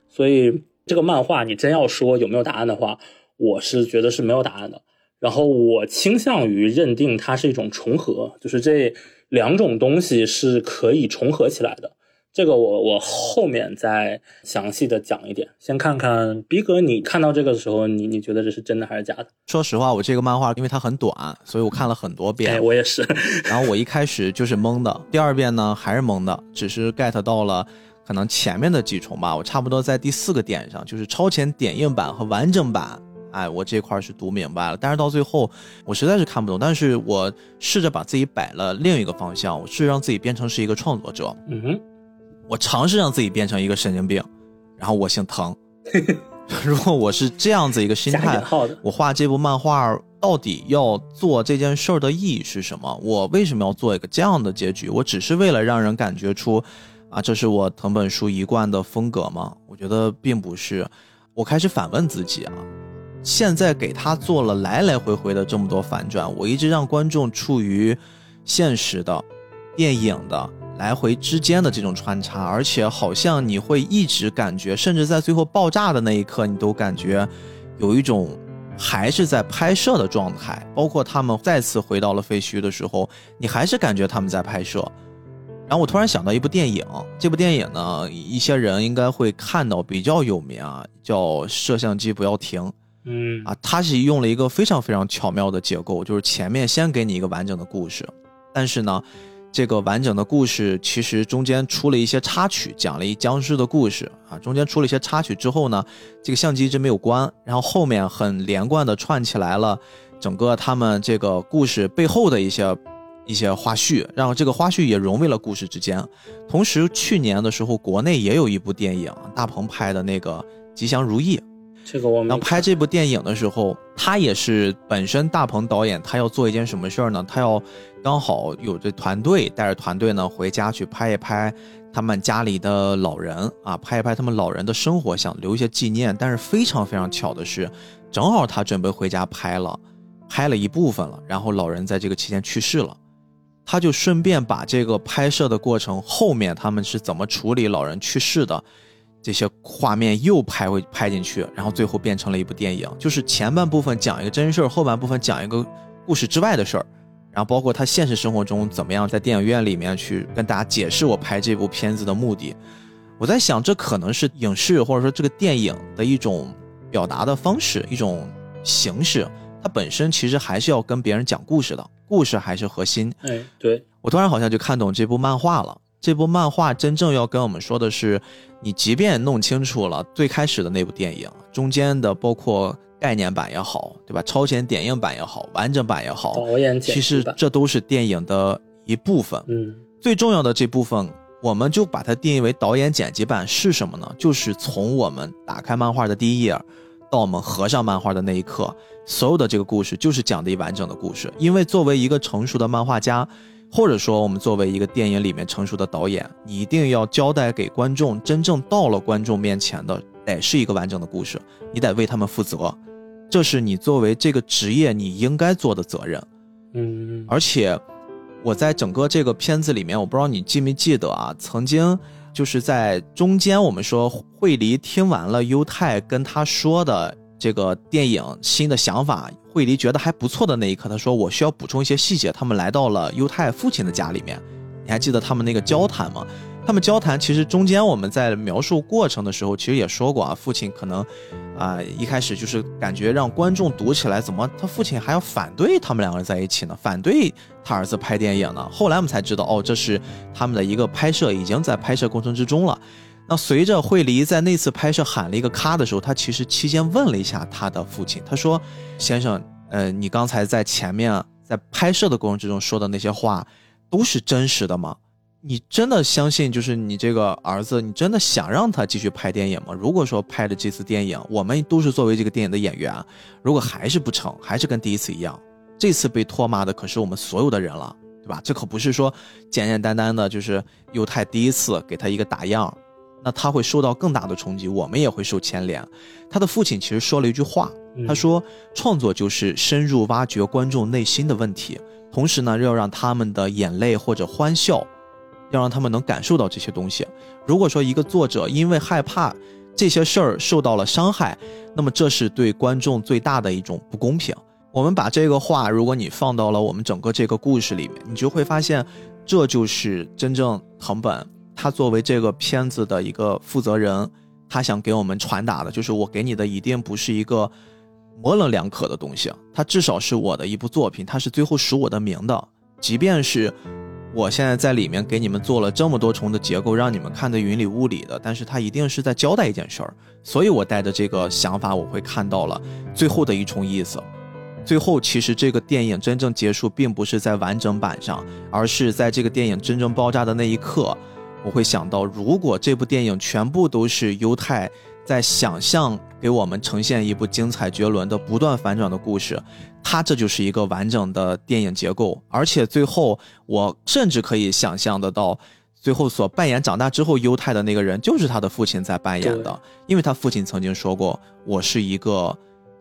[0.10, 3.00] 所以这个漫画你真要说有没有答案的话，
[3.38, 4.82] 我是觉得是没有答案的。
[5.20, 8.94] 然后我倾向于认定它是一种重合，就是这
[9.30, 11.94] 两种东西是可以重合起来的。
[12.32, 19.28] 这个我我后面再详细的讲一点，先看看逼哥，你看到这个的时候，你你觉得这是真的还是假的？
[19.48, 22.52] 说实话，我这个漫画因为它很短，所以我看了很多遍。
[22.52, 23.08] 哎，我也是。
[23.46, 27.66] 然后我一开始就是懵的，第二遍呢还是懵的，只是 get 到了
[28.06, 29.36] 可能前面的几重吧。
[29.36, 33.02] 我差不多在第四个点上，就是超前点映版和完整版，
[33.32, 34.78] 哎，我这块是读明白了。
[34.78, 35.50] 但是到最后，
[35.84, 36.60] 我实在是看不懂。
[36.60, 41.36] 但是我试着把自己摆了另一个方向，我试着让自己变成是一个创作者。
[41.50, 41.80] 嗯哼。
[42.48, 44.24] 我尝试让自己变成一个神经病，
[44.78, 45.56] 然后我姓滕。
[46.64, 48.40] 如果我是这样子一个心态，
[48.84, 52.96] 我画这部漫画到底要做这件事儿的意义是什么？
[53.02, 54.90] 我为什么要做一个这样的结局？
[54.90, 56.64] 我只是为了让人感觉出，
[57.16, 59.56] 啊，这是我藤本树一贯的风格吗？
[59.68, 60.86] 我觉得并不是。
[61.34, 62.54] 我开始反问自己啊，
[63.24, 67.98] 现在给他做了来来回回的这么多反转，我一直让观众处于
[68.44, 69.24] 现实的、
[69.78, 70.50] 电影的。
[70.78, 77.26] 来回之间的这种穿插，而且好像你会一直感觉，甚至在最后爆炸的那一刻，你都感觉
[77.78, 78.38] 有一种
[78.78, 80.70] 还是在拍摄的状态。
[80.76, 84.86] 包括他们再次回到了废墟的时候，你还是感觉他们在拍摄。
[85.68, 86.86] 然后我突然想到一部电影，
[87.18, 92.62] 这部电影呢，一些人应该会看到，比较有名啊，叫《摄像机不要停》。
[93.06, 98.08] 嗯啊，它是用了一个非常非常巧妙的结构，就是前面先给你一个完整的故事，
[98.54, 99.02] 但是呢。
[99.52, 104.38] 这个完整的故事其实中间出了一些插曲，讲了一僵尸的故事啊。
[104.40, 105.82] 中间出了一些插曲之后呢，
[106.22, 109.80] 这个相机一直没有关，然后后面很连贯的串起来了
[110.20, 112.76] 整个他们这个故事背后的一些
[113.26, 116.04] 一些花絮，让这个花絮也融为了故事之间。
[116.48, 120.40] 同时，去年的时候国内也有一部电影，大鹏拍的那个
[120.74, 121.38] 《吉祥如意》。
[121.84, 122.28] 这个我们。
[122.28, 127.26] 然后拍这部电影的时候，他也是本身大鹏导演，他要做一件什么事儿呢？
[127.28, 127.62] 他要。
[128.04, 131.52] 刚好有这团队带着团队呢回家去拍一拍
[131.92, 136.16] 他们家里的老人啊，拍一拍他们老人的生活，想留一些纪念。
[136.16, 137.68] 但是非常非常巧的是，
[138.12, 139.76] 正好他准备回家拍了，
[140.30, 142.96] 拍了一部分了，然后老人在这个期间去世了，
[143.66, 148.64] 他就顺便把这个拍摄的过程后面他们是怎么处理老人去世的
[149.22, 155.66] 这些画面又拍回拍进去，然后最后变成了一部电影，就是前半部分讲一个真事儿，后半部分讲一个
[156.06, 156.86] 故事之外的事儿。
[157.32, 162.56] 然后包括他现实生活中怎么样在电影院里面去跟大家解释我拍这部片子的目的，
[163.18, 166.54] 我在想这可能是影视或者说这个电影的一种
[166.90, 168.26] 表达的方式，一种
[168.64, 169.28] 形式。
[169.62, 173.14] 它本身其实还是要跟别人讲故事的，故事还是核心。
[173.22, 175.78] 哎，对我突然好像就看懂这部漫画了。
[176.00, 178.22] 这部漫画真正要跟我们说的是，
[178.62, 182.78] 你即便弄清楚了最开始的那部电影，中间的包括。
[182.98, 184.22] 概念版也好，对吧？
[184.24, 189.40] 超前点映版也好，完整版也好，导演其实这都是电影的一部分。
[189.48, 191.08] 嗯，最重要的这部分，
[191.44, 194.16] 我们就把它定义为导演剪辑版是什么呢？
[194.18, 196.60] 就是从我们打开漫画的第一页，
[197.16, 198.76] 到我们合上漫画的那一刻，
[199.06, 201.34] 所有的这个故事就是讲的一完整的故事。
[201.38, 203.26] 因为作为一个成熟的漫画家，
[203.72, 211.42] 或者说我们作为一个电影里面成熟的导演，你一定要交代给观众，真正到了观众面前的，得是一个完整的故事，
[211.74, 212.78] 你得为他们负责。
[213.30, 216.22] 这是你作为这个职业你应该做的责任，
[216.74, 217.80] 嗯，而且
[218.44, 221.98] 我在整个这个片子里面，我不知道你记没记得啊，曾经
[222.36, 232.34] 就是在中间我们说惠梨听完了犹太跟他说的这个电影新的想法，惠梨觉得还不错的那一刻，他说我需要补充一些细节。
[232.34, 234.38] 他们来到了犹太父亲的家里面，
[234.84, 236.28] 你还记得他们那个交谈吗？
[236.66, 241.06] 他们交谈其实中间我们在描述过程的时候，其实也说过啊，父亲可能
[241.58, 246.76] 啊一开始就是感觉让观众读起来怎么他父亲还要反对他们两个人在一起呢？
[246.82, 247.32] 反对
[247.64, 248.68] 他儿子拍电影呢？
[248.72, 250.02] 后来我们才知道哦，这是
[250.34, 252.78] 他们的一个拍摄已经在拍摄过程之中了。
[253.28, 258.60] 那随着惠梨在那次拍摄喊了一个咔的时候，他其实期间问了一下他的父亲，他说
[258.98, 263.46] ：“先生，呃，你刚才在前面在拍摄的过程之中说的那些话，
[263.90, 264.96] 都是真实的吗？
[265.48, 269.76] 你真的相信就是你这个儿子，你真的想让他继续拍电影吗？
[269.80, 272.92] 如果说拍的这次电影，我们都是作为这个电影的演员，
[273.44, 275.40] 如果还是不成，还是跟第一次一样，
[275.78, 278.42] 这次被唾骂的可是我们所有的人了，对吧？
[278.44, 279.14] 这可不是说
[279.52, 280.64] 简简单单的就是
[280.94, 282.76] 犹太第一次给他一个打样。”
[283.24, 285.88] 那他会受到更大的冲击，我们也会受牵连。
[286.30, 287.72] 他的父亲其实说了一句话，
[288.08, 288.44] 他说
[288.74, 291.80] ：“创作就是深入挖掘观众内心的问题，
[292.12, 294.86] 同时呢，要让他们的眼泪或者欢笑，
[295.56, 297.08] 要让他们能感受到这些东西。
[297.48, 299.34] 如果说一个作者因为害怕
[299.76, 301.38] 这些事儿受到了伤害，
[301.76, 304.36] 那么这是对观众最大的一种不公平。
[304.72, 308.86] 我们把这个话，如果你放到了我们整个这个故事里面，你就会发现，
[309.26, 311.26] 这就是真正藤本。”
[311.56, 314.12] 他作为这个片子的一个负责人，
[314.50, 317.50] 他想给我们传达的就是，我给你的一定不是一个
[318.22, 322.48] 模棱两可的东西，它至少是我的一部作品，它是最后署我的名的。
[322.82, 323.52] 即便是
[324.16, 329.94] 我现在在里面给你们做了这么多重的结构，让你们看得云里雾里的，但是它一定是在交代一件事儿。
[330.24, 332.60] 所以我带着这个想法，我会看到了
[332.94, 334.02] 最后的一重意思。
[334.64, 340.98] 最后，其实这个电影真正结束，并不是在完整版上，而是在这个电影真正爆炸的那一刻。
[341.44, 344.72] 我会想到，如果这部电影全部都是犹太
[345.06, 349.42] 在想象给我们呈现一部精彩绝伦的不断反转的故事，
[349.84, 352.22] 它这就是一个完整的电影结构。
[352.28, 355.38] 而且最后，我甚至可以想象得到，
[355.80, 362.36] 最后所扮演长大之后犹太的那个人，就是他的父亲在扮演的，因为他父亲曾经说过：“我是一个。”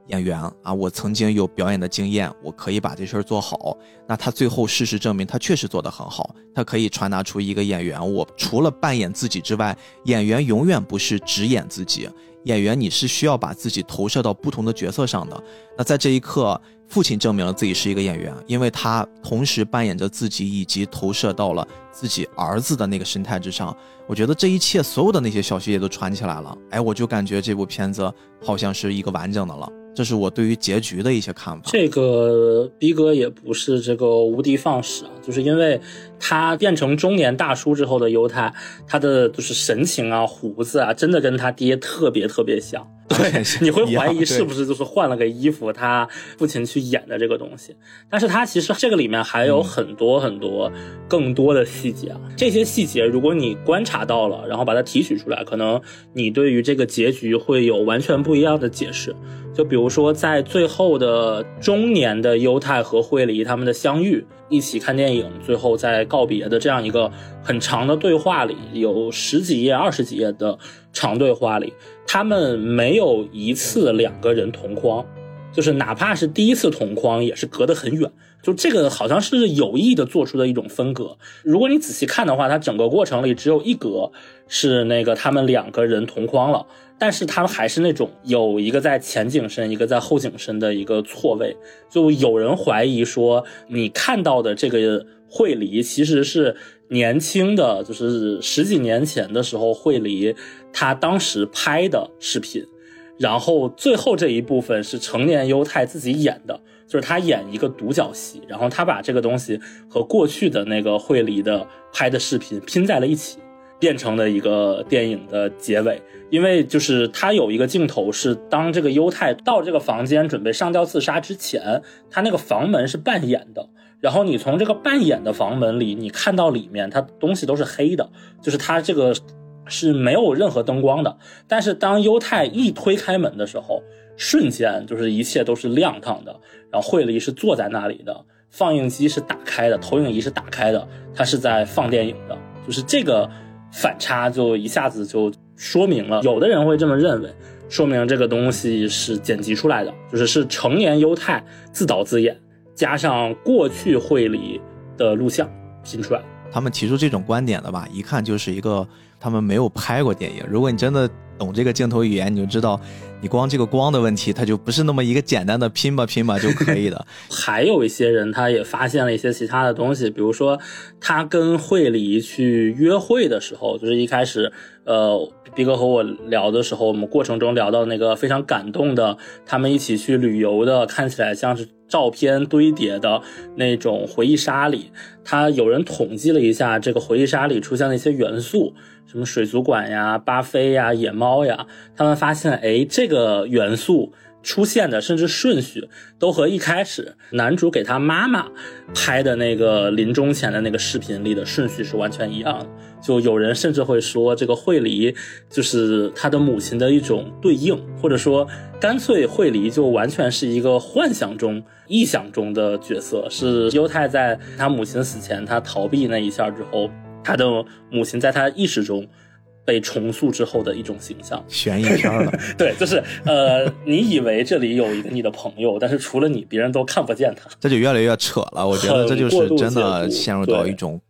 [0.09, 3.77] 演员啊，我曾经有表演的经验，我可以把这事儿做好。
[4.07, 6.35] 那他最后事实证明，他确实做得很好。
[6.55, 12.09] 他可以传达出一个演员，我除了扮演自己之外，演员永远不是只演自己。
[12.45, 15.43] 演员你是需要把自己投射到不同的角色上的。
[15.79, 23.75] 那在这一刻，父亲证明了自己是一个演员，因为他同时扮演着自己，以及投射到了自己儿子的那个神态之上。
[24.07, 26.55] 我觉得这一切所有的那些小细节都串起来了。
[26.69, 28.13] 哎，我就感觉这部片子
[28.43, 29.67] 好像是一个完整的了。
[29.95, 31.71] 这是我对于结局的一些看法。
[31.71, 35.81] 这个逼哥也不是这个无的放矢啊，就是因为
[36.21, 38.53] 他变成中年大叔之后的犹太，
[38.87, 42.87] 他的就是神情啊、胡子啊，真的跟他爹特别特别像。
[43.07, 47.77] 对， 你会怀疑是不是就是换了个衣服，他父亲去演的这个东西。
[48.09, 50.73] 但是他其实这个里面还有很多很多
[51.07, 52.21] 更多的细节啊。
[52.35, 55.79] 这些细节如果你观察到了，然后把它提取出来，可能
[56.15, 59.15] 你对于这个结局会有完全不一样的解释。
[59.55, 67.11] 就比如说在最后的中年的犹太和惠梨他们的相遇，一起看电影，影最后在告别的这样一个
[67.43, 70.59] 很长的对话里，有十几页、二十几页的
[70.93, 71.73] 长对话里。
[72.07, 75.05] 他们没有一次两个人同框，
[75.53, 78.11] 就是哪怕是第一次同框，也是隔得很远。
[78.45, 81.19] 就这个好像是有意的做出的一种分隔。
[81.43, 84.13] 如果你仔细看的话，它整个过程里只有一格
[84.47, 86.65] 是那个他们两个人同框了，
[86.99, 91.57] 但是他们还是那种有一个在前景深，一个在后景深的一个错位。
[91.91, 96.55] 就有人怀疑说，你看到的这个惠梨其实是。
[96.89, 100.37] 年轻的就是十几年前的时候，惠梨
[100.71, 102.63] 他当时拍的视频，
[103.19, 113.39] 然后最后这一部分是成年犹太自己演的，就是他演一个独角戏，然后他把这个东西和过去的那个惠梨的拍的视频拼在了一起，
[113.79, 116.01] 变成了一个电影的结尾。
[116.31, 121.81] 因为就是他有一个镜头是当这个犹太到这个房间准备上吊自杀之前，
[122.11, 123.69] 他那个房门是半掩的。
[124.01, 128.11] 然后你从这个半掩的房门里，你看到里面它东西都是黑的，
[128.43, 129.15] 就是它这个
[129.67, 131.17] 是没有任何灯光的。
[131.49, 133.83] 但是当犹太一推开门的时候，
[134.17, 136.35] 瞬间就是一切都是亮堂的。
[136.71, 142.37] 然后惠梨是坐在那里的，放映机是打开的，投影仪是打开的，他是在放电影的。
[142.67, 143.31] 就是这个
[143.73, 147.33] 反差就一下子就说明了，有的人会这么认为，
[147.69, 152.37] 说明这个东西是剪辑出来的，就是是成年犹太自导自演。
[152.75, 154.61] 加上过去会里
[154.97, 155.49] 的录像
[155.85, 156.21] 拼出来，
[156.51, 158.85] 他们提出这种观点的吧，一看就是一个
[159.25, 160.45] 他们没有拍过电影。
[160.47, 162.79] 如果你真的懂这个镜头语言，你就知道，
[163.23, 167.07] 你光这个光的问题，它就不是那么一个简单的拼吧拼吧就可以的。
[167.33, 170.61] 还有一些人，他也发现了一些其他的东西，比如说
[171.01, 174.53] 他跟惠梨去约会的时候，就是一开始，
[174.85, 179.17] 呃，逼哥和我聊的时候，我们过程中聊到那个非常感动的，
[179.47, 181.69] 他们一起去旅游的，看起来像是。
[181.87, 183.21] 照片堆叠的
[183.57, 184.91] 那种回忆沙里，
[185.23, 188.73] 他有人统计了一下，这个回忆沙里出现的一些元素，
[189.07, 194.13] 什么水族馆呀、巴菲呀、野猫呀，他们发现，哎，这个元素。
[194.45, 195.89] 出现的甚至顺序
[196.19, 198.47] 都和一开始男主给他妈妈
[198.95, 202.67] 拍的那个临终前的那个视频里的顺序是完全一样的。
[203.03, 205.15] 就有人甚至会说，这个惠梨
[205.51, 208.47] 就是他的母亲的一种对应，或者说
[208.81, 216.89] 干脆惠梨就完全是一个幻想中、臆想中的角色，是犹太在他母亲死前他逃避那一下之后，
[217.23, 217.47] 他的
[217.91, 219.07] 母亲在他意识中。
[219.65, 222.33] 被重塑之后的一种形象，悬疑片了。
[222.59, 227.49] 对，就是呃，你以为这里有一个你的朋友，但是除了你，别人都看不见他。
[227.59, 231.01] 这就越来越扯了，我觉得这就是真的陷入到一种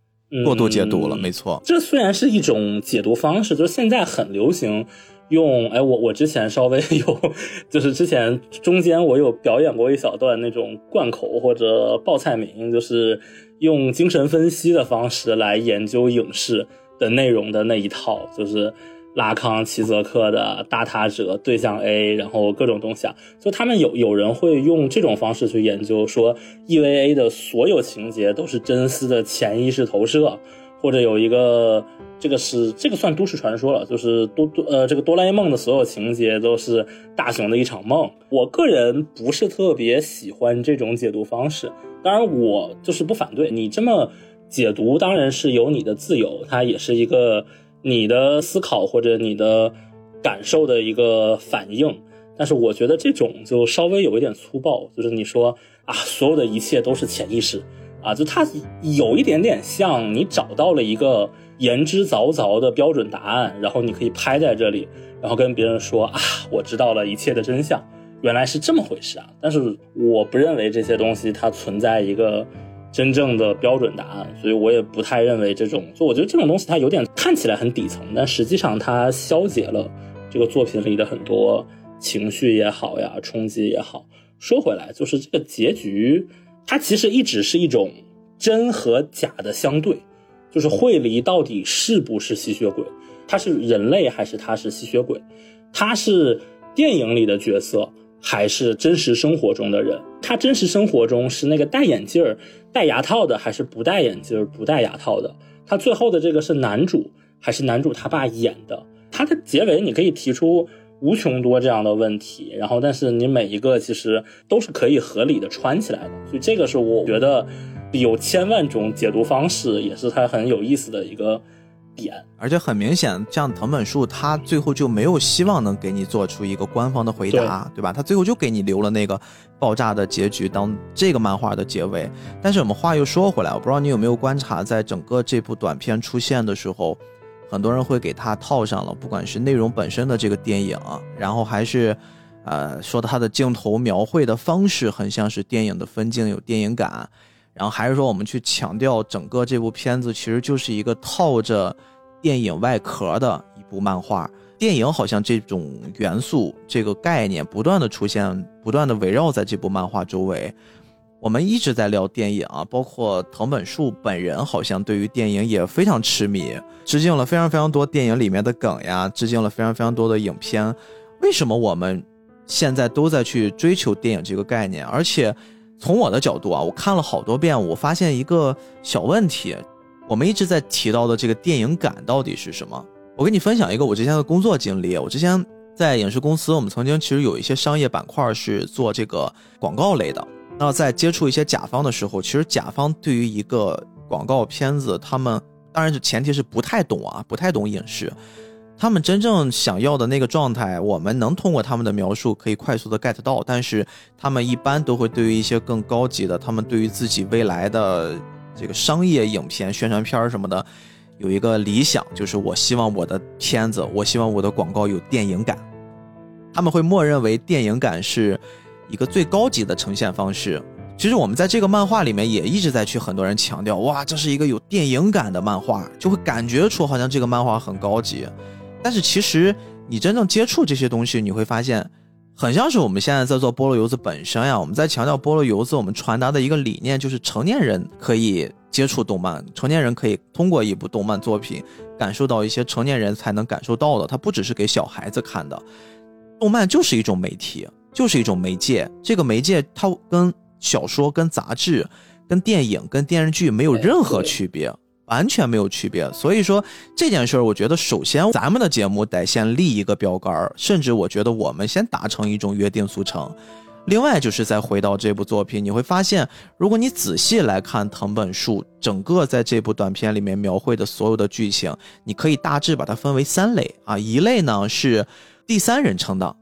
[0.44, 1.16] 过度解读了。
[1.16, 4.86] 没错，这虽然是一种解读方式，就是现在很流行
[5.30, 5.68] 用。
[5.70, 7.32] 哎，我我之前稍微有，
[7.68, 13.20] 就是之前中间我有表演过一小段那种贯口或者报菜名，就是
[13.58, 16.66] 用精神分析的方式来研究影视。
[16.98, 18.72] 的内容的那一套就是
[19.14, 26.34] 拉康、齐泽克的大他者对象 A，然后各种东西啊，就他们有有人会用这种方式去研究，说
[26.66, 30.36] EVA 的所有情节都是真丝的潜意识投射，
[30.80, 31.84] 或者有一个
[32.18, 36.84] 这个是这个算都市传说了，就是多多呃这个哆啦 A 梦的所有情节都是
[37.14, 38.10] 大雄的一场梦。
[38.30, 41.70] 我个人不是特别喜欢这种解读方式，
[42.02, 44.10] 当然我就是不反对你这么。
[44.54, 47.44] 解读当然是有你的自由，它也是一个
[47.82, 49.72] 你的思考或者你的
[50.22, 51.92] 感受的一个反应。
[52.36, 55.56] 但是我觉得这种就稍微有一点粗暴，就是你说
[55.86, 57.64] 啊，所有的一切都是潜意识
[58.00, 58.46] 啊，就它
[58.80, 61.28] 有一点点像你找到了一个
[61.58, 64.86] 言之凿凿的标准答案，然后你可以拍在这里，
[65.20, 66.12] 然后跟别人说啊，
[66.48, 67.82] 我知道了一切的真相，
[68.22, 69.26] 原来是这么回事啊。
[69.40, 72.46] 但是我不认为这些东西它存在一个。
[72.94, 75.84] 真正的标准答案，所以我也不太认为这种。
[75.96, 79.90] 就我觉得这种东西它有点看起来很底层，但实际上它消解了
[80.30, 81.66] 这个作品里的很多
[81.98, 84.06] 情绪也好呀，冲击也好。
[84.38, 86.24] 说回来，就是这个结局，
[86.64, 87.90] 它其实一直是一种
[88.38, 89.98] 真和假的相对。
[90.52, 92.84] 就是惠梨到底是不是吸血鬼？
[93.26, 95.20] 他是人类还是他是吸血鬼？
[95.72, 96.40] 他是
[96.76, 97.90] 电影里的角色
[98.22, 99.98] 还是真实生活中的人？
[100.24, 102.36] 他真实生活中是那个戴眼镜儿。
[102.72, 105.32] 戴牙套的还是不戴眼镜、不戴牙套的？
[105.66, 108.82] 他最后的这个是男主还是男主他爸演的？
[109.12, 110.66] 他的结尾你可以提出
[111.00, 117.46] 无穷多这样的问题，然后但是你每一个其实都是可以合理的穿起来的，所以这个是我觉得
[117.92, 121.40] 有千万种解读方式，也是它很有意思的一个。
[121.94, 127.92] 点，而且很明显，像藤本树，他最后就没有希望能给你做出一个官方的回答，对吧？
[127.92, 129.20] 他最后就给你留了那个
[129.58, 132.10] 爆炸的结局当这个漫画的结尾。
[132.42, 136.96] 但是我们话又说回来，我不知道你有没有观察，在整个这部短片出现的时候，
[137.50, 140.78] 很多人会给他套上了，不管是内容本身的这个电影，
[141.18, 141.96] 然后还是，
[142.44, 147.08] 呃，说他的镜头描绘的方式很像是电影的分镜，有电影感。
[147.54, 151.74] 然后还是说，我们去强调整个这部片子其实就是一个套着
[152.20, 154.28] 电影外壳的一部漫画。
[154.58, 160.52] 电影好像这种元素、这个概念不断的出现，不断的围绕在这部漫画周围。
[161.20, 170.74] 我们一直在聊电影啊，包括藤本树本人好像对于电影也非常痴迷，致敬了非常非常多电影里面的梗呀，致敬了非常非常多的影片。
[171.20, 172.04] 为什么我们
[172.46, 175.34] 现在都在去追求电影这个概念，而且？
[175.84, 179.54] 从我的角度啊，我看了好多遍，我发现一个小问题。
[180.08, 182.82] 我们一直在提到的这个电影感到底是什么？
[183.18, 184.96] 我跟你分享一个我之前的工作经历。
[184.96, 185.44] 我之前
[185.76, 189.30] 在影视公司，我们曾经其实有一些商业板块是做这个
[189.60, 190.26] 广告类的。
[190.58, 193.78] 那在接触一些甲方的时候，其实甲方对于一个
[194.08, 195.38] 广告片子，他们
[195.70, 198.10] 当然是前提是不太懂啊，不太懂影视。
[198.76, 203.86] 他们真正想要的那个状态，我们能通过他们的描述可以快速的 get 到，但是
[204.18, 208.18] 他们一般都会对于一些更高级的，他们对于自己未来的
[208.54, 210.64] 这个商业影片、宣传片什么的，
[211.18, 215.56] 有一个理想，就是我希望我的片子，我希望我的广告有电影感。
[216.52, 218.38] 他们会默认为电影感是
[218.88, 220.60] 一个最高级的呈现方式，
[220.98, 228.26] 其实我们在这个漫画里面也一直在去很多人强调，哇，这是一个有电影感的漫画，就会感觉出好像这个漫画很高级。
[228.84, 229.56] 但是其实
[229.88, 231.90] 你真正接触这些东西，你会发现，
[232.36, 234.60] 很像是我们现在在做菠萝油子本身呀。
[234.60, 241.64] 我们在强调菠萝油子，我们传达的一个理念就是成年人可以接触动漫，成年人可以通过一部动漫作品
[241.98, 245.58] 感受到一些成年人才能感受到的，它不只是给小孩子看的。
[246.38, 248.86] 动漫就是一种媒体，就是一种媒介。
[249.02, 250.30] 这个媒介它跟
[250.60, 251.88] 小说、跟杂志、
[252.28, 254.70] 跟电影、跟电视剧没有任何区别，
[255.06, 256.10] 完全没有区别。
[256.12, 256.64] 所以说
[256.96, 263.34] 这件事儿，我觉得首先咱们的节目得先立一个标杆儿，甚至我觉得我们先达成一种约定俗成。
[263.86, 266.26] 另外就是再回到这部作品，你会发现，
[266.56, 275.06] 如果你仔细来看藤本树整个在这部短片里面描绘的所有的剧情，你可以大致把它分为三类啊，一类呢是
[275.46, 276.34] 第三人称的。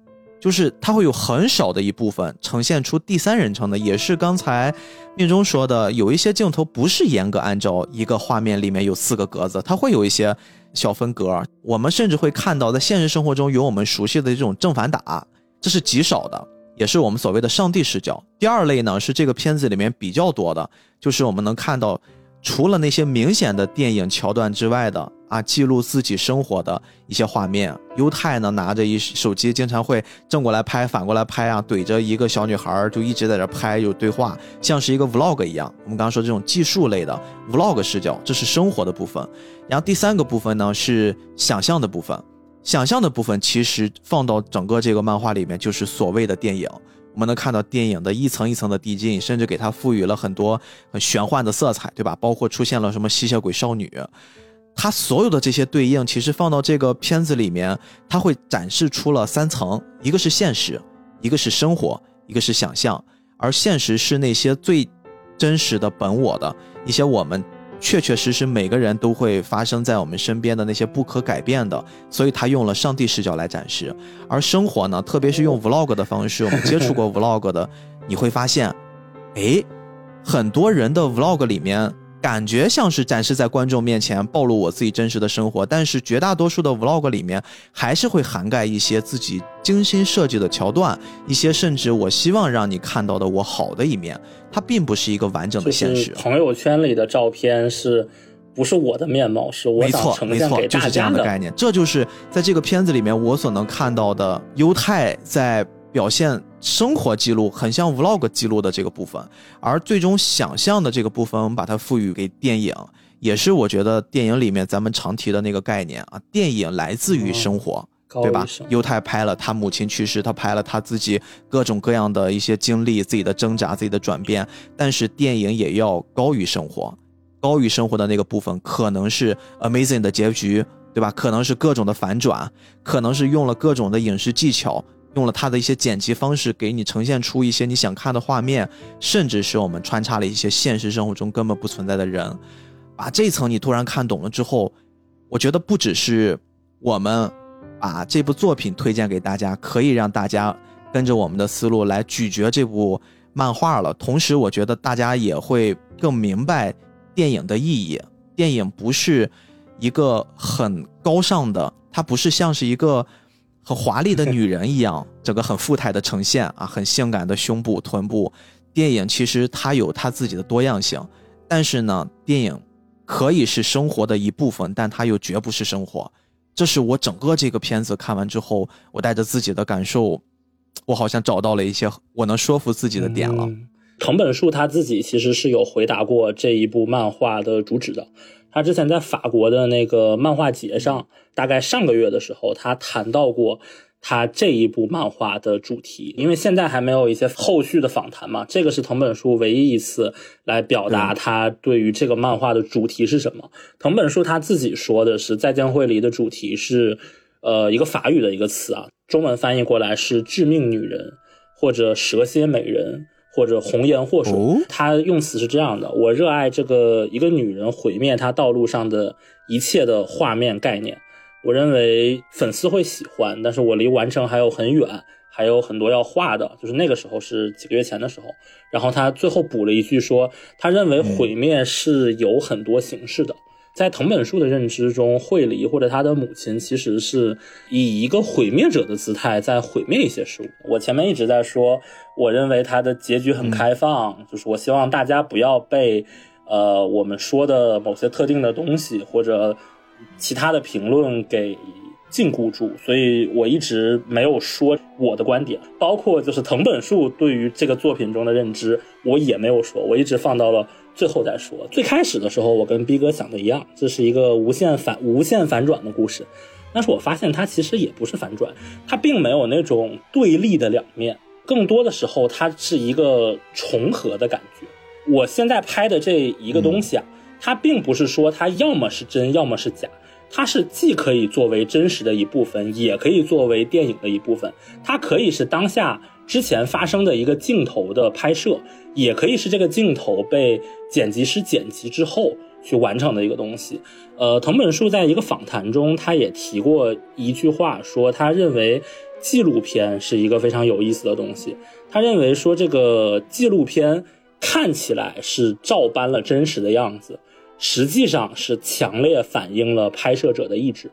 [0.42, 4.74] 就是它会有很少的一部分呈现出第三人称的，也是刚才
[5.16, 10.36] 命中说的，有一些镜头不是严格按照一个画面里面有四个格子，它会有一些
[10.74, 11.40] 小分格。
[11.62, 15.24] 我们甚至会看到，在现实生活中有我们熟悉的这种正反打，
[15.60, 18.20] 这是极少的，也是我们所谓的上帝视角。
[18.40, 20.68] 第二类呢，是这个片子里面比较多的，
[21.00, 22.00] 就是我们能看到。
[22.44, 27.74] 除了那些明显的电影桥段之外的啊，记录自己生活的一些画面。
[27.96, 35.72] 犹太呢拿着一手机，经常会正过来拍，反过来拍啊，怼着一个小女孩就一直在这拍，有对话，像是一个 vlog 一样。
[35.84, 37.18] 我们刚刚说这种技术类的
[37.50, 39.26] vlog 视角，这是生活的部分。
[39.66, 42.22] 然后第三个部分呢是想象的部分，
[42.62, 46.68] 想象的部分其实放到整个这个漫画里面就是所谓的电影。
[47.14, 50.60] 我们能看到电影的一层一层的递进，甚至给它赋予了很多
[50.90, 52.14] 很玄幻的色彩，对吧？
[52.20, 53.90] 包括出现了什么吸血鬼少女，
[54.74, 57.78] 它所有的这些对应，其实放到这个片子里面，
[58.08, 60.80] 它会展示出了三层：一个是现实，
[61.20, 63.02] 一个是生活，一个是想象。
[63.36, 64.88] 而现实是那些最
[65.36, 66.54] 真实的本我的
[66.84, 67.42] 一些我们。
[67.80, 73.92] 确确实实，每个人都会发生在我们身边的那些不可改变的，所以他用了上帝视角来展示。
[74.28, 77.68] 而生活呢，特别是用 vlog 的方式，我们接触过 vlog 的，
[78.06, 78.72] 你会发现，
[79.34, 79.60] 哎，
[80.24, 81.92] 很多人的 vlog 里面。
[82.22, 87.42] 感觉像是展示在观众面前，暴露我自己真实的生活，但是绝大多数的 vlog 里面
[87.72, 94.18] 还是会涵盖一些自己精心设计的桥段，一些甚至我希望让你看到的我好的一面，
[94.52, 96.12] 它并不是一个完整的现实。
[96.12, 98.08] 朋友圈里的照片是
[98.54, 99.50] 不是我的面貌？
[99.50, 101.52] 是我想呈现给大家的概念。
[101.56, 105.66] 这就是在这个片子里面我所能看到的犹太在。
[105.92, 109.20] 表现生活记录很像 vlog 记录的这个部分，
[109.60, 112.72] 而最终想象的这个部分，我们把它赋予给电影，
[113.18, 118.46] 也是我觉得电影里面咱们常提的那个概念啊，电影来自于生活，对吧？
[118.68, 126.96] 犹太拍了他母亲去世，他拍了他自己各种各样的一些经历，自己的挣扎，自己的转变，但是电影也要高于生活，
[127.40, 130.64] 高于生活的那个部分，可能是 amazing 的结局，
[130.94, 131.10] 对吧？
[131.10, 132.48] 可能是各种的反转，
[132.84, 134.84] 可能是用了各种的影视技巧。
[135.14, 138.68] 用了他的一些剪辑方式，给你呈现出一些你想看的画面，
[138.98, 142.38] 甚至是我们穿插了一些现实生活中根本不存在的人。
[142.96, 144.72] 把这层你突然看懂了之后，
[145.28, 146.38] 我觉得不只是
[146.78, 147.30] 我们
[147.78, 150.56] 把这部作品推荐给大家，可以让大家
[150.92, 153.00] 跟着我们的思路来咀嚼这部
[153.34, 153.92] 漫画了。
[153.94, 156.72] 同时，我觉得大家也会更明白
[157.14, 158.00] 电影的意义。
[158.34, 159.30] 电影不是
[159.78, 163.06] 一个很高尚的，它不是像是一个。
[163.62, 168.32] 和华丽的女人一样，整个很富态的呈现啊，很性感的胸部、臀部。
[168.74, 171.00] 电影其实它有它自己的多样性，
[171.46, 172.60] 但是呢，电影
[173.04, 176.10] 可以是生活的一部分，但它又绝不是生活。
[176.54, 180.20] 这是我整个这个片子看完之后，我带着自己的感受，
[180.86, 183.48] 我好像找到了一些我能说服自己的点了。
[183.98, 188.08] 藤本树他自己其实是有回答过这一部漫画的主旨的。
[188.52, 193.60] 他之前在法国的那个漫画节上，大概上个月的时候，他谈到过
[194.00, 196.14] 他这一部漫画的主题。
[196.18, 200.12] 因为现在还没有一些后续的访谈嘛，这个是藤本树唯一一次
[200.44, 203.50] 来表达他对于这个漫画的主题是什么。
[203.78, 206.98] 藤本树他自己说的是，《再见，惠梨》的主题是，
[207.40, 211.14] 呃，一个法语的一个词啊，中文翻译过来是“致命女人”
[211.56, 213.06] 或者“蛇蝎美人”。
[213.32, 214.34] 或者红颜祸水，
[214.68, 219.16] 他用词是这样的：我热爱这个一个女人毁灭她道路上的
[219.48, 220.98] 一切的画面概念。
[221.44, 224.86] 我认为粉丝会喜欢，但是我离完成还有很远，
[225.28, 226.56] 还有很多要画的。
[226.60, 228.26] 就是那个时候是几个月前的时候，
[228.70, 233.34] 然后他最后补了一句说，他认为毁灭是有很多形式的，
[233.72, 237.38] 在藤本树的认知中，惠梨或者他的母亲其实是
[237.70, 240.46] 以一个毁灭者的姿态在毁灭一些事物。
[240.68, 241.80] 我前面一直在说，
[242.16, 246.04] 我认为他的结局很开放，就是我希望大家不要被
[246.46, 249.56] 呃我们说的某些特定的东西或者
[250.16, 251.56] 其他的评论给。
[252.12, 261.66] 禁锢住，所以我一直没有说我的观点，包括就是藤本树对于这个作品中的认知，我也没有说，我一直放到了最后再说。
[261.70, 266.26] 最开始的时候，我跟逼哥想的一样，这是一个无限反无限反转的故事，
[266.72, 268.52] 但是我发现它其实也不是反转，
[268.86, 274.66] 它并没有那种对立的两面，更多的时候它是一个重合的感觉。
[275.10, 277.04] 我现在拍的这一个东西啊，
[277.40, 279.88] 它并不是说它要么是真，要么是假。
[280.34, 284.50] 它是既可以作为真实的一部分，也可以作为电影的一部分。
[284.82, 288.58] 它可以是当下之前发生的一个镜头的拍摄，
[288.94, 292.32] 也可以是这个镜头被剪辑师剪辑之后
[292.62, 293.80] 去完成的一个东西。
[294.16, 298.82] 呃，藤本树在一个访谈中，他也提过一句话，说他认为
[299.20, 301.56] 纪录片是一个非常有意思的东西。
[301.90, 304.04] 他认为说这个纪录片
[304.40, 307.18] 看起来是照搬了真实的样子。
[307.58, 310.90] 实际上是强烈反映了拍摄者的意志，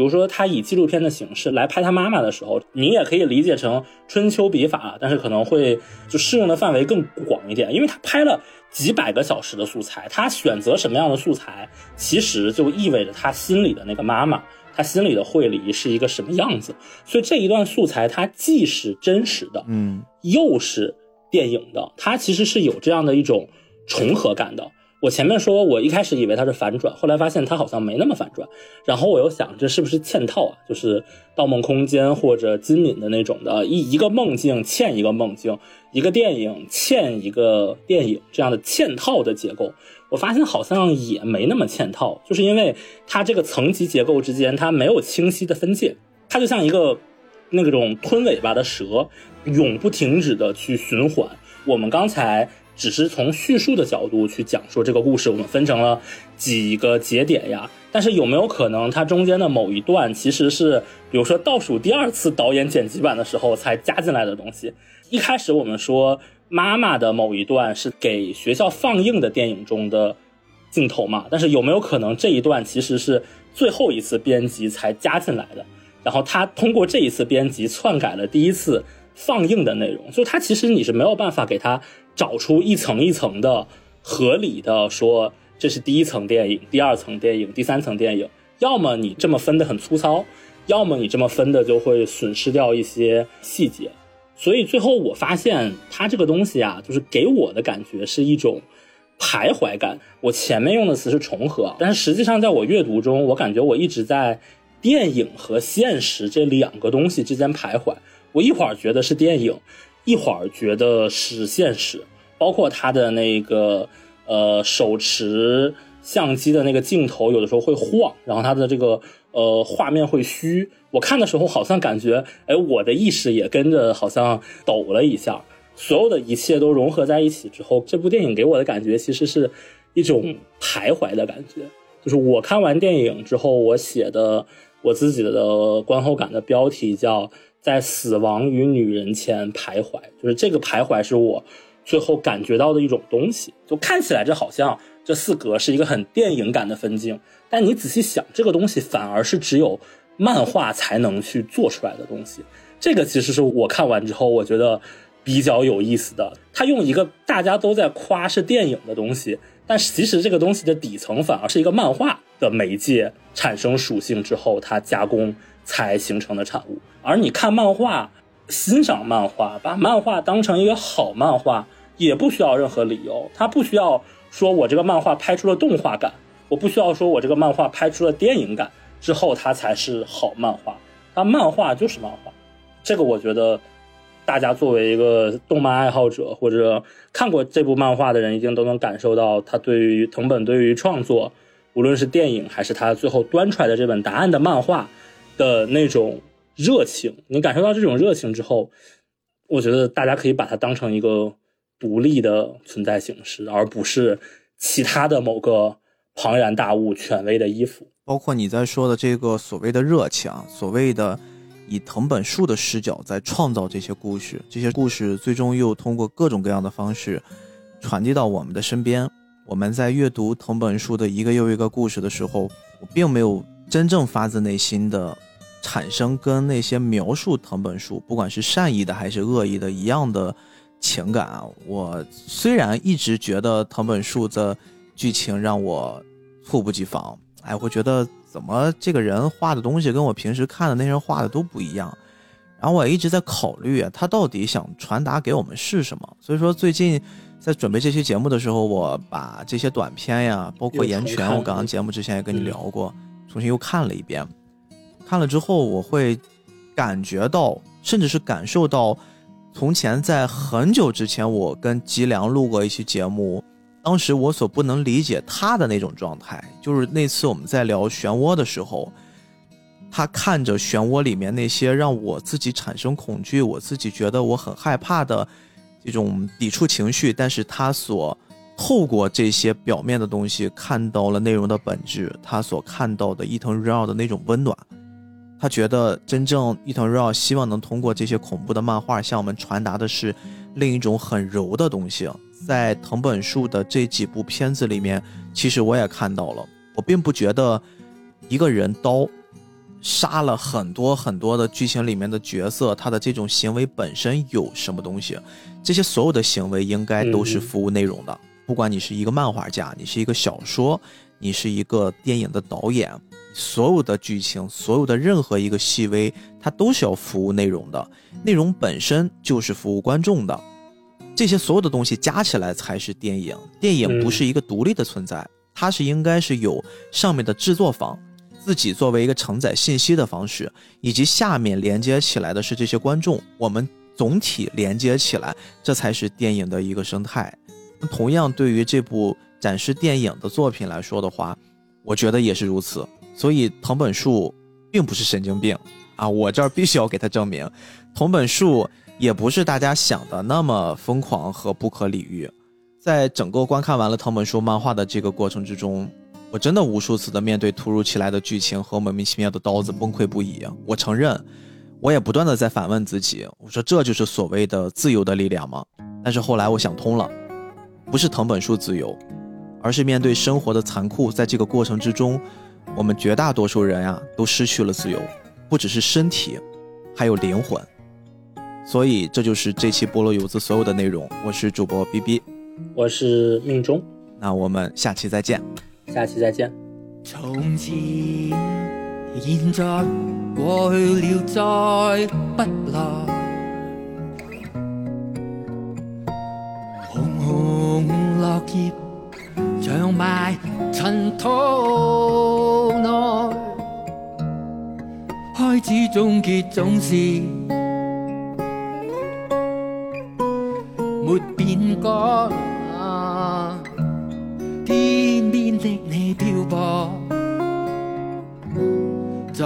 [0.00, 5.78] 比如说他以纪录片的形式来拍他妈妈的时候，你也可以理解成春秋笔法，但是可能会
[6.08, 14.42] 就适用的范围更广一点，因为他拍了几百个小时的素材，他选择什么样的素材，其实就意味着他心里的那个妈妈，
[14.74, 16.74] 他心里的惠梨是一个什么样子，
[17.04, 20.94] 所以这一段素材它既是真实的，嗯，又是
[21.30, 23.46] 电影的，它其实是有这样的一种
[23.86, 24.66] 重合感的。
[25.00, 28.46] 我前面说，我一开始以为它是反转，后来发现它好像没那么反转。
[28.84, 30.58] 然后我又想，这是不是嵌套啊？
[30.68, 31.00] 就是
[31.34, 35.58] 《盗梦空间》或者金敏的那种的，一一个梦境嵌一个梦境，
[35.92, 39.72] 一个电影嵌一个电影这样的嵌套的结构。
[40.10, 45.96] 我发现好像也没那么嵌套，就是因为它这个层级结构之间它没有清晰的分界，
[46.28, 46.98] 它就像一个
[47.48, 49.08] 那种吞尾巴的蛇，
[49.44, 51.26] 永不停止的去循环。
[51.64, 52.50] 我们刚才。
[52.80, 56.00] 只是从叙述的角度去讲说这个故事，我们分成了
[56.38, 57.70] 几个节点呀。
[57.92, 64.72] 但是有没有可能它中间的某一段其实是，比如说倒数第二次导演剪辑版的时候才加进来的东西？
[65.10, 70.16] 一开始我们说妈妈的某一段是给学校放映的电影中的
[70.70, 71.26] 镜头嘛？
[71.30, 75.66] 但是有没有可能这一段其实是最后一次编辑才加进来的？
[76.02, 78.82] 然后他通过这一次编辑篡改了第一次
[79.26, 81.80] 放映的内容，就他其实你是没有办法给他。
[82.16, 83.66] 找出一层一层的
[84.02, 88.28] 合理的说，这是第一层电影，第二层电影，第三层电影。
[88.58, 90.24] 要么你这么分的很粗糙，
[90.66, 93.90] 要么你这么分的就会损失掉一些细节。
[94.36, 98.60] 所以最后我发现，它这个东西啊，就是给我的感觉是一种
[99.18, 99.98] 徘徊感。
[100.20, 104.40] 我前面用的词是重合，但是实际上在我阅读中，我感觉我一直在
[104.82, 107.94] 电影和现实这两个东西之间徘徊。
[108.32, 109.56] 我一会儿觉得是电影，
[110.04, 112.02] 一会儿觉得是现实。
[112.38, 113.88] 包括他的那个
[114.26, 118.98] 呃手持相机的那个镜头，有的时候会晃，然后他的这个
[119.32, 120.70] 呃画面会虚。
[120.90, 125.44] 我看的时候好像感觉，哎，我的意识也跟着好像抖了一下。
[125.76, 129.50] 所有的一切都融合在一起之后，这部电影给我的感觉其实是
[129.94, 131.62] 一种徘徊的感觉。
[132.02, 134.46] 就是我看完电影之后，我写的
[134.82, 137.30] 我自己的观后感的标题叫
[137.60, 141.44] “在死亡与女人前徘徊”，就是这个徘徊是我。
[141.82, 147.18] 最后感觉到的一种东西，就看起来这好像这四格是一个很电影感的分镜，
[147.48, 149.80] 但你仔细想，这个东西反而是只有
[150.16, 152.42] 漫画才能去做出来的东西。
[152.78, 154.80] 这个其实是我看完之后我觉得
[155.24, 156.32] 比较有意思的。
[156.52, 165.34] 他用一个大家都在夸是电影的东西，但其实这个东西的底层反而是一个漫画的媒介产生属性之后，它加工
[165.70, 166.78] 才形成的产物。
[167.02, 168.10] 而你看漫画、
[168.48, 171.66] 欣赏漫画、把漫画当成一个好漫画。
[172.00, 176.14] 也不需要任何理由，他不需要说我这个漫画拍出了动画感，
[176.48, 178.70] 我不需要说我这个漫画拍出了电影感
[179.02, 180.78] 之后，它才是好漫画。
[181.14, 182.32] 它漫画就是漫画，
[182.82, 183.60] 这个我觉得
[184.24, 186.82] 大家作为一个动漫爱好者或者
[187.12, 191.30] 看过这部漫画的人，一定都能感受到他对于藤本对于创作，
[191.74, 194.88] 无论是电影还是他最后端出来的这本答案的漫画
[195.40, 196.20] 的那种
[196.54, 197.10] 热情。
[197.28, 198.70] 你感受到这种热情之后，
[199.48, 201.34] 我觉得大家可以把它当成一个。
[201.80, 204.18] 独立的存在形式，而不是
[204.58, 205.78] 其他的某个
[206.14, 207.86] 庞然大物、权威的衣服。
[208.04, 211.18] 包括你在说的这个所谓的热情，所谓的
[211.70, 217.22] 以藤本树的视角在创造这些故事，这些故事最终又通过各种各样的方式
[217.80, 219.08] 传递到我们的身边。
[219.46, 222.42] 我们在阅读藤本树的一个又一个故事的时候，
[222.78, 225.16] 我并没有真正发自内心的
[225.62, 230.34] 产生跟那些描述藤本树，不管是善意的还是恶意的一样的
[230.80, 231.44] 情感啊。
[231.66, 234.56] 我虽然一直觉得藤本树的
[234.94, 236.02] 剧情让我
[236.44, 241.96] 猝不及防，哎，我觉得怎么这个人画的东西跟我平时看的那些人画的都不一样。
[242.58, 246.16] 然后我也一直在考虑，他到底想传达给我们是什么。
[246.20, 247.00] 所以说，最近
[247.38, 252.94] 在准备这期节目的时候，我把这些短片呀，包括《岩泉》，我刚刚节目之前也跟你聊过，
[253.26, 254.28] 重新又看了一遍。
[255.10, 256.16] 看了之后，我会
[256.72, 258.96] 感觉到，甚至是感受到，
[259.52, 263.42] 从前在很久之前，我跟吉良录过一期节目，
[263.82, 268.92] 当时我所不能理解他的那种状态，就是那次我们在聊漩涡的时候。
[269.90, 275.26] 他看着漩涡里面那些让我自己产生恐惧，我自己觉得我很害怕的
[275.84, 278.16] 这种抵触情绪，但是他所
[278.56, 284.56] 透过这些表面的东西看到了内容的本质，他所看到的伊藤润二的那种温暖，
[285.40, 290.14] 他觉得真正伊藤润二希望能通过这些恐怖的漫画向我们传达的是
[290.54, 292.08] 另一种很柔的东西。
[292.46, 295.02] 在藤本树的这几部片子里面，
[295.32, 297.60] 其实我也看到了，我并不觉得
[298.28, 299.08] 一个人刀。
[299.82, 305.18] 杀了很多很多的剧情里面的角色，他的这种行为本身有什么东西？
[305.62, 308.20] 这些所有的行为应该都是服务内容的。
[308.44, 310.78] 不管你是一个漫画家，你是一个小说，
[311.18, 312.92] 你是一个电影的导演，
[313.32, 317.90] 所有的剧情，所有的任何一个细微，它都是要服务内容的。
[318.24, 320.40] 内容本身就是服务观众的。
[321.14, 323.36] 这些所有的东西加起来才是电影。
[323.60, 327.98] 电影不是一个独立的存在，它是应该是有上面的制作方。
[328.42, 330.50] 自己作为一个承载信息的方式，
[330.80, 337.32] 以及下面连接起来的是这些观众，我们总体连接起来，这才是电影的一个生态。
[337.90, 341.36] 同样，对于这部展示电影的作品来说的话，
[341.82, 342.86] 我觉得也是如此。
[343.20, 344.34] 所以，藤本树
[344.72, 345.54] 并不是神经病
[345.94, 346.08] 啊！
[346.08, 347.46] 我这儿必须要给他证明，
[347.94, 348.66] 藤本树
[348.98, 352.26] 也不是大家想的那么疯狂和不可理喻。
[352.80, 355.86] 在整个观看完了藤本树漫画的这个过程之中。
[356.30, 360.46] 我真的无数次的面对突如其来的剧情和莫名其妙的刀子崩溃不已。
[360.64, 361.22] 我承认，
[361.78, 365.62] 我也不断的在反问自己：我说这就是所谓的自由的力量吗？
[366.02, 367.10] 但是后来我想通了，
[367.90, 368.96] 不是藤本树自由，
[369.60, 372.18] 而是面对生活的残酷，在这个过程之中，
[372.76, 374.98] 我们绝大多数人呀都失去了自由，
[375.48, 376.38] 不只是身体，
[376.96, 377.60] 还有灵魂。
[378.66, 381.08] 所以这就是这期菠萝油子所有的内容。
[381.26, 382.22] 我是主播 B B，
[382.74, 383.82] 我是命中，
[384.18, 385.42] 那我们下期再见。
[385.88, 386.52] 下期再见。
[387.02, 387.74] 从前、
[389.20, 389.84] 现在、
[390.36, 392.80] 过去了，再不来。
[396.88, 397.88] 红红
[398.20, 398.70] 落叶
[399.70, 400.36] 长埋
[400.72, 402.88] 尘土内，
[405.36, 406.96] 开始终结总是
[411.04, 411.88] 没变改。
[414.66, 416.90] 天边的你漂泊
[419.32, 419.44] 在